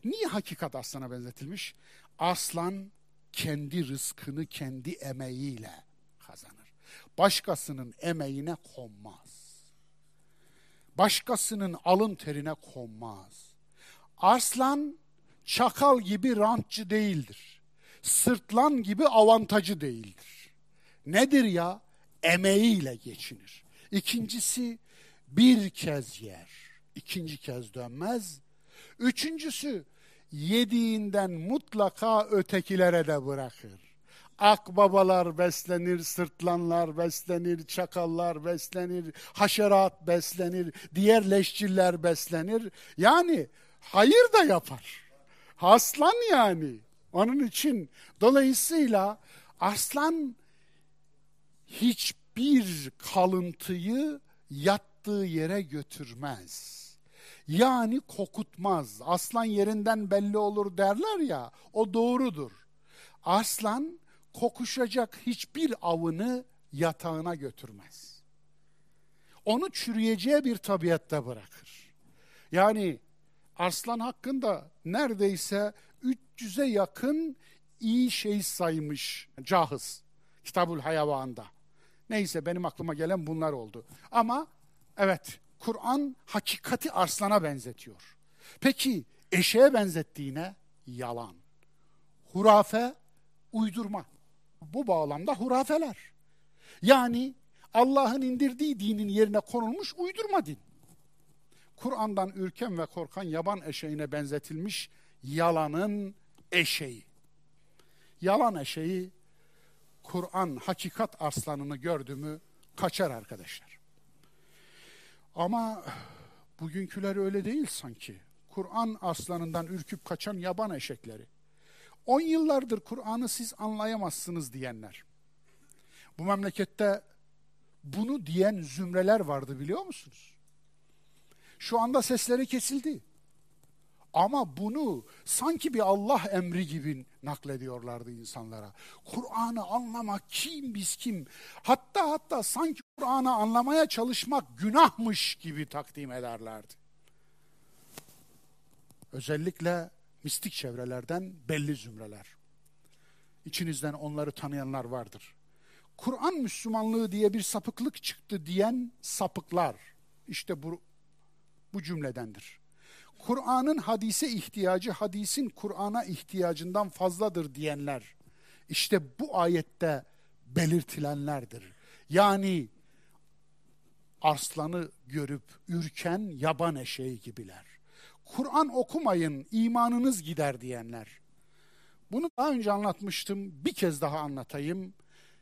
Niye 0.04 0.26
hakikat 0.26 0.74
aslana 0.74 1.10
benzetilmiş? 1.10 1.74
Aslan 2.18 2.92
kendi 3.32 3.88
rızkını 3.88 4.46
kendi 4.46 4.90
emeğiyle 4.90 5.84
kazanır. 6.18 6.72
Başkasının 7.18 7.94
emeğine 8.00 8.56
konmaz. 8.74 9.62
Başkasının 10.98 11.76
alın 11.84 12.14
terine 12.14 12.54
konmaz. 12.54 13.52
Arslan 14.16 14.98
çakal 15.44 16.00
gibi 16.00 16.36
rantçı 16.36 16.90
değildir. 16.90 17.60
Sırtlan 18.02 18.82
gibi 18.82 19.06
avantajı 19.06 19.80
değildir. 19.80 20.50
Nedir 21.06 21.44
ya? 21.44 21.80
Emeğiyle 22.22 22.94
geçinir. 22.94 23.62
İkincisi 23.90 24.78
bir 25.28 25.70
kez 25.70 26.22
yer. 26.22 26.48
ikinci 26.94 27.36
kez 27.36 27.74
dönmez. 27.74 28.40
Üçüncüsü 28.98 29.84
yediğinden 30.32 31.30
mutlaka 31.30 32.24
ötekilere 32.24 33.06
de 33.06 33.26
bırakır. 33.26 33.88
Akbabalar 34.38 35.38
beslenir, 35.38 35.98
sırtlanlar 35.98 36.98
beslenir, 36.98 37.66
çakallar 37.66 38.44
beslenir, 38.44 39.14
haşerat 39.32 40.06
beslenir, 40.06 40.74
diğer 40.94 41.30
leşçiller 41.30 42.02
beslenir. 42.02 42.72
Yani 42.96 43.46
hayır 43.80 44.32
da 44.32 44.44
yapar. 44.44 45.02
Aslan 45.60 46.30
yani. 46.30 46.78
Onun 47.12 47.46
için 47.46 47.90
dolayısıyla 48.20 49.18
aslan 49.60 50.36
hiçbir 51.66 52.90
kalıntıyı 52.98 54.20
yattığı 54.50 55.10
yere 55.10 55.62
götürmez. 55.62 56.87
Yani 57.48 58.00
kokutmaz. 58.00 59.00
Aslan 59.04 59.44
yerinden 59.44 60.10
belli 60.10 60.38
olur 60.38 60.76
derler 60.76 61.18
ya, 61.18 61.50
o 61.72 61.94
doğrudur. 61.94 62.52
Aslan 63.24 63.98
kokuşacak 64.34 65.18
hiçbir 65.26 65.74
avını 65.82 66.44
yatağına 66.72 67.34
götürmez. 67.34 68.22
Onu 69.44 69.70
çürüyeceği 69.70 70.44
bir 70.44 70.56
tabiatta 70.56 71.26
bırakır. 71.26 71.94
Yani 72.52 73.00
aslan 73.56 73.98
hakkında 73.98 74.70
neredeyse 74.84 75.72
300'e 76.04 76.66
yakın 76.66 77.36
iyi 77.80 78.10
şey 78.10 78.42
saymış 78.42 79.28
Cahız 79.42 80.02
Kitabul 80.44 80.80
Hayvan'da. 80.80 81.46
Neyse 82.10 82.46
benim 82.46 82.64
aklıma 82.64 82.94
gelen 82.94 83.26
bunlar 83.26 83.52
oldu. 83.52 83.86
Ama 84.10 84.46
evet 84.96 85.40
Kur'an 85.58 86.16
hakikati 86.26 86.92
arslana 86.92 87.42
benzetiyor. 87.42 88.16
Peki 88.60 89.04
eşeğe 89.32 89.74
benzettiğine 89.74 90.54
yalan. 90.86 91.36
Hurafe, 92.32 92.94
uydurma. 93.52 94.04
Bu 94.62 94.86
bağlamda 94.86 95.34
hurafeler. 95.34 95.96
Yani 96.82 97.34
Allah'ın 97.74 98.22
indirdiği 98.22 98.80
dinin 98.80 99.08
yerine 99.08 99.40
konulmuş 99.40 99.94
uydurma 99.96 100.46
din. 100.46 100.58
Kur'an'dan 101.76 102.28
ürken 102.28 102.78
ve 102.78 102.86
korkan 102.86 103.22
yaban 103.22 103.62
eşeğine 103.62 104.12
benzetilmiş 104.12 104.90
yalanın 105.22 106.14
eşeği. 106.52 107.04
Yalan 108.20 108.54
eşeği 108.54 109.10
Kur'an 110.02 110.56
hakikat 110.56 111.22
arslanını 111.22 111.76
gördü 111.76 112.16
mü 112.16 112.40
kaçar 112.76 113.10
arkadaşlar. 113.10 113.67
Ama 115.38 115.84
bugünküler 116.60 117.16
öyle 117.16 117.44
değil 117.44 117.66
sanki. 117.66 118.20
Kur'an 118.48 118.98
aslanından 119.00 119.66
ürküp 119.66 120.04
kaçan 120.04 120.34
yaban 120.34 120.70
eşekleri. 120.70 121.26
On 122.06 122.20
yıllardır 122.20 122.80
Kur'an'ı 122.80 123.28
siz 123.28 123.54
anlayamazsınız 123.58 124.52
diyenler. 124.52 125.04
Bu 126.18 126.24
memlekette 126.24 127.02
bunu 127.84 128.26
diyen 128.26 128.62
zümreler 128.62 129.20
vardı 129.20 129.60
biliyor 129.60 129.86
musunuz? 129.86 130.34
Şu 131.58 131.80
anda 131.80 132.02
sesleri 132.02 132.46
kesildi. 132.46 133.00
Ama 134.18 134.56
bunu 134.56 135.04
sanki 135.24 135.74
bir 135.74 135.80
Allah 135.80 136.22
emri 136.32 136.66
gibi 136.66 137.06
naklediyorlardı 137.22 138.10
insanlara. 138.10 138.72
Kur'an'ı 139.04 139.64
anlamak 139.64 140.22
kim 140.28 140.74
biz 140.74 140.96
kim? 140.96 141.26
Hatta 141.62 142.10
hatta 142.10 142.42
sanki 142.42 142.82
Kur'an'ı 142.96 143.34
anlamaya 143.34 143.86
çalışmak 143.86 144.58
günahmış 144.58 145.34
gibi 145.34 145.68
takdim 145.68 146.12
ederlerdi. 146.12 146.74
Özellikle 149.12 149.90
mistik 150.24 150.52
çevrelerden 150.52 151.34
belli 151.48 151.76
zümreler. 151.76 152.26
İçinizden 153.44 153.92
onları 153.92 154.32
tanıyanlar 154.32 154.84
vardır. 154.84 155.34
Kur'an 155.96 156.34
Müslümanlığı 156.34 157.12
diye 157.12 157.32
bir 157.32 157.42
sapıklık 157.42 158.02
çıktı 158.02 158.46
diyen 158.46 158.92
sapıklar 159.00 159.76
işte 160.28 160.62
bu, 160.62 160.80
bu 161.72 161.82
cümledendir. 161.82 162.60
Kur'an'ın 163.18 163.78
hadise 163.78 164.28
ihtiyacı 164.28 164.90
hadisin 164.90 165.48
Kur'an'a 165.48 166.04
ihtiyacından 166.04 166.88
fazladır 166.88 167.54
diyenler 167.54 168.02
işte 168.68 169.18
bu 169.18 169.38
ayette 169.38 170.04
belirtilenlerdir. 170.46 171.62
Yani 172.10 172.68
arslanı 174.22 174.90
görüp 175.06 175.42
ürken 175.68 176.30
yaban 176.34 176.76
eşeği 176.76 177.20
gibiler. 177.20 177.64
Kur'an 178.24 178.76
okumayın 178.76 179.46
imanınız 179.50 180.22
gider 180.22 180.60
diyenler. 180.60 181.08
Bunu 182.12 182.30
daha 182.36 182.50
önce 182.50 182.72
anlatmıştım 182.72 183.64
bir 183.64 183.74
kez 183.74 184.00
daha 184.00 184.18
anlatayım. 184.18 184.94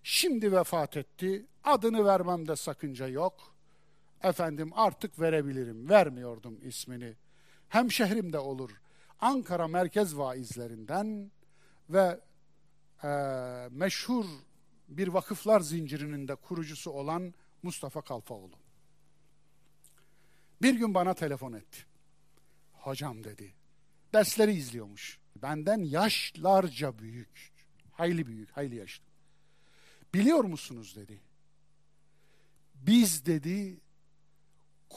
Şimdi 0.02 0.52
vefat 0.52 0.96
etti 0.96 1.46
adını 1.64 2.04
vermemde 2.04 2.56
sakınca 2.56 3.08
yok. 3.08 3.54
Efendim 4.22 4.70
artık 4.74 5.20
verebilirim 5.20 5.88
vermiyordum 5.88 6.58
ismini 6.62 7.14
hemşehrim 7.68 8.32
de 8.32 8.38
olur. 8.38 8.70
Ankara 9.20 9.68
merkez 9.68 10.18
vaizlerinden 10.18 11.30
ve 11.90 12.20
e, 13.04 13.08
meşhur 13.70 14.24
bir 14.88 15.08
vakıflar 15.08 15.60
zincirinin 15.60 16.28
de 16.28 16.34
kurucusu 16.34 16.90
olan 16.90 17.34
Mustafa 17.62 18.00
Kalfaoğlu. 18.00 18.56
Bir 20.62 20.74
gün 20.74 20.94
bana 20.94 21.14
telefon 21.14 21.52
etti. 21.52 21.86
Hocam 22.72 23.24
dedi, 23.24 23.54
dersleri 24.12 24.52
izliyormuş. 24.52 25.18
Benden 25.42 25.78
yaşlarca 25.78 26.98
büyük, 26.98 27.52
hayli 27.92 28.26
büyük, 28.26 28.50
hayli 28.50 28.76
yaşlı. 28.76 29.04
Biliyor 30.14 30.44
musunuz 30.44 30.96
dedi. 30.96 31.20
Biz 32.74 33.26
dedi 33.26 33.80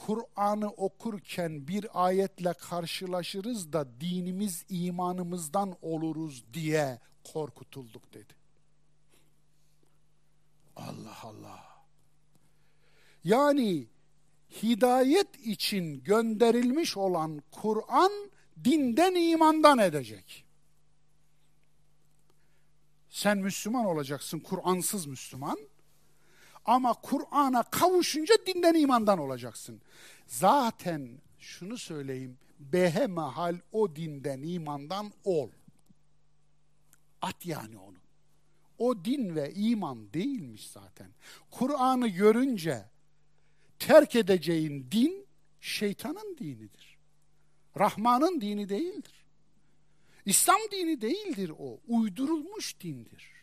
Kur'an'ı 0.06 0.68
okurken 0.70 1.68
bir 1.68 2.04
ayetle 2.06 2.52
karşılaşırız 2.52 3.72
da 3.72 4.00
dinimiz 4.00 4.64
imanımızdan 4.68 5.76
oluruz 5.82 6.44
diye 6.52 7.00
korkutulduk 7.32 8.14
dedi. 8.14 8.34
Allah 10.76 11.18
Allah. 11.22 11.64
Yani 13.24 13.86
hidayet 14.62 15.46
için 15.46 16.04
gönderilmiş 16.04 16.96
olan 16.96 17.42
Kur'an 17.50 18.12
dinden 18.64 19.14
imandan 19.14 19.78
edecek. 19.78 20.44
Sen 23.08 23.38
Müslüman 23.38 23.86
olacaksın, 23.86 24.40
Kur'ansız 24.40 25.06
Müslüman. 25.06 25.58
Ama 26.64 26.94
Kur'an'a 26.94 27.62
kavuşunca 27.62 28.34
dinden 28.46 28.74
imandan 28.74 29.18
olacaksın. 29.18 29.80
Zaten 30.26 31.08
şunu 31.38 31.78
söyleyeyim, 31.78 32.38
behemahal 32.58 33.56
o 33.72 33.96
dinden 33.96 34.42
imandan 34.42 35.12
ol. 35.24 35.48
At 37.22 37.46
yani 37.46 37.78
onu. 37.78 37.96
O 38.78 39.04
din 39.04 39.34
ve 39.34 39.52
iman 39.54 40.12
değilmiş 40.12 40.70
zaten. 40.70 41.10
Kur'an'ı 41.50 42.08
görünce 42.08 42.84
terk 43.78 44.16
edeceğin 44.16 44.86
din 44.92 45.26
şeytanın 45.60 46.36
dinidir. 46.38 46.98
Rahman'ın 47.78 48.40
dini 48.40 48.68
değildir. 48.68 49.24
İslam 50.26 50.58
dini 50.72 51.00
değildir 51.00 51.52
o. 51.58 51.80
Uydurulmuş 51.88 52.80
dindir. 52.80 53.39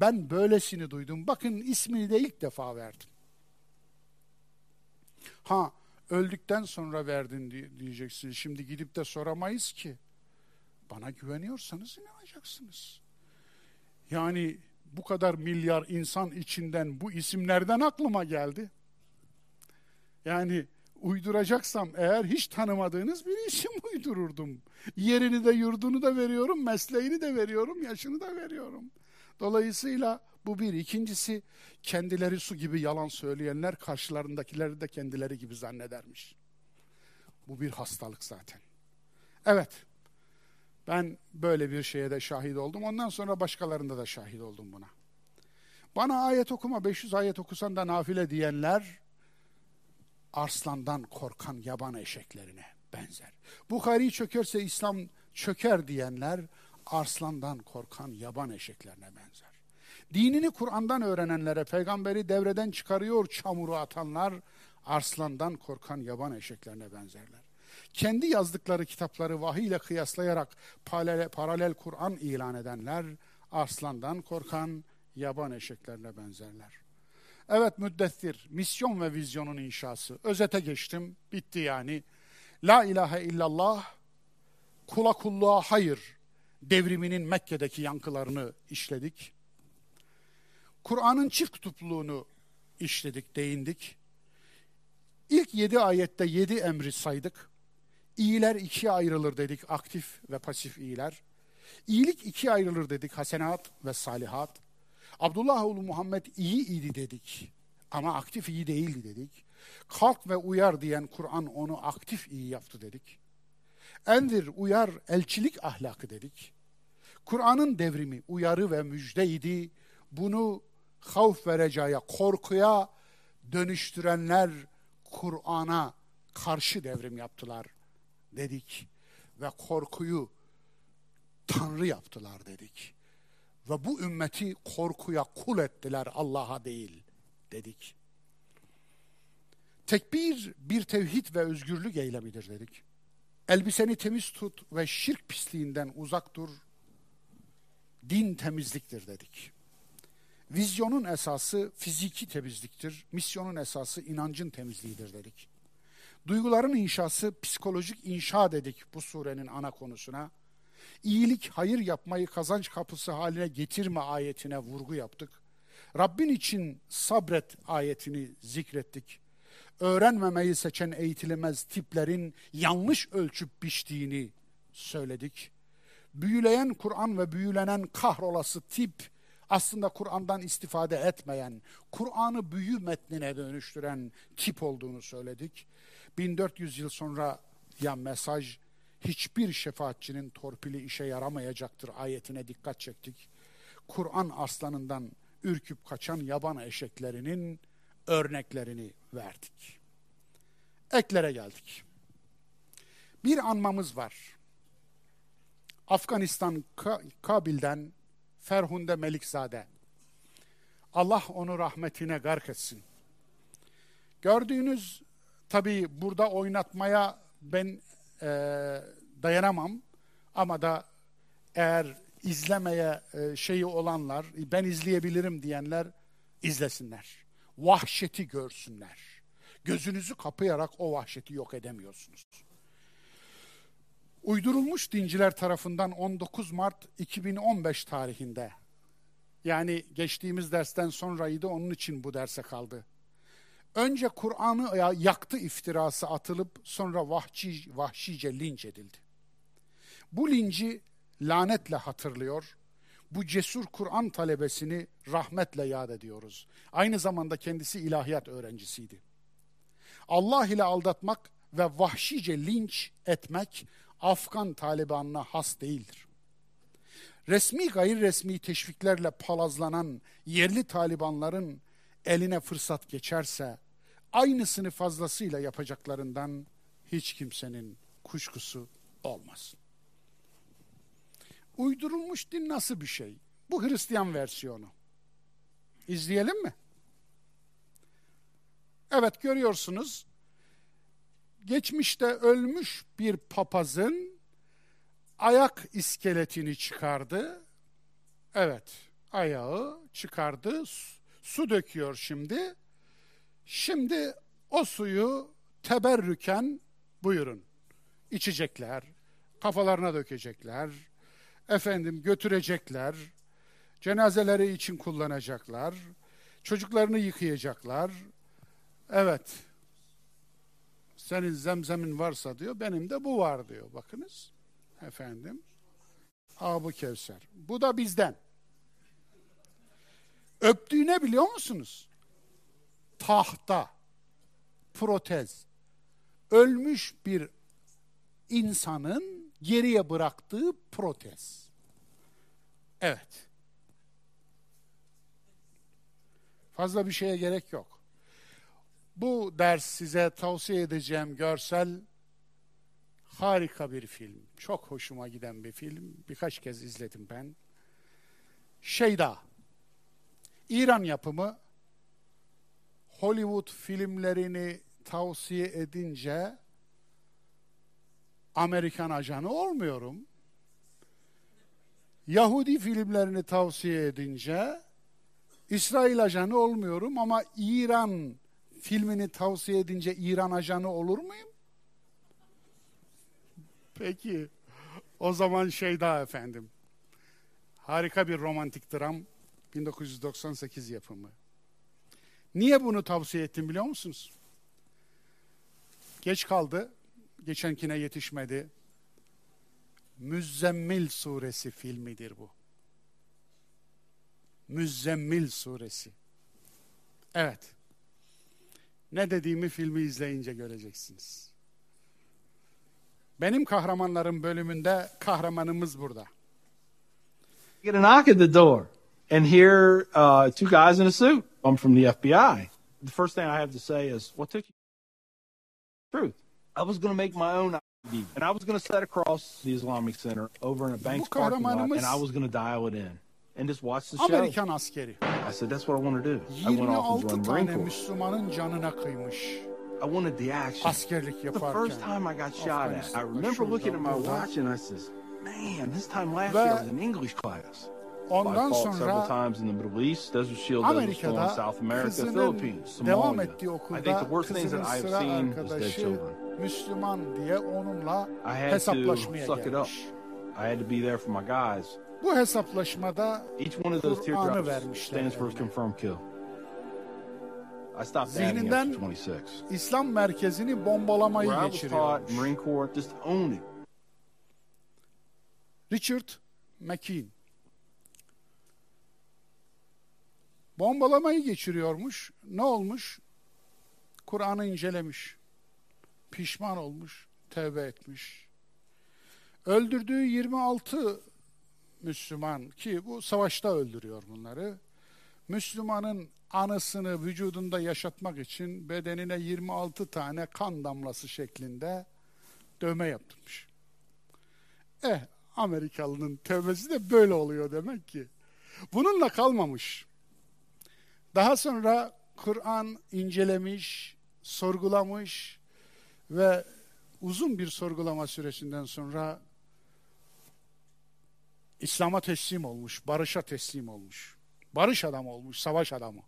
Ben 0.00 0.30
böylesini 0.30 0.90
duydum. 0.90 1.26
Bakın 1.26 1.56
ismini 1.56 2.10
de 2.10 2.20
ilk 2.20 2.40
defa 2.40 2.76
verdim. 2.76 3.10
Ha 5.44 5.72
öldükten 6.10 6.64
sonra 6.64 7.06
verdin 7.06 7.50
diyeceksiniz. 7.78 8.36
Şimdi 8.36 8.66
gidip 8.66 8.96
de 8.96 9.04
soramayız 9.04 9.72
ki. 9.72 9.96
Bana 10.90 11.10
güveniyorsanız 11.10 11.98
inanacaksınız. 11.98 13.00
Yani 14.10 14.58
bu 14.92 15.02
kadar 15.02 15.34
milyar 15.34 15.84
insan 15.88 16.30
içinden 16.30 17.00
bu 17.00 17.12
isimlerden 17.12 17.80
aklıma 17.80 18.24
geldi. 18.24 18.70
Yani 20.24 20.66
uyduracaksam 21.00 21.90
eğer 21.96 22.24
hiç 22.24 22.46
tanımadığınız 22.46 23.26
bir 23.26 23.48
isim 23.48 23.72
uydururdum. 23.92 24.62
Yerini 24.96 25.44
de 25.44 25.50
yurdunu 25.52 26.02
da 26.02 26.16
veriyorum, 26.16 26.64
mesleğini 26.64 27.20
de 27.20 27.34
veriyorum, 27.34 27.82
yaşını 27.82 28.20
da 28.20 28.36
veriyorum. 28.36 28.84
Dolayısıyla 29.40 30.20
bu 30.46 30.58
bir. 30.58 30.72
İkincisi 30.72 31.42
kendileri 31.82 32.40
su 32.40 32.56
gibi 32.56 32.80
yalan 32.80 33.08
söyleyenler 33.08 33.76
karşılarındakileri 33.76 34.80
de 34.80 34.88
kendileri 34.88 35.38
gibi 35.38 35.56
zannedermiş. 35.56 36.36
Bu 37.48 37.60
bir 37.60 37.70
hastalık 37.70 38.24
zaten. 38.24 38.60
Evet. 39.46 39.84
Ben 40.88 41.18
böyle 41.34 41.70
bir 41.70 41.82
şeye 41.82 42.10
de 42.10 42.20
şahit 42.20 42.56
oldum. 42.56 42.82
Ondan 42.82 43.08
sonra 43.08 43.40
başkalarında 43.40 43.98
da 43.98 44.06
şahit 44.06 44.40
oldum 44.40 44.72
buna. 44.72 44.88
Bana 45.96 46.24
ayet 46.24 46.52
okuma 46.52 46.84
500 46.84 47.14
ayet 47.14 47.38
okusan 47.38 47.76
da 47.76 47.86
nafile 47.86 48.30
diyenler 48.30 48.98
arslandan 50.32 51.02
korkan 51.02 51.62
yaban 51.64 51.94
eşeklerine 51.94 52.64
benzer. 52.92 53.32
Bukhari 53.70 54.10
çökerse 54.10 54.62
İslam 54.62 54.96
çöker 55.34 55.88
diyenler 55.88 56.40
arslandan 56.86 57.58
korkan 57.58 58.08
yaban 58.08 58.50
eşeklerine 58.50 59.06
benzer. 59.06 59.52
Dinini 60.14 60.50
Kur'an'dan 60.50 61.02
öğrenenlere 61.02 61.64
peygamberi 61.64 62.28
devreden 62.28 62.70
çıkarıyor 62.70 63.26
çamuru 63.26 63.76
atanlar 63.76 64.34
arslandan 64.86 65.54
korkan 65.54 65.96
yaban 65.96 66.32
eşeklerine 66.32 66.92
benzerler. 66.92 67.42
Kendi 67.92 68.26
yazdıkları 68.26 68.84
kitapları 68.84 69.42
vahiy 69.42 69.66
ile 69.66 69.78
kıyaslayarak 69.78 70.56
paralel, 70.84 71.28
paralel 71.28 71.74
Kur'an 71.74 72.12
ilan 72.12 72.54
edenler 72.54 73.06
arslandan 73.52 74.22
korkan 74.22 74.84
yaban 75.16 75.52
eşeklerine 75.52 76.16
benzerler. 76.16 76.72
Evet 77.48 77.78
müddessir, 77.78 78.46
misyon 78.50 79.00
ve 79.00 79.12
vizyonun 79.12 79.56
inşası. 79.56 80.18
Özete 80.24 80.60
geçtim, 80.60 81.16
bitti 81.32 81.58
yani. 81.58 82.02
La 82.64 82.84
ilahe 82.84 83.22
illallah, 83.22 83.84
kula 84.86 85.12
kulluğa 85.12 85.60
hayır 85.60 86.16
devriminin 86.62 87.22
Mekke'deki 87.22 87.82
yankılarını 87.82 88.52
işledik. 88.70 89.32
Kur'an'ın 90.84 91.28
çift 91.28 91.52
kutupluğunu 91.52 92.26
işledik, 92.80 93.36
değindik. 93.36 93.96
İlk 95.30 95.54
yedi 95.54 95.80
ayette 95.80 96.26
yedi 96.26 96.54
emri 96.54 96.92
saydık. 96.92 97.50
İyiler 98.16 98.56
ikiye 98.56 98.92
ayrılır 98.92 99.36
dedik, 99.36 99.70
aktif 99.70 100.20
ve 100.30 100.38
pasif 100.38 100.78
iyiler. 100.78 101.22
İyilik 101.86 102.26
ikiye 102.26 102.52
ayrılır 102.52 102.90
dedik, 102.90 103.12
hasenat 103.12 103.70
ve 103.84 103.92
salihat. 103.92 104.58
Abdullah 105.18 105.64
oğlu 105.64 105.82
Muhammed 105.82 106.26
iyi 106.36 106.66
idi 106.66 106.94
dedik 106.94 107.52
ama 107.90 108.14
aktif 108.14 108.48
iyi 108.48 108.66
değildi 108.66 109.04
dedik. 109.04 109.44
Kalk 109.88 110.28
ve 110.28 110.36
uyar 110.36 110.80
diyen 110.80 111.06
Kur'an 111.06 111.46
onu 111.46 111.86
aktif 111.86 112.32
iyi 112.32 112.48
yaptı 112.48 112.80
dedik. 112.80 113.18
Endir, 114.06 114.50
uyar, 114.56 114.90
elçilik 115.08 115.64
ahlakı 115.64 116.10
dedik. 116.10 116.51
Kur'an'ın 117.24 117.78
devrimi 117.78 118.22
uyarı 118.28 118.70
ve 118.70 118.82
müjdeydi. 118.82 119.70
Bunu 120.12 120.62
havf 121.00 121.46
ve 121.46 121.58
recaya, 121.58 122.00
korkuya 122.00 122.90
dönüştürenler 123.52 124.50
Kur'an'a 125.04 125.94
karşı 126.34 126.84
devrim 126.84 127.16
yaptılar 127.16 127.66
dedik. 128.32 128.88
Ve 129.40 129.50
korkuyu 129.58 130.30
Tanrı 131.46 131.86
yaptılar 131.86 132.46
dedik. 132.46 132.94
Ve 133.68 133.84
bu 133.84 134.00
ümmeti 134.00 134.54
korkuya 134.54 135.22
kul 135.22 135.58
ettiler 135.58 136.08
Allah'a 136.14 136.64
değil 136.64 137.02
dedik. 137.52 137.94
Tekbir 139.86 140.54
bir 140.58 140.84
tevhid 140.84 141.34
ve 141.34 141.40
özgürlük 141.40 141.96
eylemidir 141.96 142.48
dedik. 142.48 142.82
Elbiseni 143.48 143.96
temiz 143.96 144.30
tut 144.30 144.62
ve 144.72 144.86
şirk 144.86 145.28
pisliğinden 145.28 145.92
uzak 145.96 146.34
dur. 146.34 146.48
Din 148.08 148.34
temizliktir 148.34 149.06
dedik. 149.06 149.50
Vizyonun 150.50 151.04
esası 151.04 151.72
fiziki 151.76 152.28
temizliktir, 152.28 153.04
misyonun 153.12 153.56
esası 153.56 154.00
inancın 154.00 154.50
temizliğidir 154.50 155.12
dedik. 155.12 155.48
Duyguların 156.26 156.76
inşası 156.76 157.34
psikolojik 157.42 157.98
inşa 158.04 158.52
dedik 158.52 158.84
bu 158.94 159.00
surenin 159.00 159.46
ana 159.46 159.70
konusuna. 159.70 160.30
İyilik, 161.04 161.50
hayır 161.52 161.78
yapmayı 161.78 162.26
kazanç 162.26 162.70
kapısı 162.70 163.12
haline 163.12 163.48
getirme 163.48 164.00
ayetine 164.00 164.58
vurgu 164.58 164.94
yaptık. 164.94 165.30
Rabbin 165.98 166.28
için 166.28 166.80
sabret 166.88 167.56
ayetini 167.66 168.30
zikrettik. 168.40 169.20
Öğrenmemeyi 169.80 170.54
seçen 170.54 170.92
eğitilemez 170.92 171.62
tiplerin 171.62 172.34
yanlış 172.52 173.08
ölçüp 173.12 173.62
biçtiğini 173.62 174.30
söyledik. 174.72 175.50
Büyüleyen 176.14 176.74
Kur'an 176.74 177.18
ve 177.18 177.32
büyülenen 177.32 177.82
kahrolası 177.82 178.60
tip 178.60 179.10
aslında 179.50 179.88
Kur'an'dan 179.88 180.40
istifade 180.40 180.96
etmeyen, 180.96 181.62
Kur'an'ı 181.92 182.52
büyü 182.52 182.78
metnine 182.78 183.36
dönüştüren 183.36 184.12
tip 184.36 184.62
olduğunu 184.62 185.02
söyledik. 185.02 185.66
1400 186.18 186.78
yıl 186.78 186.88
sonra 186.88 187.40
ya 187.80 187.96
mesaj 187.96 188.58
hiçbir 189.00 189.52
şefaatçinin 189.52 190.30
torpili 190.30 190.84
işe 190.84 191.04
yaramayacaktır 191.04 191.90
ayetine 191.96 192.48
dikkat 192.48 192.80
çektik. 192.80 193.28
Kur'an 193.88 194.32
aslanından 194.36 195.12
ürküp 195.42 195.84
kaçan 195.84 196.20
yaban 196.20 196.58
eşeklerinin 196.58 197.60
örneklerini 198.06 198.92
verdik. 199.14 199.80
Eklere 200.92 201.32
geldik. 201.32 201.84
Bir 203.24 203.50
anmamız 203.50 203.96
var. 203.96 204.36
Afganistan 205.92 206.64
Kabil'den 207.22 207.92
Ferhunde 208.40 208.96
Melikzade. 208.96 209.66
Allah 210.92 211.22
onu 211.28 211.58
rahmetine 211.58 212.18
gark 212.18 212.48
etsin. 212.48 212.82
Gördüğünüz 214.22 215.02
tabii 215.48 215.86
burada 215.90 216.30
oynatmaya 216.30 217.18
ben 217.42 217.80
e, 218.22 218.26
dayanamam 219.22 219.82
ama 220.34 220.62
da 220.62 220.84
eğer 221.54 221.96
izlemeye 222.22 223.00
e, 223.14 223.36
şeyi 223.36 223.66
olanlar, 223.66 224.26
ben 224.36 224.64
izleyebilirim 224.64 225.42
diyenler 225.42 225.86
izlesinler. 226.42 227.16
Vahşeti 227.58 228.28
görsünler. 228.28 228.98
Gözünüzü 229.64 230.14
kapayarak 230.14 230.70
o 230.78 230.92
vahşeti 230.92 231.34
yok 231.34 231.54
edemiyorsunuz. 231.54 232.24
Uydurulmuş 234.22 234.92
dinciler 234.92 235.36
tarafından 235.36 235.92
19 235.92 236.52
Mart 236.52 237.00
2015 237.00 237.84
tarihinde 237.84 238.50
yani 239.44 239.84
geçtiğimiz 239.92 240.52
dersten 240.52 240.88
sonraydı 240.88 241.46
onun 241.46 241.70
için 241.70 242.04
bu 242.04 242.14
derse 242.14 242.42
kaldı. 242.42 242.86
Önce 243.74 244.08
Kur'an'ı 244.08 244.94
yaktı 244.98 245.38
iftirası 245.38 246.06
atılıp 246.06 246.60
sonra 246.64 247.08
vahşi, 247.08 247.76
vahşice 247.76 248.38
linç 248.38 248.64
edildi. 248.64 248.96
Bu 250.12 250.30
linci 250.30 250.80
lanetle 251.20 251.76
hatırlıyor, 251.76 252.56
bu 253.10 253.26
cesur 253.26 253.64
Kur'an 253.64 254.08
talebesini 254.08 254.86
rahmetle 255.12 255.64
yad 255.64 255.88
ediyoruz. 255.88 256.46
Aynı 256.72 256.98
zamanda 256.98 257.36
kendisi 257.36 257.80
ilahiyat 257.80 258.28
öğrencisiydi. 258.28 259.00
Allah 260.08 260.46
ile 260.46 260.62
aldatmak 260.62 261.30
ve 261.52 261.64
vahşice 261.64 262.46
linç 262.46 262.90
etmek 263.06 263.66
Afgan 264.02 264.52
Taliban'ına 264.54 265.24
has 265.24 265.60
değildir. 265.60 266.06
Resmi 267.28 267.68
gayri 267.68 268.00
resmi 268.00 268.38
teşviklerle 268.38 269.10
palazlanan 269.10 270.02
yerli 270.26 270.64
Talibanların 270.64 271.60
eline 272.04 272.40
fırsat 272.40 272.88
geçerse 272.88 273.58
aynısını 274.12 274.70
fazlasıyla 274.70 275.40
yapacaklarından 275.40 276.46
hiç 276.92 277.12
kimsenin 277.12 277.78
kuşkusu 278.04 278.68
olmaz. 279.04 279.54
Uydurulmuş 281.56 282.32
din 282.32 282.48
nasıl 282.48 282.80
bir 282.80 282.86
şey? 282.86 283.16
Bu 283.50 283.62
Hristiyan 283.62 284.14
versiyonu. 284.14 284.68
İzleyelim 285.88 286.42
mi? 286.42 286.54
Evet 288.90 289.22
görüyorsunuz 289.22 290.06
geçmişte 291.44 292.06
ölmüş 292.06 292.84
bir 292.98 293.16
papazın 293.16 294.18
ayak 295.18 295.64
iskeletini 295.72 296.56
çıkardı. 296.56 297.44
Evet, 298.34 298.72
ayağı 299.12 299.80
çıkardı. 299.92 300.62
Su 301.22 301.50
döküyor 301.50 301.94
şimdi. 301.94 302.54
Şimdi 303.46 304.14
o 304.50 304.64
suyu 304.64 305.34
teberrüken 305.62 306.60
buyurun. 307.02 307.44
içecekler, 308.10 308.82
kafalarına 309.40 309.94
dökecekler, 309.94 310.70
efendim 311.48 312.02
götürecekler, 312.02 312.94
cenazeleri 313.80 314.52
için 314.52 314.76
kullanacaklar, 314.76 315.74
çocuklarını 316.42 316.98
yıkayacaklar. 316.98 317.92
Evet, 318.90 319.34
senin 321.12 321.32
zemzemin 321.32 321.98
varsa 321.98 322.38
diyor, 322.38 322.60
benim 322.60 322.90
de 322.90 323.04
bu 323.04 323.18
var 323.18 323.48
diyor. 323.48 323.72
Bakınız 323.72 324.32
efendim. 324.82 325.42
Abu 326.36 326.70
Kevser. 326.70 327.28
Bu 327.34 327.60
da 327.60 327.76
bizden. 327.76 328.16
Öptüğüne 330.40 331.02
biliyor 331.02 331.32
musunuz? 331.32 331.88
Tahta, 332.98 333.70
protez. 334.74 335.46
Ölmüş 336.30 336.94
bir 337.06 337.28
insanın 338.28 339.32
geriye 339.42 339.90
bıraktığı 339.90 340.52
protez. 340.70 341.48
Evet. 342.80 343.28
Fazla 346.52 346.86
bir 346.86 346.92
şeye 346.92 347.16
gerek 347.16 347.52
yok. 347.52 347.71
Bu 348.96 349.38
ders 349.38 349.64
size 349.64 350.10
tavsiye 350.10 350.62
edeceğim 350.62 351.16
görsel 351.16 351.80
harika 353.04 353.72
bir 353.72 353.86
film. 353.86 354.22
Çok 354.36 354.66
hoşuma 354.66 355.08
giden 355.08 355.44
bir 355.44 355.52
film. 355.52 356.04
Birkaç 356.08 356.38
kez 356.38 356.62
izledim 356.62 357.06
ben. 357.10 357.36
Şeyda. 358.62 359.18
İran 360.48 360.82
yapımı 360.82 361.38
Hollywood 362.88 363.50
filmlerini 363.50 364.60
tavsiye 364.84 365.46
edince 365.46 366.38
Amerikan 368.34 368.90
ajanı 368.90 369.28
olmuyorum. 369.28 370.06
Yahudi 372.06 372.58
filmlerini 372.58 373.22
tavsiye 373.22 373.86
edince 373.86 374.60
İsrail 375.50 376.02
ajanı 376.02 376.36
olmuyorum 376.36 376.98
ama 376.98 377.22
İran 377.36 378.14
filmini 378.62 379.08
tavsiye 379.08 379.58
edince 379.58 379.94
İran 379.94 380.30
ajanı 380.30 380.68
olur 380.68 380.98
muyum? 380.98 381.28
Peki. 383.74 384.28
O 385.00 385.12
zaman 385.12 385.48
şey 385.48 385.80
daha 385.80 386.02
efendim. 386.02 386.50
Harika 387.56 388.08
bir 388.08 388.18
romantik 388.18 388.72
dram. 388.72 389.02
1998 389.54 390.70
yapımı. 390.70 391.10
Niye 392.34 392.64
bunu 392.64 392.82
tavsiye 392.82 393.24
ettim 393.24 393.48
biliyor 393.48 393.64
musunuz? 393.64 394.12
Geç 396.00 396.26
kaldı. 396.26 396.72
Geçenkine 397.24 397.78
yetişmedi. 397.78 398.50
Müzzemmil 399.98 400.88
suresi 400.88 401.50
filmidir 401.50 402.18
bu. 402.18 402.30
Müzzemmil 404.48 405.28
suresi. 405.28 405.90
Evet. 407.14 407.54
Ne 408.92 409.10
dediğimi 409.10 409.48
filmi 409.48 409.80
izleyince 409.80 410.32
göreceksiniz. 410.32 411.30
Benim 413.20 413.44
kahramanlarım 413.44 414.22
bölümünde 414.22 414.88
kahramanımız 415.00 415.78
burada. 415.78 416.04
Get 417.62 417.74
a 417.74 417.78
knock 417.78 418.08
at 418.08 418.18
the 418.18 418.34
door 418.34 418.66
and 419.10 419.26
hear 419.26 419.86
uh, 419.94 420.30
two 420.30 420.48
guys 420.48 420.80
in 420.80 420.86
a 420.86 420.92
suit. 420.92 421.24
I'm 421.44 421.56
from 421.56 421.74
the 421.74 421.92
FBI. 421.92 422.48
The 422.84 422.92
first 422.92 423.14
thing 423.14 423.26
I 423.26 423.36
have 423.40 423.52
to 423.52 423.58
say 423.58 423.88
is, 423.88 424.12
what 424.16 424.30
took 424.30 424.44
you? 424.48 424.54
Truth. 425.92 426.14
I 426.56 426.62
was 426.62 426.78
going 426.78 426.90
to 426.90 427.02
make 427.02 427.14
my 427.14 427.32
own 427.32 427.54
ID, 427.54 428.04
and 428.16 428.24
I 428.24 428.30
was 428.32 428.44
going 428.44 428.58
to 428.58 428.64
set 428.64 428.82
across 428.82 429.42
the 429.44 429.54
Islamic 429.54 429.94
Center 429.94 430.30
over 430.40 430.68
in 430.68 430.74
a 430.74 430.78
bank's 430.78 431.08
parking 431.08 431.42
lot, 431.42 431.58
and 431.58 431.86
I 431.86 431.94
was 431.94 432.10
going 432.10 432.26
to 432.26 432.32
dial 432.32 432.66
it 432.66 432.74
in 432.74 432.98
and 433.36 433.48
just 433.48 433.62
watch 433.62 433.90
the 433.90 433.96
show. 433.96 434.06
Amerikan 434.08 434.48
askeri. 434.50 434.96
I 435.28 435.30
said, 435.32 435.48
that's 435.50 435.66
what 435.68 435.78
I 435.78 435.80
want 435.80 436.02
to 436.04 436.10
do. 436.14 436.20
I 436.46 436.50
went 436.50 436.68
off 436.70 437.02
and 437.04 437.24
26 437.24 437.24
joined 437.24 437.24
the 437.24 437.30
Marine 437.32 437.46
Corps. 437.46 437.64
Müslümanın 437.64 438.30
canına 438.30 438.70
kıymış. 438.70 439.16
I 439.82 439.84
wanted 439.84 440.18
the 440.18 440.32
action. 440.32 440.70
Askerlik 440.70 441.20
The 441.20 441.26
yaparken. 441.26 441.52
first 441.52 441.80
time 441.80 442.06
I 442.06 442.14
got 442.14 442.34
shot 442.34 442.70
at, 442.72 442.92
I 442.96 443.00
remember 443.02 443.44
looking 443.44 443.74
at 443.74 443.80
my 443.80 443.94
watch 443.94 444.36
and 444.38 444.48
I 444.54 444.56
says, 444.56 444.90
man, 445.24 445.70
this 445.74 445.86
time 445.88 446.14
last 446.14 446.34
year 446.34 446.46
I 446.48 446.52
was 446.62 446.68
in 446.72 446.78
English 446.78 447.14
class. 447.14 447.68
Ondan 448.10 448.32
I 448.36 448.50
fought 448.50 448.74
several 448.74 449.02
sonra 449.02 449.06
times 449.08 449.40
in 449.40 449.46
the 449.46 449.52
Middle 449.52 449.80
East. 449.80 450.12
Desert 450.12 450.36
Shield 450.38 450.64
in 450.64 450.70
Amerika'da 450.70 451.28
South 451.28 451.60
America, 451.60 451.84
kızının 451.88 452.12
Philippines, 452.12 452.80
devam 452.86 453.02
Somalia. 453.02 453.22
ettiği 453.32 453.46
I 453.46 453.58
think 453.58 453.84
the 453.84 453.90
okulda 453.94 454.04
worst 454.10 454.28
things 454.28 454.42
kızının 454.42 454.62
that 454.62 454.74
I've 454.76 454.88
sıra 454.88 454.98
seen 455.00 455.28
is 455.30 455.36
dead 455.36 455.42
arkadaşı 455.44 455.80
children. 455.80 456.14
Müslüman 456.40 457.00
diye 457.16 457.38
onunla 457.38 458.08
I 458.24 458.28
had 458.28 458.48
to 458.50 458.54
hesaplaşmaya 458.54 459.26
suck 459.26 459.38
it 459.38 459.46
up. 459.46 459.52
gelmiş. 459.52 459.86
I 460.36 460.46
had 460.48 460.58
to 460.58 460.70
be 460.70 460.80
there 460.80 460.98
for 460.98 461.10
my 461.12 461.26
guys. 461.26 461.66
Bu 462.02 462.16
hesaplaşmada 462.16 463.26
Kur'an'ı 464.22 464.46
vermişler 464.46 464.98
Zihninden 468.06 468.66
after 468.68 468.80
26. 468.80 468.94
İslam 469.50 469.88
merkezini 469.88 470.64
bombalamayı 470.66 471.30
geçiriyormuş. 471.50 472.12
Richard 475.72 476.08
McKean. 476.60 477.06
Bombalamayı 480.58 481.24
geçiriyormuş. 481.24 482.12
Ne 482.24 482.42
olmuş? 482.42 482.98
Kur'an'ı 484.06 484.46
incelemiş. 484.46 485.16
Pişman 486.10 486.56
olmuş. 486.56 487.08
Tevbe 487.30 487.62
etmiş. 487.62 488.28
Öldürdüğü 489.46 490.04
26 490.04 491.00
Müslüman 491.82 492.50
ki 492.50 492.86
bu 492.86 493.02
savaşta 493.02 493.54
öldürüyor 493.56 494.02
bunları. 494.08 494.58
Müslümanın 495.28 496.08
anısını 496.30 497.04
vücudunda 497.04 497.60
yaşatmak 497.60 498.18
için 498.18 498.68
bedenine 498.68 499.18
26 499.18 499.86
tane 499.86 500.26
kan 500.26 500.64
damlası 500.64 501.08
şeklinde 501.08 501.86
dövme 502.60 502.88
yaptırmış. 502.88 503.48
Eh 504.82 505.00
Amerikalının 505.36 506.16
tövbesi 506.16 506.70
de 506.70 506.90
böyle 506.90 507.14
oluyor 507.14 507.52
demek 507.52 507.88
ki. 507.88 508.08
Bununla 508.72 509.08
kalmamış. 509.08 509.86
Daha 511.14 511.36
sonra 511.36 511.92
Kur'an 512.16 512.78
incelemiş, 512.92 513.96
sorgulamış 514.22 515.38
ve 516.10 516.44
uzun 517.00 517.38
bir 517.38 517.46
sorgulama 517.46 518.06
süresinden 518.06 518.64
sonra 518.64 519.22
İslam'a 521.62 522.00
teslim 522.00 522.44
olmuş, 522.44 522.86
barışa 522.86 523.22
teslim 523.22 523.68
olmuş. 523.68 524.16
Barış 524.52 524.84
adamı 524.84 525.10
olmuş, 525.10 525.38
savaş 525.38 525.72
adamı. 525.72 526.02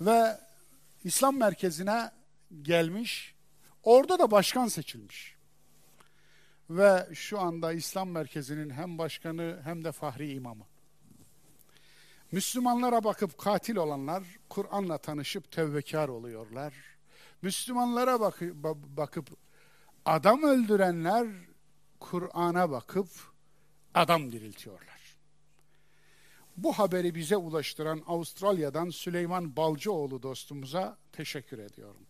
Ve 0.00 0.40
İslam 1.04 1.36
merkezine 1.36 2.10
gelmiş, 2.62 3.34
orada 3.82 4.18
da 4.18 4.30
başkan 4.30 4.68
seçilmiş. 4.68 5.36
Ve 6.70 7.08
şu 7.14 7.40
anda 7.40 7.72
İslam 7.72 8.10
merkezinin 8.10 8.70
hem 8.70 8.98
başkanı 8.98 9.60
hem 9.64 9.84
de 9.84 9.92
fahri 9.92 10.32
imamı. 10.32 10.64
Müslümanlara 12.32 13.04
bakıp 13.04 13.38
katil 13.38 13.76
olanlar 13.76 14.22
Kur'an'la 14.48 14.98
tanışıp 14.98 15.52
tevbekar 15.52 16.08
oluyorlar. 16.08 16.74
Müslümanlara 17.42 18.20
bakı- 18.20 18.62
ba- 18.62 18.96
bakıp 18.96 19.30
adam 20.04 20.42
öldürenler 20.42 21.26
Kur'an'a 22.00 22.70
bakıp 22.70 23.31
adam 23.94 24.32
diriltiyorlar. 24.32 25.16
Bu 26.56 26.72
haberi 26.72 27.14
bize 27.14 27.36
ulaştıran 27.36 28.02
Avustralya'dan 28.06 28.90
Süleyman 28.90 29.56
Balcıoğlu 29.56 30.22
dostumuza 30.22 30.98
teşekkür 31.12 31.58
ediyorum. 31.58 32.06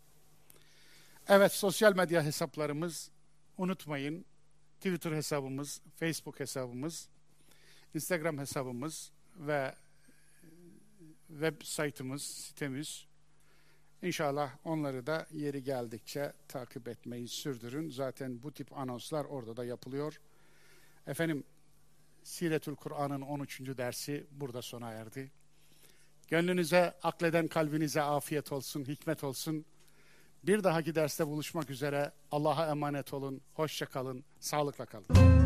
Evet 1.28 1.52
sosyal 1.52 1.96
medya 1.96 2.24
hesaplarımız 2.24 3.10
unutmayın. 3.58 4.24
Twitter 4.76 5.12
hesabımız, 5.12 5.80
Facebook 5.96 6.40
hesabımız, 6.40 7.08
Instagram 7.94 8.38
hesabımız 8.38 9.10
ve 9.36 9.74
web 11.28 11.62
saytımız, 11.62 12.22
sitemiz. 12.22 13.06
İnşallah 14.02 14.50
onları 14.64 15.06
da 15.06 15.26
yeri 15.32 15.62
geldikçe 15.62 16.32
takip 16.48 16.88
etmeyi 16.88 17.28
sürdürün. 17.28 17.90
Zaten 17.90 18.42
bu 18.42 18.52
tip 18.52 18.78
anonslar 18.78 19.24
orada 19.24 19.56
da 19.56 19.64
yapılıyor. 19.64 20.20
Efendim 21.06 21.44
Siretül 22.22 22.76
Kur'an'ın 22.76 23.20
13. 23.20 23.60
dersi 23.60 24.26
burada 24.30 24.62
sona 24.62 24.90
erdi. 24.90 25.30
Gönlünüze, 26.28 26.94
akleden 27.02 27.48
kalbinize 27.48 28.02
afiyet 28.02 28.52
olsun, 28.52 28.84
hikmet 28.84 29.24
olsun. 29.24 29.64
Bir 30.44 30.64
dahaki 30.64 30.94
derste 30.94 31.26
buluşmak 31.26 31.70
üzere. 31.70 32.12
Allah'a 32.30 32.66
emanet 32.66 33.14
olun. 33.14 33.40
Hoşça 33.54 33.86
kalın. 33.86 34.24
Sağlıkla 34.40 34.86
kalın. 34.86 35.41